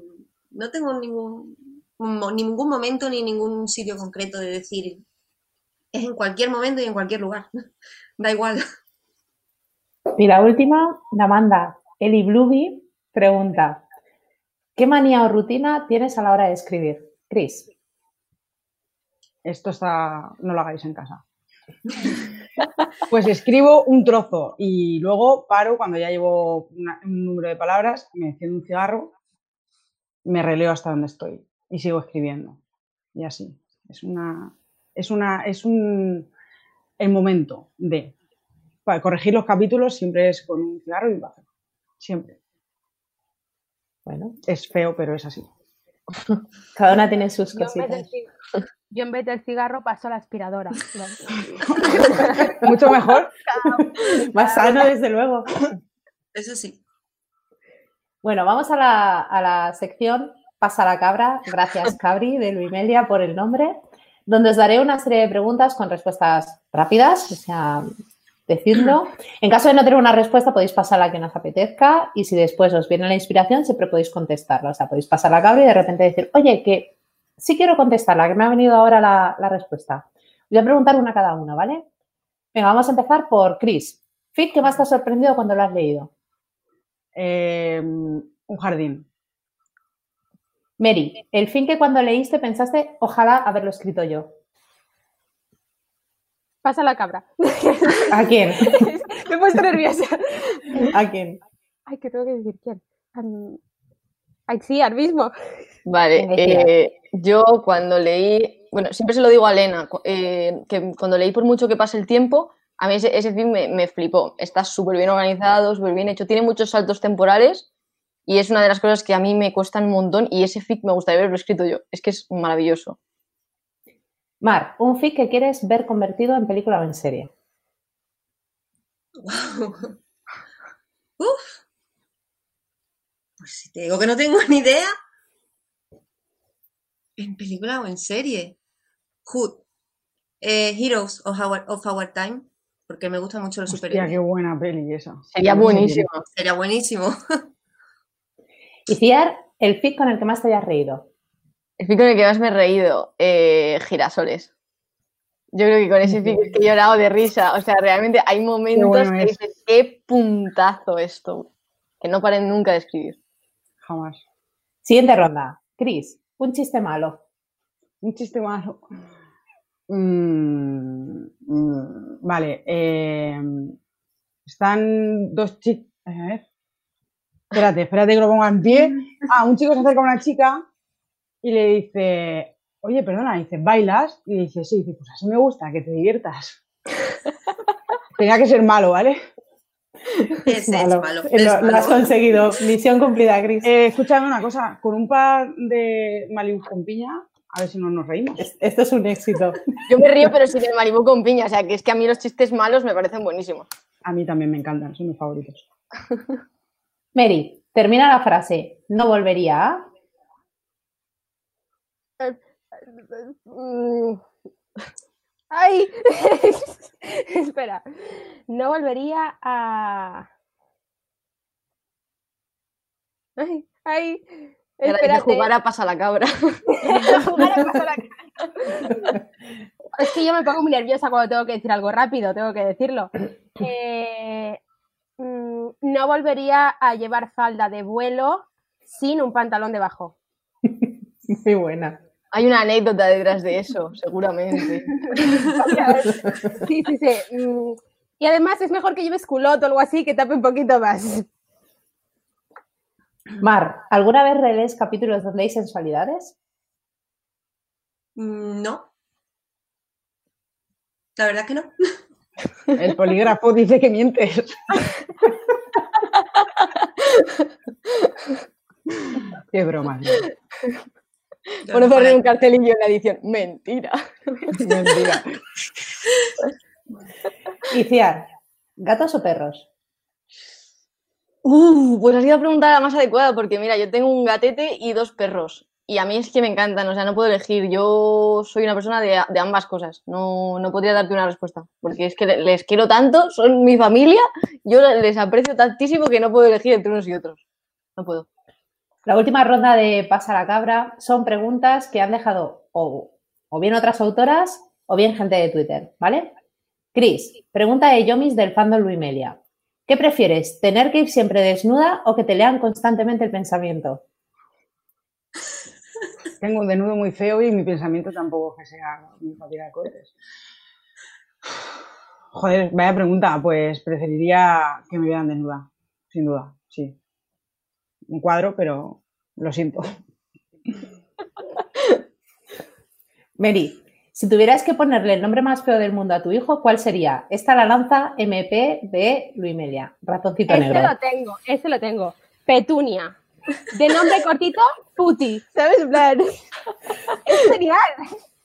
no 0.53 0.71
tengo 0.71 0.99
ningún, 0.99 1.57
ningún 1.99 2.69
momento 2.69 3.09
ni 3.09 3.23
ningún 3.23 3.69
sitio 3.69 3.97
concreto 3.97 4.39
de 4.39 4.51
decir 4.51 4.99
es 5.93 6.05
en 6.05 6.15
cualquier 6.15 6.51
momento 6.51 6.83
y 6.83 6.85
en 6.85 6.93
cualquier 6.93 7.21
lugar. 7.21 7.47
da 8.19 8.33
igual. 8.33 8.61
Y 10.19 10.27
la 10.27 10.43
última, 10.43 11.01
la 11.13 11.27
manda 11.27 11.79
Eli 11.99 12.23
Bluby, 12.23 12.83
pregunta, 13.13 13.89
¿Qué 14.81 14.87
manía 14.87 15.25
o 15.25 15.29
rutina 15.29 15.85
tienes 15.87 16.17
a 16.17 16.23
la 16.23 16.33
hora 16.33 16.47
de 16.47 16.55
escribir? 16.55 17.07
Cris. 17.29 17.71
Esto 19.45 19.69
está, 19.69 20.35
no 20.39 20.55
lo 20.55 20.61
hagáis 20.63 20.87
en 20.87 20.95
casa. 20.95 21.27
Pues 23.09 23.27
escribo 23.27 23.85
un 23.85 24.05
trozo 24.05 24.55
y 24.59 24.99
luego 25.01 25.47
paro 25.47 25.77
cuando 25.77 25.99
ya 25.99 26.11
llevo 26.11 26.69
un 26.69 27.25
número 27.25 27.49
de 27.49 27.57
palabras, 27.57 28.09
me 28.15 28.29
enciendo 28.29 28.57
un 28.57 28.65
cigarro, 28.65 29.13
me 30.25 30.43
releo 30.43 30.71
hasta 30.71 30.91
donde 30.91 31.07
estoy 31.07 31.47
y 31.69 31.79
sigo 31.79 32.01
escribiendo. 32.01 32.59
Y 33.15 33.25
así. 33.25 33.57
Es 33.89 34.03
una. 34.03 34.55
Es 34.95 35.11
una. 35.11 35.43
Es 35.45 35.65
un. 35.65 36.31
El 36.99 37.09
momento 37.11 37.71
de. 37.79 38.17
Para 38.85 39.01
corregir 39.01 39.35
los 39.35 39.45
capítulos 39.45 39.97
siempre 39.97 40.29
es 40.29 40.47
con 40.47 40.61
un 40.61 40.81
cigarro 40.83 41.11
y 41.11 41.15
un. 41.15 41.23
Siempre. 41.99 42.41
Bueno. 44.05 44.35
Es 44.47 44.69
feo, 44.69 44.97
pero 44.97 45.15
es 45.15 45.25
así. 45.25 45.45
Cada 46.75 46.95
una 46.95 47.09
tiene 47.09 47.31
sus 47.31 47.55
cositas. 47.55 48.11
Yo 48.11 48.61
en 48.97 49.13
vez 49.13 49.25
del 49.25 49.45
cigarro 49.45 49.83
paso 49.83 50.09
la 50.09 50.17
aspiradora. 50.17 50.71
Mucho 52.63 52.91
mejor. 52.91 53.31
Más 54.35 54.55
sano, 54.55 54.85
desde 54.85 55.09
luego. 55.09 55.45
Eso 56.35 56.57
sí. 56.57 56.83
Bueno, 58.23 58.45
vamos 58.45 58.71
a 58.71 58.77
la, 58.77 59.21
a 59.21 59.41
la 59.41 59.75
sección 59.75 60.33
Pasa 60.61 60.85
la 60.85 60.99
cabra. 60.99 61.41
Gracias, 61.47 61.97
Cabri, 61.97 62.37
de 62.37 62.53
Luimelia, 62.53 63.09
por 63.09 63.23
el 63.23 63.35
nombre, 63.35 63.77
donde 64.27 64.51
os 64.51 64.57
daré 64.57 64.79
una 64.79 64.99
serie 64.99 65.21
de 65.21 65.29
preguntas 65.29 65.75
con 65.75 65.89
respuestas 65.89 66.61
rápidas, 66.71 67.33
o 67.33 67.35
sea, 67.35 67.83
decidlo. 68.47 69.09
En 69.41 69.49
caso 69.49 69.69
de 69.69 69.75
no 69.75 69.85
tener 69.85 69.99
una 69.99 70.13
respuesta, 70.13 70.53
podéis 70.53 70.73
pasar 70.73 70.99
la 70.99 71.11
que 71.11 71.19
nos 71.19 71.35
apetezca 71.35 72.11
y 72.15 72.27
si 72.27 72.37
después 72.37 72.75
os 72.75 72.91
viene 72.91 73.09
la 73.09 73.15
inspiración, 73.15 73.65
siempre 73.65 73.87
podéis 73.87 74.11
contestarla. 74.11 74.73
O 74.73 74.75
sea, 74.75 74.87
podéis 74.87 75.07
pasar 75.07 75.31
la 75.31 75.41
cabra 75.41 75.63
y 75.63 75.67
de 75.69 75.73
repente 75.73 76.05
decir, 76.05 76.31
oye, 76.35 76.63
que 76.63 76.99
sí 77.41 77.57
quiero 77.57 77.77
contestarla, 77.77 78.29
que 78.29 78.35
me 78.35 78.45
ha 78.45 78.49
venido 78.49 78.75
ahora 78.75 79.01
la, 79.01 79.49
respuesta. 79.49 80.07
Voy 80.49 80.59
a 80.59 80.65
preguntar 80.65 80.97
una 80.97 81.15
cada 81.15 81.35
una, 81.35 81.55
¿vale? 81.55 81.85
Venga, 82.55 82.69
vamos 82.69 82.87
a 82.89 82.91
empezar 82.91 83.29
por 83.29 83.59
Chris. 83.59 84.01
Fit, 84.33 84.53
¿qué 84.53 84.63
más 84.63 84.77
te 84.77 84.83
ha 84.83 84.87
sorprendido 84.87 85.35
cuando 85.35 85.55
lo 85.55 85.63
has 85.63 85.73
leído? 85.73 86.13
Eh, 87.15 87.81
un 87.83 88.57
jardín. 88.61 89.07
Mary, 90.79 91.27
el 91.33 91.49
fin 91.49 91.67
que 91.67 91.79
cuando 91.79 92.01
leíste 92.03 92.39
pensaste, 92.39 92.97
ojalá 93.01 93.37
haberlo 93.37 93.71
escrito 93.71 94.03
yo. 94.05 94.33
Pasa 96.63 96.83
la 96.83 96.97
cabra. 96.97 97.25
¿A 98.13 98.25
quién? 98.25 98.51
Me 99.29 99.37
he 99.37 99.39
puesto 99.39 99.63
nerviosa. 99.63 100.05
¿A 100.95 101.11
quién? 101.11 101.41
Ay, 101.85 101.99
¿qué 101.99 102.11
tengo 102.11 102.25
que 102.25 102.35
decir? 102.35 102.55
¿Quién? 102.63 102.83
Sí, 104.61 104.81
al 104.81 104.95
mismo. 104.95 105.31
Vale, 105.85 106.29
eh, 106.37 107.01
yo 107.13 107.45
cuando 107.65 107.99
leí, 107.99 108.67
bueno, 108.71 108.93
siempre 108.93 109.15
se 109.15 109.21
lo 109.21 109.29
digo 109.29 109.47
a 109.47 109.53
Elena, 109.53 109.89
eh, 110.05 110.63
que 110.69 110.93
cuando 110.99 111.17
leí 111.17 111.33
por 111.33 111.45
mucho 111.45 111.69
que 111.69 111.77
pase 111.77 111.99
el 111.99 112.07
tiempo, 112.07 112.53
a 112.79 112.89
mí 112.89 112.95
ese, 112.95 113.17
ese 113.17 113.33
film 113.33 113.51
me, 113.51 113.69
me 113.69 113.87
flipó. 113.87 114.35
Está 114.39 114.65
súper 114.65 114.97
bien 114.97 115.11
organizado, 115.11 115.75
súper 115.75 115.95
bien 115.95 116.09
hecho, 116.09 116.27
tiene 116.27 116.43
muchos 116.43 116.71
saltos 116.71 117.01
temporales 117.01 117.73
y 118.27 118.39
es 118.39 118.51
una 118.51 118.63
de 118.63 118.69
las 118.69 118.81
cosas 118.81 119.03
que 119.03 119.15
a 119.15 119.19
mí 119.19 119.35
me 119.35 119.53
cuestan 119.53 119.87
un 119.87 119.93
montón 119.93 120.29
y 120.31 120.45
ese 120.45 120.61
fic 120.61 120.85
me 120.85 120.93
gustaría 120.93 121.21
haberlo 121.21 121.37
escrito 121.37 121.65
yo. 121.65 121.81
Es 121.91 122.01
que 122.01 122.11
es 122.11 122.27
maravilloso. 122.31 123.01
Mar, 124.41 124.77
un 124.79 124.99
fic 125.01 125.17
que 125.17 125.29
quieres 125.29 125.67
ver 125.67 125.85
convertido 125.85 126.37
en 126.37 126.47
película 126.47 126.81
o 126.81 126.85
en 126.85 126.95
serie. 126.95 127.31
Uf. 131.19 131.50
Pues 133.41 133.53
si 133.53 133.73
te 133.73 133.81
digo 133.81 133.99
que 133.99 134.07
no 134.07 134.17
tengo 134.19 134.37
ni 134.49 134.59
idea. 134.59 134.87
¿En 137.17 137.37
película 137.37 137.81
o 137.81 137.87
en 137.87 137.97
serie? 137.97 138.59
Hood. 139.25 139.63
Eh, 140.43 140.77
Heroes 140.79 141.23
of 141.25 141.87
our, 141.87 142.13
Time. 142.13 142.43
Porque 142.87 143.09
me 143.09 143.19
gustan 143.19 143.43
mucho 143.43 143.63
los 143.63 143.73
Hostia, 143.73 144.07
qué 144.07 144.19
buena 144.19 144.59
peli 144.59 144.93
esa. 144.93 145.17
Sería 145.33 145.55
buenísimo. 145.55 146.09
Sería 146.37 146.53
buenísimo. 146.53 147.09
Y 148.87 148.97
Ciar, 148.97 149.37
el 149.61 149.81
fic 149.81 149.97
con 149.97 150.09
el 150.09 150.19
que 150.19 150.25
más 150.25 150.43
te 150.43 150.49
hayas 150.49 150.65
reído. 150.65 151.13
El 151.79 151.87
fic 151.87 151.97
con 151.97 152.09
el 152.09 152.17
que 152.17 152.25
más 152.25 152.41
me 152.41 152.49
he 152.49 152.51
reído, 152.51 153.15
eh, 153.19 153.79
girasoles. 153.83 154.57
Yo 155.53 155.67
creo 155.67 155.79
que 155.79 155.89
con 155.89 156.01
ese 156.01 156.23
fic 156.23 156.41
que 156.53 156.59
he 156.59 156.67
llorado 156.67 156.97
de 156.97 157.09
risa. 157.09 157.55
O 157.55 157.61
sea, 157.61 157.77
realmente 157.81 158.21
hay 158.27 158.41
momentos 158.41 159.11
que 159.11 159.27
dices, 159.27 159.63
qué 159.65 160.03
puntazo 160.07 160.99
esto. 160.99 161.53
Que 162.01 162.09
no 162.09 162.21
paren 162.21 162.49
nunca 162.49 162.73
de 162.73 162.79
escribir. 162.79 163.23
Jamás. 163.91 164.25
Siguiente 164.83 165.17
ronda. 165.17 165.61
Cris, 165.77 166.23
un 166.39 166.53
chiste 166.53 166.81
malo. 166.81 167.27
Un 168.01 168.15
chiste 168.15 168.41
malo. 168.41 168.81
Mm, 169.89 171.25
mm, 171.41 172.19
vale. 172.23 172.63
Eh, 172.65 173.43
están 174.47 175.35
dos 175.35 175.59
chicos. 175.59 175.93
A 176.05 176.11
ver. 176.13 176.47
Espérate, 177.51 177.83
espérate 177.83 178.15
que 178.15 178.21
lo 178.21 178.29
ponga 178.29 178.49
en 178.49 178.63
pie. 178.63 178.93
Ah, 179.33 179.45
un 179.45 179.57
chico 179.57 179.75
se 179.75 179.81
acerca 179.81 180.01
a 180.01 180.05
una 180.05 180.19
chica 180.19 180.67
y 181.43 181.51
le 181.51 181.67
dice, 181.75 182.57
oye, 182.81 183.03
perdona, 183.03 183.37
dice, 183.37 183.59
¿bailas? 183.59 184.23
Y 184.25 184.39
dice, 184.39 184.65
sí, 184.65 184.79
dice, 184.79 184.95
pues 184.95 185.11
así 185.11 185.27
me 185.27 185.37
gusta, 185.37 185.71
que 185.73 185.83
te 185.83 185.91
diviertas. 185.91 186.65
Tenía 188.19 188.39
que 188.39 188.47
ser 188.47 188.63
malo, 188.63 188.93
¿vale? 188.93 189.17
Ese 190.47 190.59
es 190.59 190.69
Malo. 190.71 191.03
Eh, 191.25 191.29
es 191.33 191.45
Lo, 191.45 191.77
has 191.77 191.87
conseguido. 191.87 192.51
Misión 192.67 192.99
cumplida, 192.99 193.43
Chris. 193.43 193.65
Eh, 193.65 193.87
escúchame 193.87 194.27
una 194.27 194.41
cosa, 194.41 194.79
con 194.83 194.95
un 194.95 195.07
par 195.09 195.55
de 195.57 196.27
Malibu 196.33 196.63
con 196.65 196.85
piña, 196.85 197.23
a 197.51 197.61
ver 197.61 197.69
si 197.69 197.79
no 197.79 197.91
nos 197.91 198.07
reímos. 198.07 198.39
Es- 198.39 198.57
Esto 198.61 198.83
es 198.83 198.93
un 198.93 199.07
éxito. 199.07 199.53
Yo 199.91 199.99
me 199.99 200.09
río, 200.09 200.31
pero 200.31 200.47
sí 200.47 200.59
del 200.61 200.75
Malibu 200.75 201.05
con 201.05 201.23
piña. 201.23 201.47
O 201.47 201.49
sea, 201.49 201.63
que 201.67 201.75
es 201.75 201.83
que 201.83 201.91
a 201.91 201.95
mí 201.95 202.07
los 202.07 202.19
chistes 202.19 202.53
malos 202.53 202.85
me 202.85 202.95
parecen 202.95 203.25
buenísimos. 203.25 203.67
A 204.05 204.13
mí 204.13 204.25
también 204.25 204.51
me 204.51 204.59
encantan, 204.59 204.95
son 204.95 205.09
mis 205.09 205.19
favoritos. 205.19 205.69
Mary, 207.15 207.65
termina 207.75 208.09
la 208.09 208.21
frase. 208.23 208.85
No 208.89 209.09
volvería 209.09 209.67
a. 209.67 209.87
Ay, 215.51 215.89
espera. 217.35 217.83
No 218.47 218.69
volvería 218.69 219.37
a. 219.43 220.31
Ay, 223.37 223.69
ay. 223.85 224.23
Era 224.79 224.93
de 224.95 224.99
Espérate. 224.99 225.21
jugar 225.35 225.53
a 225.53 225.63
pasa 225.63 225.85
la 225.85 225.99
cabra. 225.99 226.27
Jugar 227.27 227.61
a 227.61 227.65
pasar 227.65 227.85
la- 227.85 229.29
Es 229.99 230.11
que 230.13 230.25
yo 230.25 230.33
me 230.33 230.43
pongo 230.43 230.63
muy 230.63 230.71
nerviosa 230.73 231.11
cuando 231.11 231.29
tengo 231.29 231.45
que 231.45 231.53
decir 231.53 231.71
algo 231.71 231.93
rápido, 231.93 232.33
tengo 232.33 232.55
que 232.55 232.65
decirlo. 232.65 233.11
Eh, 233.61 234.59
mm, 235.19 235.69
no 235.83 236.07
volvería 236.07 236.69
a 236.71 236.95
llevar 236.95 237.33
falda 237.35 237.69
de 237.69 237.83
vuelo 237.83 238.43
sin 238.79 239.21
un 239.21 239.33
pantalón 239.35 239.73
debajo. 239.73 240.19
Muy 240.63 241.55
buena. 241.55 242.01
Hay 242.33 242.47
una 242.47 242.61
anécdota 242.61 243.07
detrás 243.07 243.43
de 243.43 243.59
eso, 243.59 243.93
seguramente. 243.95 244.85
Sí, 246.69 246.83
sí, 246.87 246.97
sí. 246.99 247.37
Mm, 247.37 247.73
Y 248.19 248.27
además 248.27 248.61
es 248.61 248.71
mejor 248.71 248.95
que 248.95 249.03
lleves 249.03 249.27
culotte 249.27 249.63
o 249.65 249.67
algo 249.67 249.81
así 249.81 250.05
que 250.05 250.15
tape 250.15 250.35
un 250.35 250.43
poquito 250.43 250.79
más. 250.79 251.25
Mar, 253.41 253.83
¿alguna 253.91 254.23
vez 254.25 254.41
relees 254.41 254.75
capítulos 254.77 255.23
donde 255.25 255.43
hay 255.45 255.51
sensualidades? 255.51 256.37
Mm, 258.17 258.63
No. 258.63 258.93
La 261.17 261.27
verdad 261.27 261.47
que 261.47 261.55
no. 261.55 261.63
El 262.67 262.97
polígrafo 262.97 263.53
dice 263.53 263.79
que 263.81 263.91
mientes. 263.91 264.45
Qué 269.53 269.65
broma. 269.65 269.99
tío. 270.01 270.11
Poner 271.73 271.89
para- 271.89 272.15
un 272.15 272.23
cartelillo 272.23 272.73
en 272.73 272.79
la 272.81 272.87
edición. 272.87 273.19
Mentira. 273.23 273.93
Mentira. 274.59 275.25
Iciar, 277.75 278.27
¿gatos 278.77 279.15
o 279.15 279.23
perros? 279.23 279.69
Uh, 281.43 281.99
pues 282.01 282.17
has 282.17 282.25
ido 282.25 282.37
a 282.37 282.41
preguntar 282.41 282.73
la 282.73 282.81
más 282.81 282.95
adecuada, 282.95 283.35
porque 283.35 283.59
mira, 283.59 283.77
yo 283.77 283.91
tengo 283.91 284.09
un 284.09 284.25
gatete 284.25 284.77
y 284.79 284.93
dos 284.93 285.13
perros. 285.13 285.67
Y 285.87 285.99
a 285.99 286.05
mí 286.05 286.17
es 286.17 286.31
que 286.31 286.41
me 286.41 286.47
encantan, 286.49 286.87
o 286.89 286.95
sea, 286.95 287.05
no 287.05 287.15
puedo 287.15 287.29
elegir. 287.29 287.69
Yo 287.69 288.43
soy 288.45 288.63
una 288.65 288.75
persona 288.75 289.01
de, 289.01 289.21
de 289.29 289.41
ambas 289.41 289.67
cosas. 289.67 290.03
No, 290.07 290.59
no 290.61 290.71
podría 290.71 290.93
darte 290.93 291.13
una 291.15 291.27
respuesta, 291.27 291.65
porque 291.81 292.07
es 292.07 292.15
que 292.15 292.27
le- 292.27 292.43
les 292.45 292.63
quiero 292.65 292.87
tanto, 292.87 293.31
son 293.31 293.65
mi 293.65 293.77
familia, 293.77 294.21
yo 294.63 294.81
les 295.01 295.17
aprecio 295.17 295.57
tantísimo 295.57 296.07
que 296.07 296.21
no 296.21 296.31
puedo 296.31 296.47
elegir 296.47 296.75
entre 296.75 296.93
unos 296.93 297.09
y 297.09 297.15
otros. 297.15 297.45
No 297.97 298.05
puedo. 298.05 298.29
La 299.07 299.17
última 299.17 299.45
ronda 299.45 299.77
de 299.77 300.07
Pasa 300.09 300.35
la 300.35 300.47
Cabra 300.47 300.95
son 300.99 301.25
preguntas 301.25 301.89
que 301.89 302.03
han 302.03 302.11
dejado 302.11 302.69
o, 302.73 303.17
bien 303.59 303.73
otras 303.73 303.99
autoras 304.03 304.63
o 304.85 304.95
bien 304.95 305.15
gente 305.15 305.37
de 305.37 305.49
Twitter, 305.49 305.95
¿vale? 305.99 306.35
Cris, 306.93 307.33
pregunta 307.51 307.89
de 307.89 308.05
Yomis 308.05 308.37
del 308.37 308.53
fandom 308.53 308.83
Luimelia. 308.83 309.41
¿Qué 309.87 309.97
prefieres, 309.97 310.61
tener 310.61 310.93
que 310.93 310.99
ir 310.99 311.09
siempre 311.11 311.41
desnuda 311.41 312.03
o 312.05 312.15
que 312.15 312.25
te 312.25 312.35
lean 312.35 312.59
constantemente 312.59 313.25
el 313.25 313.31
pensamiento? 313.31 314.03
Tengo 316.41 316.61
un 316.61 316.69
desnudo 316.69 316.95
muy 316.95 317.11
feo 317.11 317.41
y 317.41 317.51
mi 317.53 317.65
pensamiento 317.65 318.13
tampoco 318.13 318.55
que 318.57 318.67
sea 318.67 319.09
muy 319.19 319.35
fácil 319.35 319.61
de 319.61 319.73
cohetes. 319.73 320.15
Joder, 322.33 322.71
vaya 322.73 322.95
pregunta. 322.95 323.41
Pues 323.43 323.81
preferiría 323.81 324.83
que 324.91 324.99
me 324.99 325.07
vieran 325.07 325.29
desnuda, 325.29 325.71
sin 326.09 326.27
duda, 326.27 326.55
sí. 326.69 327.00
Un 328.11 328.21
cuadro, 328.21 328.55
pero 328.57 329.01
lo 329.37 329.53
siento. 329.53 329.83
Mary, 333.37 333.83
si 334.13 334.29
tuvieras 334.29 334.65
que 334.65 334.75
ponerle 334.75 335.15
el 335.15 335.23
nombre 335.23 335.43
más 335.43 335.63
feo 335.65 335.79
del 335.79 335.93
mundo 335.93 336.13
a 336.15 336.23
tu 336.23 336.33
hijo, 336.33 336.61
¿cuál 336.61 336.79
sería? 336.79 337.27
Esta 337.31 337.55
la 337.55 337.65
lanza 337.65 338.15
MP 338.19 338.81
de 338.83 339.33
Luimelia, 339.37 339.95
ratoncito 340.03 340.53
Este 340.53 340.67
negro. 340.67 340.83
lo 340.89 340.99
tengo, 340.99 341.37
este 341.47 341.69
lo 341.69 341.81
tengo. 341.81 342.15
Petunia. 342.45 343.17
De 343.79 343.89
nombre 343.89 344.23
cortito, 344.23 344.61
Puti. 344.95 345.41
¿Sabes? 345.55 345.79
Es 347.25 347.53
genial. 347.53 347.79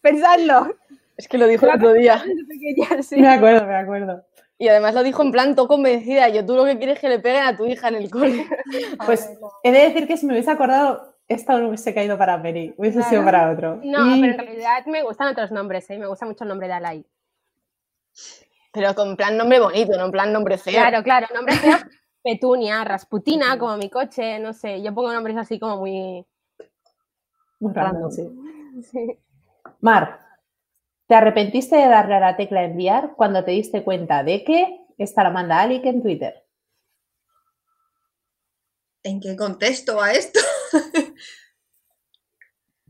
Pensadlo. 0.02 0.76
Es 1.18 1.28
que 1.28 1.38
lo 1.38 1.48
dijo 1.48 1.66
el 1.66 1.76
otro 1.76 1.94
día. 1.94 2.24
Desde 2.26 2.46
pequeña, 2.48 3.04
sí. 3.04 3.20
Me 3.20 3.30
acuerdo, 3.30 3.66
me 3.66 3.76
acuerdo. 3.76 4.24
Y 4.58 4.68
además 4.70 4.94
lo 4.96 5.04
dijo 5.04 5.22
en 5.22 5.32
plan 5.32 5.54
todo 5.56 5.68
convencida. 5.68 6.30
Yo, 6.30 6.46
tú 6.46 6.56
lo 6.56 6.64
que 6.66 6.78
quieres 6.78 6.96
es 6.96 7.02
que 7.02 7.10
le 7.10 7.20
peguen 7.20 7.44
a 7.44 7.58
tu 7.58 7.66
hija 7.66 7.90
en 7.90 7.96
el 7.96 8.10
cole. 8.10 8.46
Pues 9.06 9.30
he 9.64 9.72
de 9.72 9.80
decir 9.80 10.08
que 10.08 10.16
si 10.18 10.26
me 10.26 10.34
hubiese 10.34 10.52
acordado, 10.52 11.16
esta 11.28 11.58
no 11.60 11.68
hubiese 11.68 11.94
caído 11.94 12.18
para 12.18 12.38
Mary, 12.38 12.74
hubiese 12.78 12.98
Claro. 13.00 13.10
sido 13.10 13.26
para 13.26 13.52
otro. 13.52 13.80
No, 13.84 14.16
Y- 14.16 14.22
pero 14.22 14.34
en 14.34 14.40
realidad 14.40 14.86
me 14.86 15.04
gustan 15.04 15.28
otros 15.30 15.52
nombres, 15.52 15.90
¿eh? 15.90 15.98
Me 15.98 16.08
gusta 16.08 16.26
mucho 16.26 16.44
el 16.46 16.50
nombre 16.50 16.68
de 16.68 16.74
Alay. 16.74 17.06
Pero 18.72 18.94
con 18.96 19.16
plan 19.16 19.38
nombre 19.38 19.60
bonito, 19.60 19.98
no 19.98 20.06
en 20.06 20.12
plan 20.12 20.32
nombre 20.34 20.58
feo. 20.58 20.74
Claro, 20.74 21.04
claro, 21.04 21.28
nombres 21.34 21.60
feos. 21.60 21.82
Petunia, 22.24 22.84
Rasputina, 22.84 23.58
como 23.60 23.78
mi 23.78 23.90
coche, 23.90 24.40
no 24.40 24.52
sé. 24.54 24.82
Yo 24.82 24.94
pongo 24.96 25.14
nombres 25.14 25.38
así 25.38 25.60
como 25.60 25.78
muy. 25.78 26.26
Muy 27.60 27.74
random, 27.74 28.10
sí. 28.12 28.28
Sí. 28.92 29.18
Mar, 29.80 30.20
¿te 31.08 31.16
arrepentiste 31.16 31.76
de 31.76 31.88
darle 31.88 32.16
a 32.16 32.20
la 32.20 32.38
tecla 32.38 32.64
enviar 32.64 33.14
cuando 33.16 33.44
te 33.44 33.52
diste 33.52 33.84
cuenta 33.84 34.24
de 34.24 34.44
que 34.44 34.86
esta 34.98 35.24
la 35.24 35.30
manda 35.30 35.62
Alic 35.62 35.86
en 35.86 36.02
Twitter? 36.02 36.44
¿En 39.04 39.20
qué 39.20 39.36
contesto 39.36 40.02
a 40.02 40.12
esto? 40.14 40.40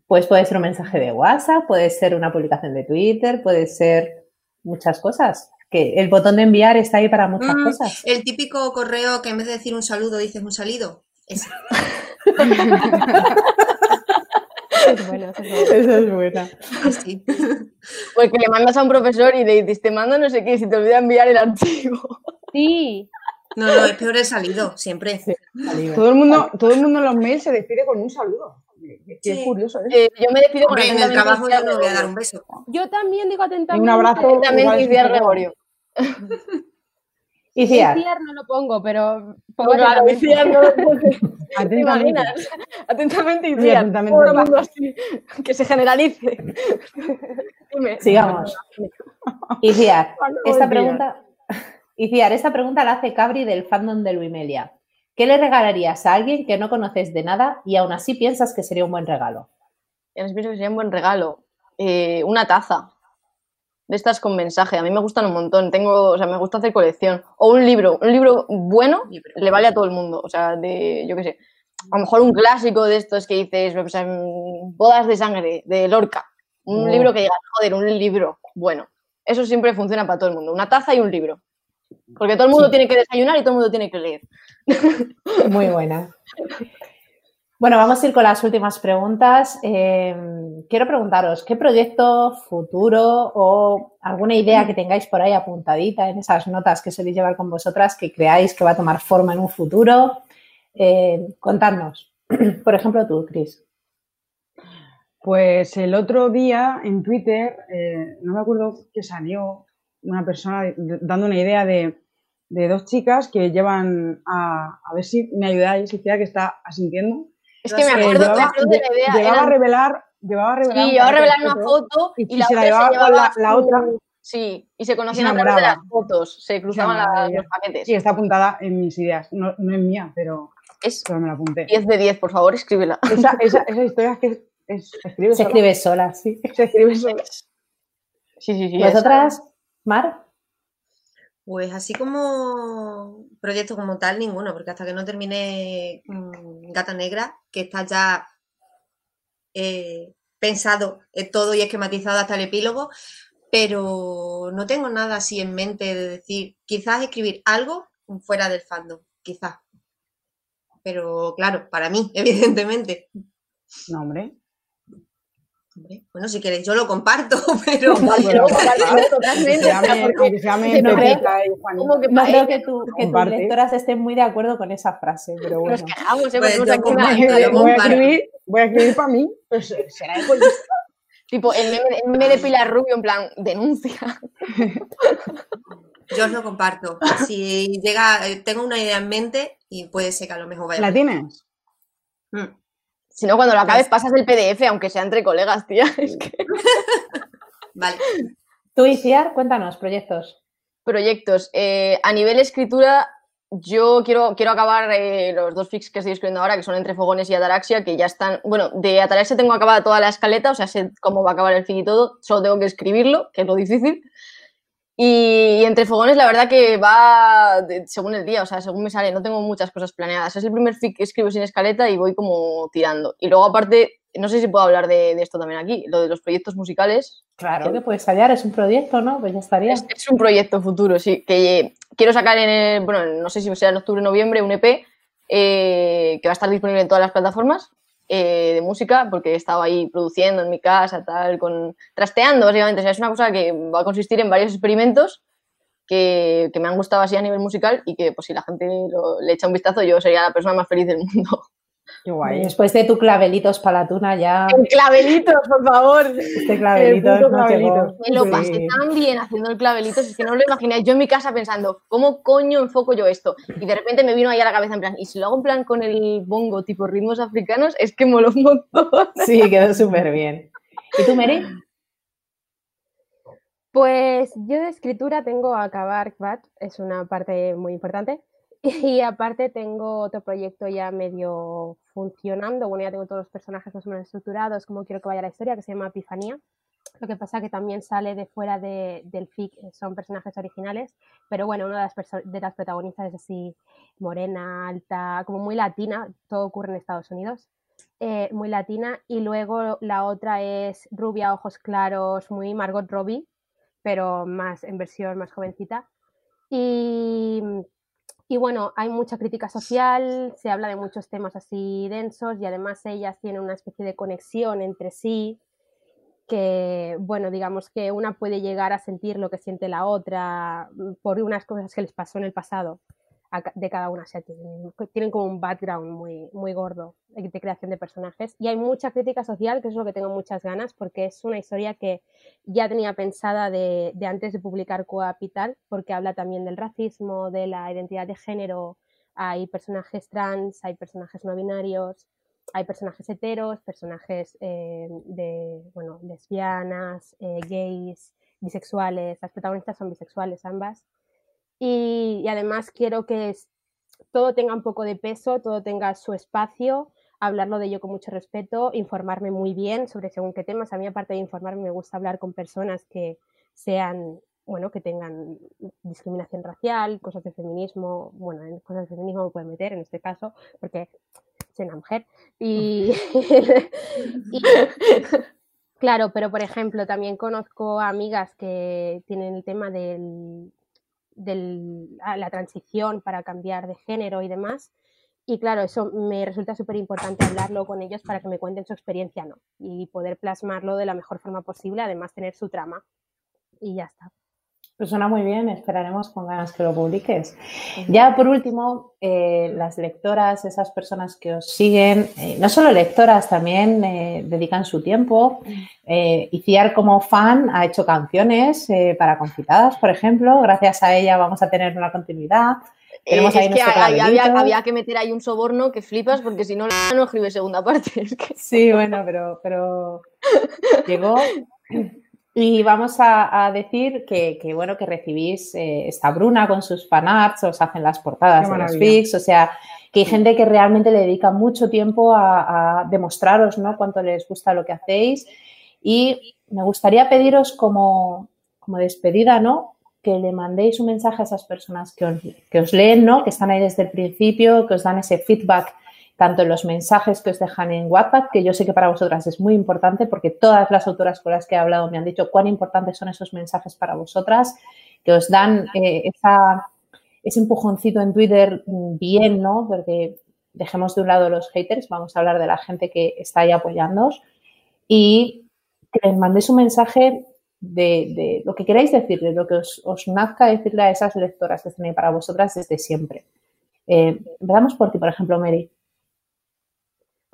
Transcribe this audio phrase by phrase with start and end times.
[0.07, 4.27] Pues puede ser un mensaje de WhatsApp, puede ser una publicación de Twitter, puede ser
[4.63, 5.49] muchas cosas.
[5.71, 8.03] Que el botón de enviar está ahí para muchas Mm, cosas.
[8.05, 11.03] El típico correo que en vez de decir un saludo dices un salido.
[11.25, 11.47] Es
[14.91, 15.31] es bueno.
[15.41, 16.49] Eso es buena.
[16.85, 17.23] Así.
[18.15, 20.55] Pues que le mandas a un profesor y le dices, te mando no sé qué,
[20.55, 22.19] y si te olvida enviar el archivo.
[22.51, 23.07] Sí,
[23.55, 25.19] No, no, es peor el salido, siempre.
[25.19, 25.35] Sí.
[25.93, 28.63] Todo el mundo, todo el mundo en los mails se despide con un saludo.
[29.21, 29.43] Qué Sí.
[29.43, 30.05] curioso, ¿eh?
[30.05, 32.43] Eh, yo me despido con en el trabajo yo no voy a dar un beso.
[32.67, 33.83] yo también digo atentamente.
[33.83, 34.41] un abrazo.
[34.41, 35.53] Es Iciar poco- Gregorio.
[37.53, 40.03] Y Ciar, no lo pongo, pero pongo Pues claro,
[40.51, 40.75] no lo
[41.55, 42.09] puedes- ¿Te Atentamente.
[42.09, 42.49] imaginas?
[42.87, 43.77] Atentamente Iciar.
[43.77, 44.11] atentamente.
[44.19, 44.95] Todo el mundo así,
[45.43, 46.37] que se generalice.
[47.73, 47.97] Dime.
[48.01, 48.55] sigamos.
[49.61, 51.21] Y Ciar, Cuando esta pregunta,
[51.95, 54.73] y Ciar, esta pregunta la hace Cabri del fandom de Luimelia.
[55.15, 58.63] ¿Qué le regalarías a alguien que no conoces de nada y aún así piensas que
[58.63, 59.49] sería un buen regalo?
[60.13, 61.39] Les pienso que sería un buen regalo.
[61.77, 62.91] Eh, una taza.
[63.87, 64.77] De estas con mensaje.
[64.77, 65.69] A mí me gustan un montón.
[65.71, 67.23] Tengo, o sea, me gusta hacer colección.
[67.37, 67.99] O un libro.
[68.01, 69.31] Un libro bueno Libro.
[69.35, 70.21] le vale a todo el mundo.
[70.23, 71.37] O sea, de, yo qué sé.
[71.91, 75.87] A lo mejor un clásico de estos que dices, o sea, Bodas de sangre, de
[75.87, 76.25] Lorca.
[76.63, 78.39] Un libro que digas, joder, un libro.
[78.55, 78.87] Bueno,
[79.23, 80.51] eso siempre funciona para todo el mundo.
[80.51, 81.41] Una taza y un libro.
[82.17, 82.71] Porque todo el mundo Sí.
[82.71, 84.21] tiene que desayunar y todo el mundo tiene que leer.
[85.49, 86.09] Muy buena.
[87.57, 89.59] Bueno, vamos a ir con las últimas preguntas.
[89.63, 96.17] Em, quiero preguntaros, ¿qué proyecto futuro o alguna idea que tengáis por ahí apuntadita en
[96.17, 99.39] esas notas que soléis llevar con vosotras que creáis que va a tomar forma en
[99.39, 100.17] un futuro?
[100.73, 102.13] Eh, contadnos.
[102.65, 103.63] Por ejemplo, tú, Cris.
[105.21, 109.65] Pues el otro día en Twitter, eh, no me acuerdo que salió
[110.03, 111.95] una persona dando una idea de,
[112.49, 117.27] dos chicas que llevan a, a ver si me ayudáis, decía que está asintiendo.
[117.65, 119.13] Es que me acuerdo, llevaba, de la idea.
[119.13, 120.85] Llevaba a revelar, llevaba a revelar.
[120.85, 123.83] Sí, llevaba a revelar una foto y, la se la llevaba, llevaba la, otra.
[124.21, 127.85] Sí, y se conocían a través de las fotos, se cruzaban los paquetes.
[127.85, 130.51] Sí, está apuntada en mis ideas, no, no es mía, pero,
[130.81, 131.65] es pero me la apunté.
[131.65, 132.99] 10 de 10, por favor, escríbela.
[133.11, 135.49] Esa, esa, esa historia es que se escribe se sola.
[135.49, 136.41] escribe sola, sí.
[136.55, 137.23] Se escribe sola.
[138.37, 138.77] Sí, sí, sí.
[138.77, 139.41] ¿Vosotras,
[139.83, 140.25] Mar?
[141.45, 147.37] Pues así como proyecto como tal, ninguno, porque hasta que no termine mm, Gata Negra,
[147.51, 148.27] que está ya
[149.53, 152.89] eh, pensado eh, todo y esquematizado hasta el epílogo,
[153.51, 157.87] pero no tengo nada así en mente de decir, quizás escribir algo
[158.21, 159.57] fuera del fandom, quizás.
[160.83, 163.09] Pero claro, para mí, evidentemente.
[163.87, 164.35] No, hombre.
[166.13, 167.95] Bueno, si queréis, yo lo comparto, pero.
[170.81, 170.89] No.
[171.77, 174.93] Como que No creo que, tu- que tus lectoras estén muy de acuerdo con esa
[174.97, 175.77] frase, pero bueno.
[175.77, 176.39] nos quejamos, ¿eh?
[176.39, 177.81] Pues yo comparto, Voy a- lo voy a comparto.
[177.93, 180.47] escribir, voy a escribir para mí, pues será egoísta.
[181.27, 183.99] Tipo, el meme, el meme de Pilar Rubio, en plan, denuncia.
[186.15, 186.99] Yo os lo comparto.
[187.27, 190.67] Si llega, eh, tengo una idea en mente y puede ser que a lo mejor
[190.67, 190.81] vaya.
[190.81, 191.45] ¿La tienes?
[192.31, 192.45] Mm.
[193.15, 195.85] Si no, cuando lo acabes, pasas el PDF, aunque sea entre colegas, tía.
[195.97, 196.31] Es que...
[197.73, 197.95] Vale.
[198.75, 200.43] Tú, Iciar, cuéntanos, proyectos.
[200.83, 201.49] Proyectos.
[201.53, 203.09] Eh, a nivel escritura,
[203.51, 206.93] yo quiero, quiero acabar eh, los dos fics que estoy escribiendo ahora, que son Entre
[206.93, 208.41] Fogones y Ataraxia, que ya están.
[208.43, 211.53] Bueno, de Ataraxia tengo acabada toda la escaleta, o sea, sé cómo va a acabar
[211.53, 214.03] el fic y todo, solo tengo que escribirlo, que es lo difícil.
[214.97, 218.83] Y, y Entre Fogones, la verdad que va de- según el día, o sea, según
[218.83, 220.35] me sale, no tengo muchas cosas planeadas.
[220.35, 223.15] Es el primer fic que escribo sin escaleta y voy como tirando.
[223.19, 226.07] Y luego, aparte, no sé si puedo hablar de, de esto también aquí, lo de
[226.07, 227.25] los proyectos musicales.
[227.35, 229.19] Claro que puedes hallar, es un proyecto, ¿no?
[229.19, 229.73] Pues ya estaría.
[229.73, 233.41] Es, es un proyecto futuro, sí, que eh, quiero sacar en el, bueno, no sé
[233.41, 234.85] si será en octubre o noviembre, un EP
[235.27, 237.69] eh, que va a estar disponible en todas las plataformas
[238.07, 242.87] eh, de música, porque he estado ahí produciendo en mi casa, tal, con trasteando, básicamente.
[242.89, 245.23] Es una cosa que va a consistir en varios experimentos
[245.87, 248.67] que, que me han gustado así a nivel musical y que, pues, si la gente
[249.21, 251.43] le echa un vistazo, yo sería la persona más feliz del mundo.
[252.03, 252.43] Qué guay.
[252.43, 256.05] Después de tu clavelitos para la tuna ya, En clavelitos, por favor.
[256.17, 257.73] este clavelito puto no llegó.
[257.73, 257.97] clavelito.
[258.07, 258.29] Me lo Sí.
[258.31, 260.83] pasé tan bien haciendo el clavelito, si es que no lo imagináis.
[260.83, 263.35] Yo en mi casa pensando, ¿cómo coño enfoco yo esto?
[263.59, 265.37] Y de repente me vino ahí a la cabeza en plan, y si lo hago
[265.37, 268.89] en plan con el bongo tipo ritmos africanos, es que moló un montón.
[269.25, 270.51] Sí, quedó súper bien.
[270.97, 271.43] ¿Y tú, Mary?
[273.71, 278.21] Pues yo de escritura tengo a acabar CVAT, es una parte muy importante.
[278.65, 282.67] Y aparte tengo otro proyecto ya medio funcionando.
[282.67, 285.27] Bueno, ya tengo todos los personajes más o menos estructurados, como quiero que vaya la
[285.27, 286.39] historia, que se llama Epifanía.
[286.99, 290.95] Lo que pasa que también sale de fuera de- del FIC, eh, son personajes originales,
[291.29, 293.55] pero bueno, una de las, de las protagonistas es así
[293.99, 297.49] morena, alta, como muy latina, todo ocurre en Estados Unidos,
[297.99, 303.27] eh, muy latina, y luego la otra es rubia, ojos claros, muy Margot Robbie,
[303.81, 305.89] pero más en versión más jovencita.
[306.49, 307.43] Y,
[308.27, 312.85] y bueno, hay mucha crítica social, se habla de muchos temas así densos y además
[312.85, 315.39] ellas tienen una especie de conexión entre sí
[316.27, 320.93] que, bueno, digamos que una puede llegar a sentir lo que siente la otra mm,
[321.03, 322.79] por unas cosas que les pasó en el pasado
[323.55, 324.03] de cada una.
[324.03, 328.35] O tienen, como un background muy, muy gordo de creación de personajes.
[328.39, 331.37] Y hay mucha crítica social, que es lo que tengo muchas ganas, porque es una
[331.37, 332.01] historia que
[332.43, 337.47] ya tenía pensada de, de antes de publicar Coapital, porque habla también del racismo, de
[337.47, 338.77] la identidad de género.
[339.15, 342.05] Hay personajes trans, hay personajes no binarios,
[342.53, 349.17] hay personajes heteros, personajes eh, de, bueno, lesbianas, eh, gays, bisexuales.
[349.21, 350.83] Las protagonistas son bisexuales ambas.
[351.59, 353.47] Y, y además quiero que es-
[354.11, 358.11] todo tenga un poco de peso, todo tenga su espacio, hablarlo de ello con mucho
[358.11, 360.73] respeto, informarme muy bien sobre según qué temas.
[360.73, 363.17] A mí, aparte de informarme, me gusta hablar con personas que
[363.53, 365.37] sean, bueno, que tengan
[365.83, 368.11] discriminación racial, cosas de feminismo.
[368.13, 370.89] Bueno, en cosas de feminismo me pueden meter en este caso, porque
[371.53, 372.05] soy una mujer.
[372.39, 372.91] Y,
[374.31, 374.41] y-
[375.79, 380.51] claro, pero por ejemplo, también conozco amigas que tienen el tema del,
[382.01, 384.71] a la transición para cambiar de género y demás.
[385.25, 388.73] Y claro, eso me resulta súper importante hablarlo con ellos para que me cuenten su
[388.73, 389.37] experiencia, ¿no?
[389.57, 392.85] Y poder plasmarlo de la mejor forma posible, además tener su trama.
[393.59, 394.11] Y ya está.
[394.77, 397.37] Pues suena muy bien, esperaremos con ganas que lo publiques.
[397.87, 403.29] Ya por último, eh, las lectoras, esas personas que os siguen, eh, no solo lectoras,
[403.29, 405.41] también eh, dedican su tiempo.
[405.87, 408.67] Iciar como fan ha hecho canciones
[408.99, 410.41] para confitadas, por ejemplo.
[410.41, 412.57] Gracias a ella vamos a tener una continuidad.
[413.05, 417.03] Tenemos ahí que había, que meter ahí un soborno que flipas porque si no, no
[417.03, 418.05] escribe segunda parte.
[418.35, 420.01] Sí, bueno, pero, pero
[420.87, 421.15] llegó
[422.37, 427.61] y vamos a, decir que, bueno, que recibís eh, esta Bruna con sus fanarts, os
[427.61, 429.51] hacen las portadas de los fix, o sea,
[429.89, 433.77] que hay gente que realmente le dedica mucho tiempo a, demostraros, ¿no?
[433.77, 435.25] Cuánto les gusta lo que hacéis.
[435.81, 438.27] Y me gustaría pediros como,
[438.59, 439.75] como despedida, ¿no?
[440.01, 442.19] Que le mandéis un mensaje a esas personas que os,
[442.51, 443.23] que os leen, ¿no?
[443.23, 445.73] Que están ahí desde el principio, que os dan ese feedback
[446.17, 449.27] tanto en los mensajes que os dejan en WhatsApp, que yo sé que para vosotras
[449.27, 452.31] es muy importante porque todas las autoras con las que he hablado me han dicho
[452.31, 454.55] cuán importantes son esos mensajes para vosotras,
[455.03, 456.09] que os dan eh,
[457.23, 459.65] ese empujoncito en Twitter bien, ¿no?
[459.67, 460.15] Porque
[460.53, 463.51] dejemos de un lado los haters, vamos a hablar de la gente que está ahí
[463.51, 464.21] apoyándoos
[464.87, 465.47] y
[465.91, 467.25] que les mandéis un mensaje
[467.59, 471.85] de, lo que queráis decirle, lo que os, nazca decirle a esas lectoras que están
[471.85, 473.25] ahí para vosotras desde siempre.
[473.87, 475.69] Eh, empezamos por ti, por ejemplo, Mary.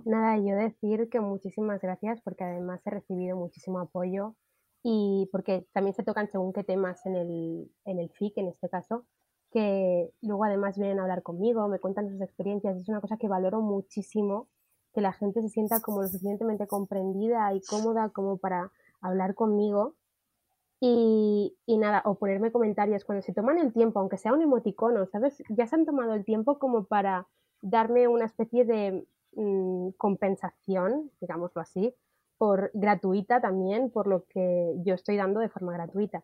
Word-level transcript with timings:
Nada, 0.05 0.37
yo 0.37 0.55
decir 0.55 1.09
que 1.09 1.19
muchísimas 1.19 1.81
gracias 1.81 2.21
porque 2.21 2.43
además 2.43 2.81
he 2.85 2.89
recibido 2.89 3.37
muchísimo 3.37 3.79
apoyo 3.79 4.35
y 4.83 5.29
porque 5.31 5.67
también 5.73 5.95
se 5.95 6.03
tocan 6.03 6.29
según 6.31 6.53
qué 6.53 6.63
temas 6.63 7.05
en 7.05 7.15
el, 7.15 7.71
en 7.85 7.99
el 7.99 8.09
FIC, 8.09 8.37
en 8.37 8.47
este 8.47 8.69
caso, 8.69 9.05
que 9.51 10.09
luego 10.21 10.45
además 10.45 10.77
vienen 10.77 10.99
a 10.99 11.03
hablar 11.03 11.23
conmigo, 11.23 11.67
me 11.67 11.79
cuentan 11.79 12.09
sus 12.09 12.21
experiencias. 12.21 12.77
Es 12.77 12.89
una 12.89 13.01
cosa 13.01 13.17
que 13.17 13.27
valoro 13.27 13.61
muchísimo, 13.61 14.47
que 14.93 15.01
la 15.01 15.13
gente 15.13 15.41
se 15.41 15.49
sienta 15.49 15.81
como 15.81 16.01
lo 16.01 16.07
suficientemente 16.07 16.67
comprendida 16.67 17.53
y 17.53 17.61
cómoda 17.61 18.09
como 18.09 18.37
para 18.37 18.71
hablar 19.01 19.35
conmigo. 19.35 19.95
Y, 20.79 21.55
y 21.67 21.77
nada, 21.77 22.01
o 22.05 22.15
ponerme 22.15 22.51
comentarios 22.51 23.05
cuando 23.05 23.21
se 23.21 23.33
toman 23.33 23.59
el 23.59 23.71
tiempo, 23.71 23.99
aunque 23.99 24.17
sea 24.17 24.33
un 24.33 24.41
emoticono, 24.41 25.05
¿sabes? 25.05 25.43
Ya 25.49 25.67
se 25.67 25.75
han 25.75 25.85
tomado 25.85 26.15
el 26.15 26.25
tiempo 26.25 26.57
como 26.57 26.85
para 26.85 27.27
darme 27.61 28.07
una 28.07 28.25
especie 28.25 28.65
de 28.65 29.05
Mm, 29.33 29.91
compensación, 29.97 31.09
digámoslo 31.21 31.61
así, 31.61 31.95
por 32.37 32.69
gratuita 32.73 33.39
también, 33.39 33.89
por 33.89 34.07
lo 34.07 34.25
que 34.25 34.75
yo 34.83 34.93
estoy 34.93 35.15
dando 35.15 35.39
de 35.39 35.47
forma 35.47 35.73
gratuita. 35.73 36.21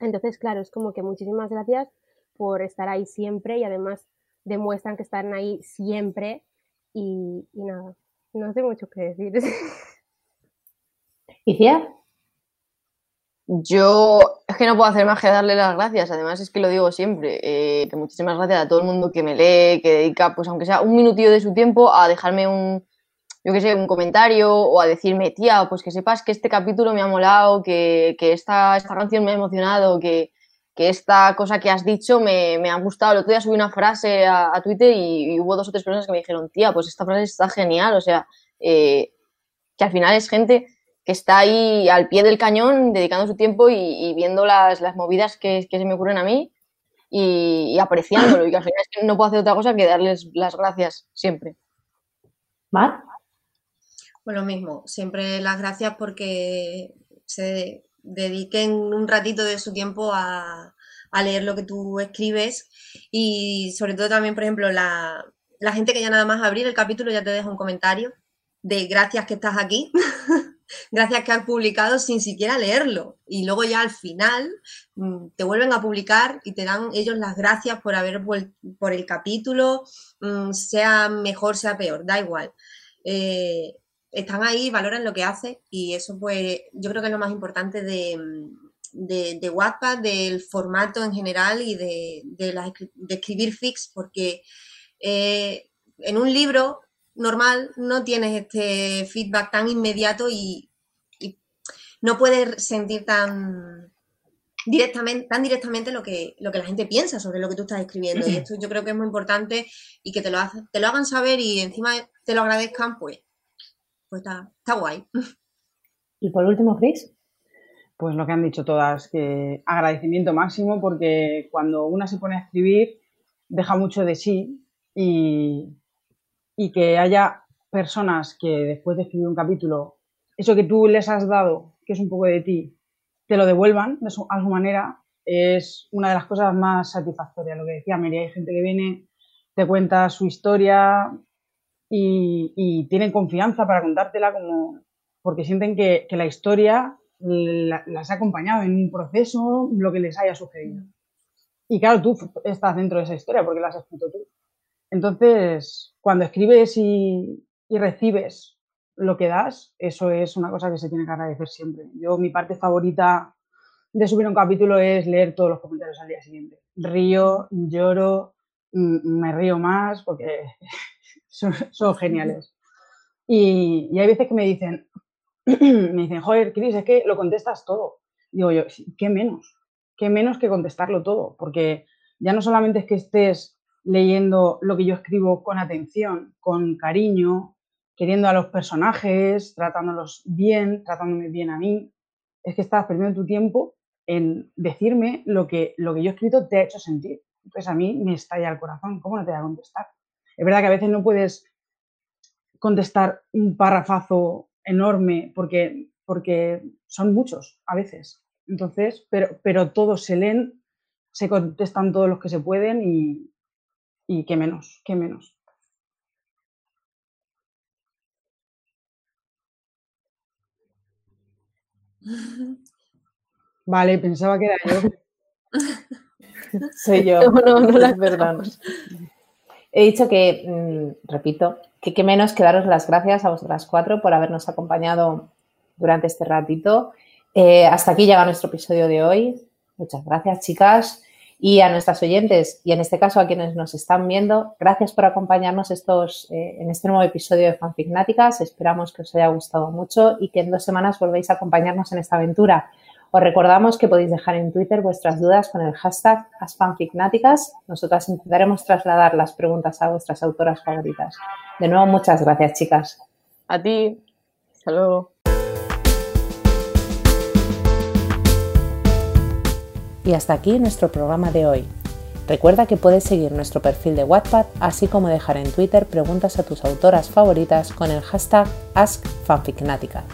Entonces, 0.00 0.38
claro, 0.38 0.60
es 0.60 0.70
como 0.70 0.92
que 0.92 1.02
muchísimas 1.02 1.48
gracias 1.48 1.88
por 2.36 2.60
estar 2.60 2.90
ahí 2.90 3.06
siempre 3.06 3.58
y 3.58 3.64
además 3.64 4.06
demuestran 4.44 4.96
que 4.96 5.02
están 5.02 5.32
ahí 5.32 5.62
siempre 5.62 6.44
y, 6.92 7.48
nada, 7.54 7.94
no 8.34 8.52
sé 8.52 8.62
mucho 8.62 8.86
qué 8.90 9.14
decir. 9.14 9.32
¿Y 11.46 11.64
ya? 11.64 11.88
Yo 13.46 14.20
es 14.56 14.58
que 14.58 14.66
no 14.66 14.76
puedo 14.76 14.88
hacer 14.90 15.04
más 15.04 15.20
que 15.20 15.26
darle 15.28 15.54
las 15.54 15.74
gracias. 15.74 16.10
Además, 16.10 16.40
es 16.40 16.50
que 16.50 16.60
lo 16.60 16.68
digo 16.70 16.90
siempre, 16.90 17.40
eh, 17.42 17.88
que 17.90 17.96
muchísimas 17.96 18.38
gracias 18.38 18.64
a 18.64 18.68
todo 18.68 18.80
el 18.80 18.86
mundo 18.86 19.12
que 19.12 19.22
me 19.22 19.34
lee, 19.34 19.82
que 19.82 19.92
dedica, 19.92 20.34
pues 20.34 20.48
aunque 20.48 20.64
sea 20.64 20.80
un 20.80 20.96
minutillo 20.96 21.30
de 21.30 21.42
su 21.42 21.52
tiempo, 21.52 21.92
a 21.92 22.08
dejarme 22.08 22.46
un, 22.46 22.82
yo 23.44 23.52
qué 23.52 23.60
sé, 23.60 23.74
un 23.74 23.86
comentario 23.86 24.54
o 24.54 24.80
a 24.80 24.86
decirme, 24.86 25.30
tía, 25.30 25.66
pues 25.68 25.82
que 25.82 25.90
sepas 25.90 26.22
que 26.22 26.32
este 26.32 26.48
capítulo 26.48 26.94
me 26.94 27.02
ha 27.02 27.06
molado, 27.06 27.62
que, 27.62 28.16
que 28.18 28.32
esta, 28.32 28.78
esta 28.78 28.94
canción 28.94 29.24
me 29.26 29.32
ha 29.32 29.34
emocionado, 29.34 30.00
que, 30.00 30.32
que 30.74 30.88
esta 30.88 31.34
cosa 31.36 31.60
que 31.60 31.68
has 31.68 31.84
dicho 31.84 32.18
me, 32.18 32.58
me, 32.58 32.70
ha 32.70 32.80
gustado. 32.80 33.12
El 33.12 33.18
otro 33.18 33.32
día 33.32 33.42
subí 33.42 33.54
una 33.54 33.70
frase 33.70 34.24
a, 34.26 34.58
Twitter 34.64 34.90
y, 34.96 35.38
hubo 35.38 35.54
dos 35.54 35.68
o 35.68 35.70
tres 35.70 35.84
personas 35.84 36.06
que 36.06 36.12
me 36.12 36.18
dijeron, 36.18 36.48
tía, 36.48 36.72
pues 36.72 36.88
esta 36.88 37.04
frase 37.04 37.24
está 37.24 37.50
genial. 37.50 37.94
O 37.94 38.00
sea, 38.00 38.26
eh, 38.58 39.12
que 39.76 39.84
al 39.84 39.92
final 39.92 40.14
es 40.14 40.30
gente 40.30 40.66
que 41.06 41.12
está 41.12 41.38
ahí 41.38 41.88
al 41.88 42.08
pie 42.08 42.24
del 42.24 42.36
cañón 42.36 42.92
dedicando 42.92 43.28
su 43.28 43.36
tiempo 43.36 43.70
y, 43.70 44.12
viendo 44.14 44.44
las, 44.44 44.80
las 44.80 44.96
movidas 44.96 45.36
que, 45.36 45.66
se 45.70 45.84
me 45.84 45.94
ocurren 45.94 46.18
a 46.18 46.24
mí 46.24 46.52
y, 47.08 47.78
apreciándolo. 47.78 48.44
Y 48.44 48.50
que 48.50 48.56
al 48.56 48.64
final 48.64 48.82
es 48.82 48.88
que 48.90 49.06
no 49.06 49.16
puedo 49.16 49.28
hacer 49.28 49.38
otra 49.38 49.54
cosa 49.54 49.76
que 49.76 49.86
darles 49.86 50.28
las 50.34 50.56
gracias 50.56 51.06
siempre. 51.14 51.54
¿Mar? 52.72 53.04
Pues 54.24 54.36
lo 54.36 54.44
mismo, 54.44 54.82
siempre 54.86 55.40
las 55.40 55.58
gracias 55.58 55.94
porque 55.96 56.92
se 57.24 57.84
dediquen 58.02 58.72
un 58.72 59.06
ratito 59.06 59.44
de 59.44 59.60
su 59.60 59.72
tiempo 59.72 60.10
a, 60.12 60.74
leer 61.22 61.44
lo 61.44 61.54
que 61.54 61.62
tú 61.62 61.98
escribes 61.98 62.68
y 63.10 63.72
sobre 63.78 63.94
todo 63.94 64.10
también, 64.10 64.34
por 64.34 64.44
ejemplo, 64.44 64.70
la, 64.70 65.24
la 65.60 65.72
gente 65.72 65.94
que 65.94 66.02
ya 66.02 66.10
nada 66.10 66.26
más 66.26 66.42
abrir 66.42 66.66
el 66.66 66.74
capítulo 66.74 67.10
ya 67.10 67.24
te 67.24 67.30
deja 67.30 67.48
un 67.48 67.56
comentario 67.56 68.12
de 68.60 68.86
gracias 68.86 69.24
que 69.24 69.34
estás 69.34 69.56
aquí. 69.56 69.90
gracias 70.90 71.24
que 71.24 71.32
has 71.32 71.44
publicado 71.44 71.98
sin 71.98 72.20
siquiera 72.20 72.58
leerlo. 72.58 73.18
Y 73.26 73.44
luego 73.44 73.64
ya 73.64 73.80
al 73.80 73.90
final 73.90 74.50
mm, 74.94 75.28
te 75.36 75.44
vuelven 75.44 75.72
a 75.72 75.80
publicar 75.80 76.40
y 76.44 76.52
te 76.52 76.64
dan 76.64 76.90
ellos 76.94 77.16
las 77.16 77.36
gracias 77.36 77.80
por 77.80 77.94
haber 77.94 78.22
por 78.78 78.92
el 78.92 79.06
capítulo, 79.06 79.84
mm, 80.20 80.52
sea 80.52 81.08
mejor, 81.08 81.56
sea 81.56 81.76
peor, 81.76 82.04
da 82.04 82.18
igual. 82.20 82.52
Eh, 83.04 83.74
están 84.10 84.42
ahí, 84.42 84.70
valoran 84.70 85.04
lo 85.04 85.12
que 85.12 85.24
hace 85.24 85.60
y 85.70 85.94
eso 85.94 86.18
pues 86.18 86.60
yo 86.72 86.90
creo 86.90 87.02
que 87.02 87.08
es 87.08 87.12
lo 87.12 87.18
más 87.18 87.30
importante 87.30 87.82
de, 87.82 88.18
de, 88.92 89.38
de 89.40 89.50
WhatsApp, 89.50 90.00
del 90.00 90.40
formato 90.40 91.04
en 91.04 91.12
general 91.12 91.60
y 91.60 91.74
de, 91.74 92.22
de, 92.24 93.14
escribir 93.14 93.54
fix, 93.54 93.90
porque 93.92 94.42
eh, 95.00 95.68
en 95.98 96.16
un 96.16 96.32
libro 96.32 96.80
normal 97.16 97.70
no 97.76 98.04
tienes 98.04 98.40
este 98.40 99.06
feedback 99.06 99.50
tan 99.50 99.68
inmediato 99.68 100.28
y, 100.30 100.70
no 102.02 102.18
puedes 102.18 102.62
sentir 102.64 103.06
tan 103.06 103.90
directamente, 104.66 105.26
tan 105.26 105.42
directamente 105.42 105.90
lo 105.90 106.02
que, 106.02 106.36
lo 106.38 106.52
que 106.52 106.58
la 106.58 106.64
gente 106.64 106.86
piensa 106.86 107.18
sobre 107.18 107.40
lo 107.40 107.48
que 107.48 107.56
tú 107.56 107.62
estás 107.62 107.80
escribiendo. 107.80 108.28
Y 108.28 108.36
esto 108.36 108.54
yo 108.60 108.68
creo 108.68 108.84
que 108.84 108.90
es 108.90 108.96
muy 108.96 109.06
importante 109.06 109.66
y 110.02 110.12
que 110.12 110.20
te 110.20 110.30
lo, 110.30 110.38
te 110.70 110.78
lo 110.78 110.88
hagan 110.88 111.06
saber 111.06 111.40
y 111.40 111.60
encima 111.60 111.92
te 112.24 112.34
lo 112.34 112.42
agradezcan, 112.42 112.98
pues, 112.98 113.24
pues 114.08 114.20
está, 114.20 114.52
está 114.58 114.74
guay. 114.74 115.04
Y 116.20 116.30
por 116.30 116.44
último, 116.44 116.76
Chris. 116.76 117.12
Pues 117.98 118.14
lo 118.14 118.26
que 118.26 118.32
han 118.32 118.42
dicho 118.42 118.64
todas, 118.64 119.08
que 119.08 119.62
agradecimiento 119.64 120.34
máximo 120.34 120.80
porque 120.80 121.48
cuando 121.50 121.86
una 121.86 122.06
se 122.06 122.18
pone 122.18 122.36
a 122.36 122.40
escribir 122.40 123.00
deja 123.48 123.76
mucho 123.76 124.04
de 124.04 124.14
sí 124.14 124.66
y, 124.94 125.76
y 126.56 126.72
que 126.72 126.98
haya 126.98 127.44
personas 127.70 128.36
que 128.40 128.48
después 128.48 128.96
de 128.96 129.04
escribir 129.04 129.28
un 129.28 129.34
capítulo, 129.34 129.98
eso 130.36 130.54
que 130.54 130.64
tú 130.64 130.86
les 130.86 131.08
has 131.08 131.28
dado, 131.28 131.74
que 131.84 131.92
es 131.92 132.00
un 132.00 132.08
poco 132.08 132.24
de 132.24 132.40
ti, 132.40 132.78
te 133.26 133.36
lo 133.36 133.46
devuelvan 133.46 133.98
de 134.00 134.10
su, 134.10 134.26
a 134.30 134.38
manera, 134.40 135.02
es 135.24 135.88
una 135.92 136.08
de 136.08 136.14
las 136.14 136.26
cosas 136.26 136.54
más 136.54 136.92
satisfactorias. 136.92 137.58
Lo 137.58 137.66
que 137.66 137.72
decía 137.72 137.98
Mary, 137.98 138.18
hay 138.18 138.30
gente 138.30 138.52
que 138.52 138.62
viene, 138.62 139.08
te 139.54 139.66
cuenta 139.66 140.08
su 140.08 140.26
historia 140.26 141.12
y, 141.90 142.86
tienen 142.88 143.12
confianza 143.12 143.66
para 143.66 143.82
contártela 143.82 144.32
como 144.32 144.80
porque 145.22 145.44
sienten 145.44 145.74
que, 145.74 146.06
que 146.08 146.16
la 146.16 146.26
historia 146.26 146.96
las 147.18 148.10
ha 148.10 148.14
acompañado 148.14 148.62
en 148.62 148.76
un 148.76 148.90
proceso, 148.90 149.70
lo 149.76 149.92
que 149.92 150.00
les 150.00 150.18
haya 150.18 150.34
sucedido. 150.34 150.84
Y 151.68 151.80
claro, 151.80 152.00
tú 152.00 152.16
estás 152.44 152.76
dentro 152.76 152.98
de 152.98 153.04
esa 153.04 153.14
historia 153.14 153.44
porque 153.44 153.60
la 153.60 153.68
has 153.68 153.76
escrito 153.76 154.06
tú. 154.10 154.18
Entonces, 154.90 155.94
cuando 156.00 156.24
escribes 156.24 156.76
y, 156.76 157.42
recibes 157.68 158.56
lo 158.96 159.16
que 159.16 159.28
das, 159.28 159.74
eso 159.78 160.10
es 160.10 160.36
una 160.36 160.50
cosa 160.50 160.70
que 160.70 160.78
se 160.78 160.88
tiene 160.88 161.04
que 161.04 161.10
agradecer 161.10 161.48
siempre. 161.48 161.84
Yo, 161.94 162.16
mi 162.16 162.30
parte 162.30 162.54
favorita 162.54 163.34
de 163.92 164.08
subir 164.08 164.26
un 164.26 164.34
capítulo 164.34 164.78
es 164.78 165.06
leer 165.06 165.34
todos 165.34 165.50
los 165.50 165.60
comentarios 165.60 165.98
al 166.00 166.08
día 166.08 166.20
siguiente. 166.20 166.60
Río, 166.76 167.48
lloro, 167.50 168.34
me 168.72 169.32
río 169.32 169.58
más 169.58 170.02
porque 170.02 170.44
son, 171.28 171.94
geniales. 171.96 172.54
Y, 173.26 173.88
y, 173.92 173.98
hay 173.98 174.06
veces 174.06 174.28
que 174.28 174.34
me 174.34 174.44
dicen, 174.44 174.88
me 175.46 176.02
dicen, 176.02 176.20
joder, 176.20 176.52
Cris, 176.52 176.74
es 176.74 176.84
que 176.84 177.02
lo 177.04 177.16
contestas 177.16 177.64
todo. 177.64 178.00
Digo 178.30 178.52
yo, 178.52 178.64
¿qué 178.96 179.08
menos? 179.08 179.56
¿Qué 179.96 180.08
menos 180.10 180.38
que 180.38 180.48
contestarlo 180.48 181.02
todo? 181.02 181.36
Porque 181.38 181.86
ya 182.18 182.32
no 182.32 182.42
solamente 182.42 182.80
es 182.80 182.84
que 182.86 182.96
estés 182.96 183.55
leyendo 183.86 184.58
lo 184.62 184.76
que 184.76 184.84
yo 184.84 184.94
escribo 184.94 185.42
con 185.44 185.58
atención, 185.58 186.34
con 186.40 186.76
cariño, 186.76 187.56
queriendo 187.96 188.28
a 188.28 188.32
los 188.32 188.46
personajes, 188.46 189.54
tratándolos 189.54 190.22
bien, 190.26 190.82
tratándome 190.84 191.28
bien 191.28 191.50
a 191.50 191.58
mí, 191.58 191.92
es 192.42 192.54
que 192.54 192.62
estás 192.62 192.86
perdiendo 192.86 193.20
tu 193.20 193.26
tiempo 193.26 193.76
en 194.06 194.52
decirme 194.56 195.22
lo 195.24 195.46
que, 195.46 195.74
lo 195.78 195.94
que 195.94 196.02
yo 196.02 196.10
he 196.10 196.14
escrito 196.14 196.48
te 196.48 196.58
ha 196.58 196.62
hecho 196.64 196.78
sentir. 196.78 197.22
Entonces 197.44 197.68
a 197.68 197.74
mí 197.74 197.94
me 198.04 198.14
estalla 198.14 198.50
el 198.50 198.58
corazón, 198.58 199.00
¿cómo 199.00 199.16
no 199.16 199.24
te 199.24 199.30
voy 199.30 199.38
a 199.38 199.42
contestar? 199.42 199.86
Es 200.36 200.44
verdad 200.44 200.60
que 200.60 200.66
a 200.66 200.70
veces 200.70 200.88
no 200.88 201.02
puedes 201.02 201.44
contestar 202.58 203.22
un 203.32 203.56
párrafazo 203.56 204.50
enorme 204.64 205.32
porque, 205.34 205.90
porque 206.04 206.62
son 206.86 207.14
muchos 207.14 207.60
a 207.66 207.76
veces. 207.76 208.22
Entonces, 208.48 209.06
pero, 209.10 209.40
pero 209.42 209.70
todos 209.70 210.04
se 210.04 210.16
leen, 210.16 210.60
se 211.12 211.28
contestan 211.28 211.92
todos 211.92 212.08
los 212.08 212.18
que 212.18 212.28
se 212.28 212.40
pueden 212.40 212.82
y, 212.82 213.30
y 214.06 214.24
qué 214.24 214.36
menos, 214.36 214.80
qué 214.84 214.94
menos. 214.94 215.34
Vale, 223.66 223.98
pensaba 223.98 224.38
que 224.38 224.46
era 224.46 224.56
yo. 224.64 224.90
Soy 226.84 227.04
yo. 227.04 227.30
No, 227.30 227.60
no, 227.60 227.78
las 227.78 227.96
verdad. 227.96 228.38
He 229.72 229.84
dicho 229.84 230.08
que, 230.08 230.44
mm, 230.46 231.12
repito, 231.12 231.58
que 231.80 231.92
qué 231.92 232.04
menos 232.04 232.32
que 232.32 232.42
daros 232.42 232.66
las 232.66 232.86
gracias 232.86 233.24
a 233.24 233.30
vosotras 233.30 233.66
cuatro 233.66 234.00
por 234.00 234.14
habernos 234.14 234.48
acompañado 234.48 235.28
durante 235.76 236.06
este 236.06 236.24
ratito. 236.24 236.92
Eh, 237.34 237.66
hasta 237.66 237.92
aquí 237.92 238.06
llega 238.06 238.24
nuestro 238.24 238.48
episodio 238.48 238.88
de 238.88 239.02
hoy. 239.02 239.48
Muchas 239.76 240.04
gracias, 240.04 240.40
chicas. 240.40 241.02
Y 241.38 241.60
a 241.60 241.68
nuestras 241.68 242.02
oyentes, 242.02 242.62
y 242.64 242.72
en 242.72 242.80
este 242.80 242.98
caso 242.98 243.20
a 243.20 243.26
quienes 243.26 243.54
nos 243.54 243.74
están 243.74 244.08
viendo, 244.08 244.56
gracias 244.58 244.92
por 244.92 245.04
acompañarnos 245.04 245.70
estos, 245.70 246.30
eh, 246.30 246.56
en 246.60 246.70
este 246.70 246.88
nuevo 246.88 247.02
episodio 247.02 247.46
de 247.46 247.54
Fanficnáticas. 247.54 248.40
Esperamos 248.40 248.92
que 248.92 249.02
os 249.02 249.14
haya 249.14 249.28
gustado 249.28 249.70
mucho 249.70 250.16
y 250.18 250.30
que 250.30 250.40
en 250.40 250.50
dos 250.50 250.64
semanas 250.64 250.98
volvéis 250.98 251.28
a 251.28 251.34
acompañarnos 251.34 251.92
en 251.92 251.98
esta 251.98 252.16
aventura. 252.16 252.70
Os 253.10 253.20
recordamos 253.20 253.78
que 253.78 253.88
podéis 253.88 254.10
dejar 254.10 254.34
en 254.36 254.52
Twitter 254.52 254.80
vuestras 254.80 255.20
dudas 255.20 255.48
con 255.50 255.60
el 255.60 255.74
hashtag 255.74 256.26
AsFanficnáticas. 256.40 257.52
Nosotras 257.66 258.08
intentaremos 258.08 258.64
trasladar 258.64 259.14
las 259.14 259.32
preguntas 259.32 259.80
a 259.82 259.90
vuestras 259.90 260.22
autoras 260.22 260.64
favoritas. 260.64 261.16
De 261.58 261.68
nuevo, 261.68 261.86
muchas 261.86 262.22
gracias, 262.22 262.58
chicas. 262.58 262.98
A 263.48 263.62
ti. 263.62 264.02
Hasta 264.52 264.70
luego. 264.70 265.15
Y 270.06 270.14
hasta 270.14 270.32
aquí 270.32 270.58
nuestro 270.58 270.90
programa 270.90 271.32
de 271.32 271.46
hoy. 271.46 271.64
Recuerda 272.28 272.66
que 272.66 272.76
puedes 272.76 273.04
seguir 273.04 273.32
nuestro 273.32 273.60
perfil 273.60 273.96
de 273.96 274.04
Wattpad, 274.04 274.46
así 274.60 274.86
como 274.86 275.08
dejar 275.08 275.36
en 275.36 275.50
Twitter 275.50 275.86
preguntas 275.86 276.38
a 276.38 276.44
tus 276.44 276.64
autoras 276.64 277.10
favoritas 277.10 277.72
con 277.72 277.90
el 277.90 278.00
hashtag 278.00 278.46
AskFanficnáticas. 278.74 280.04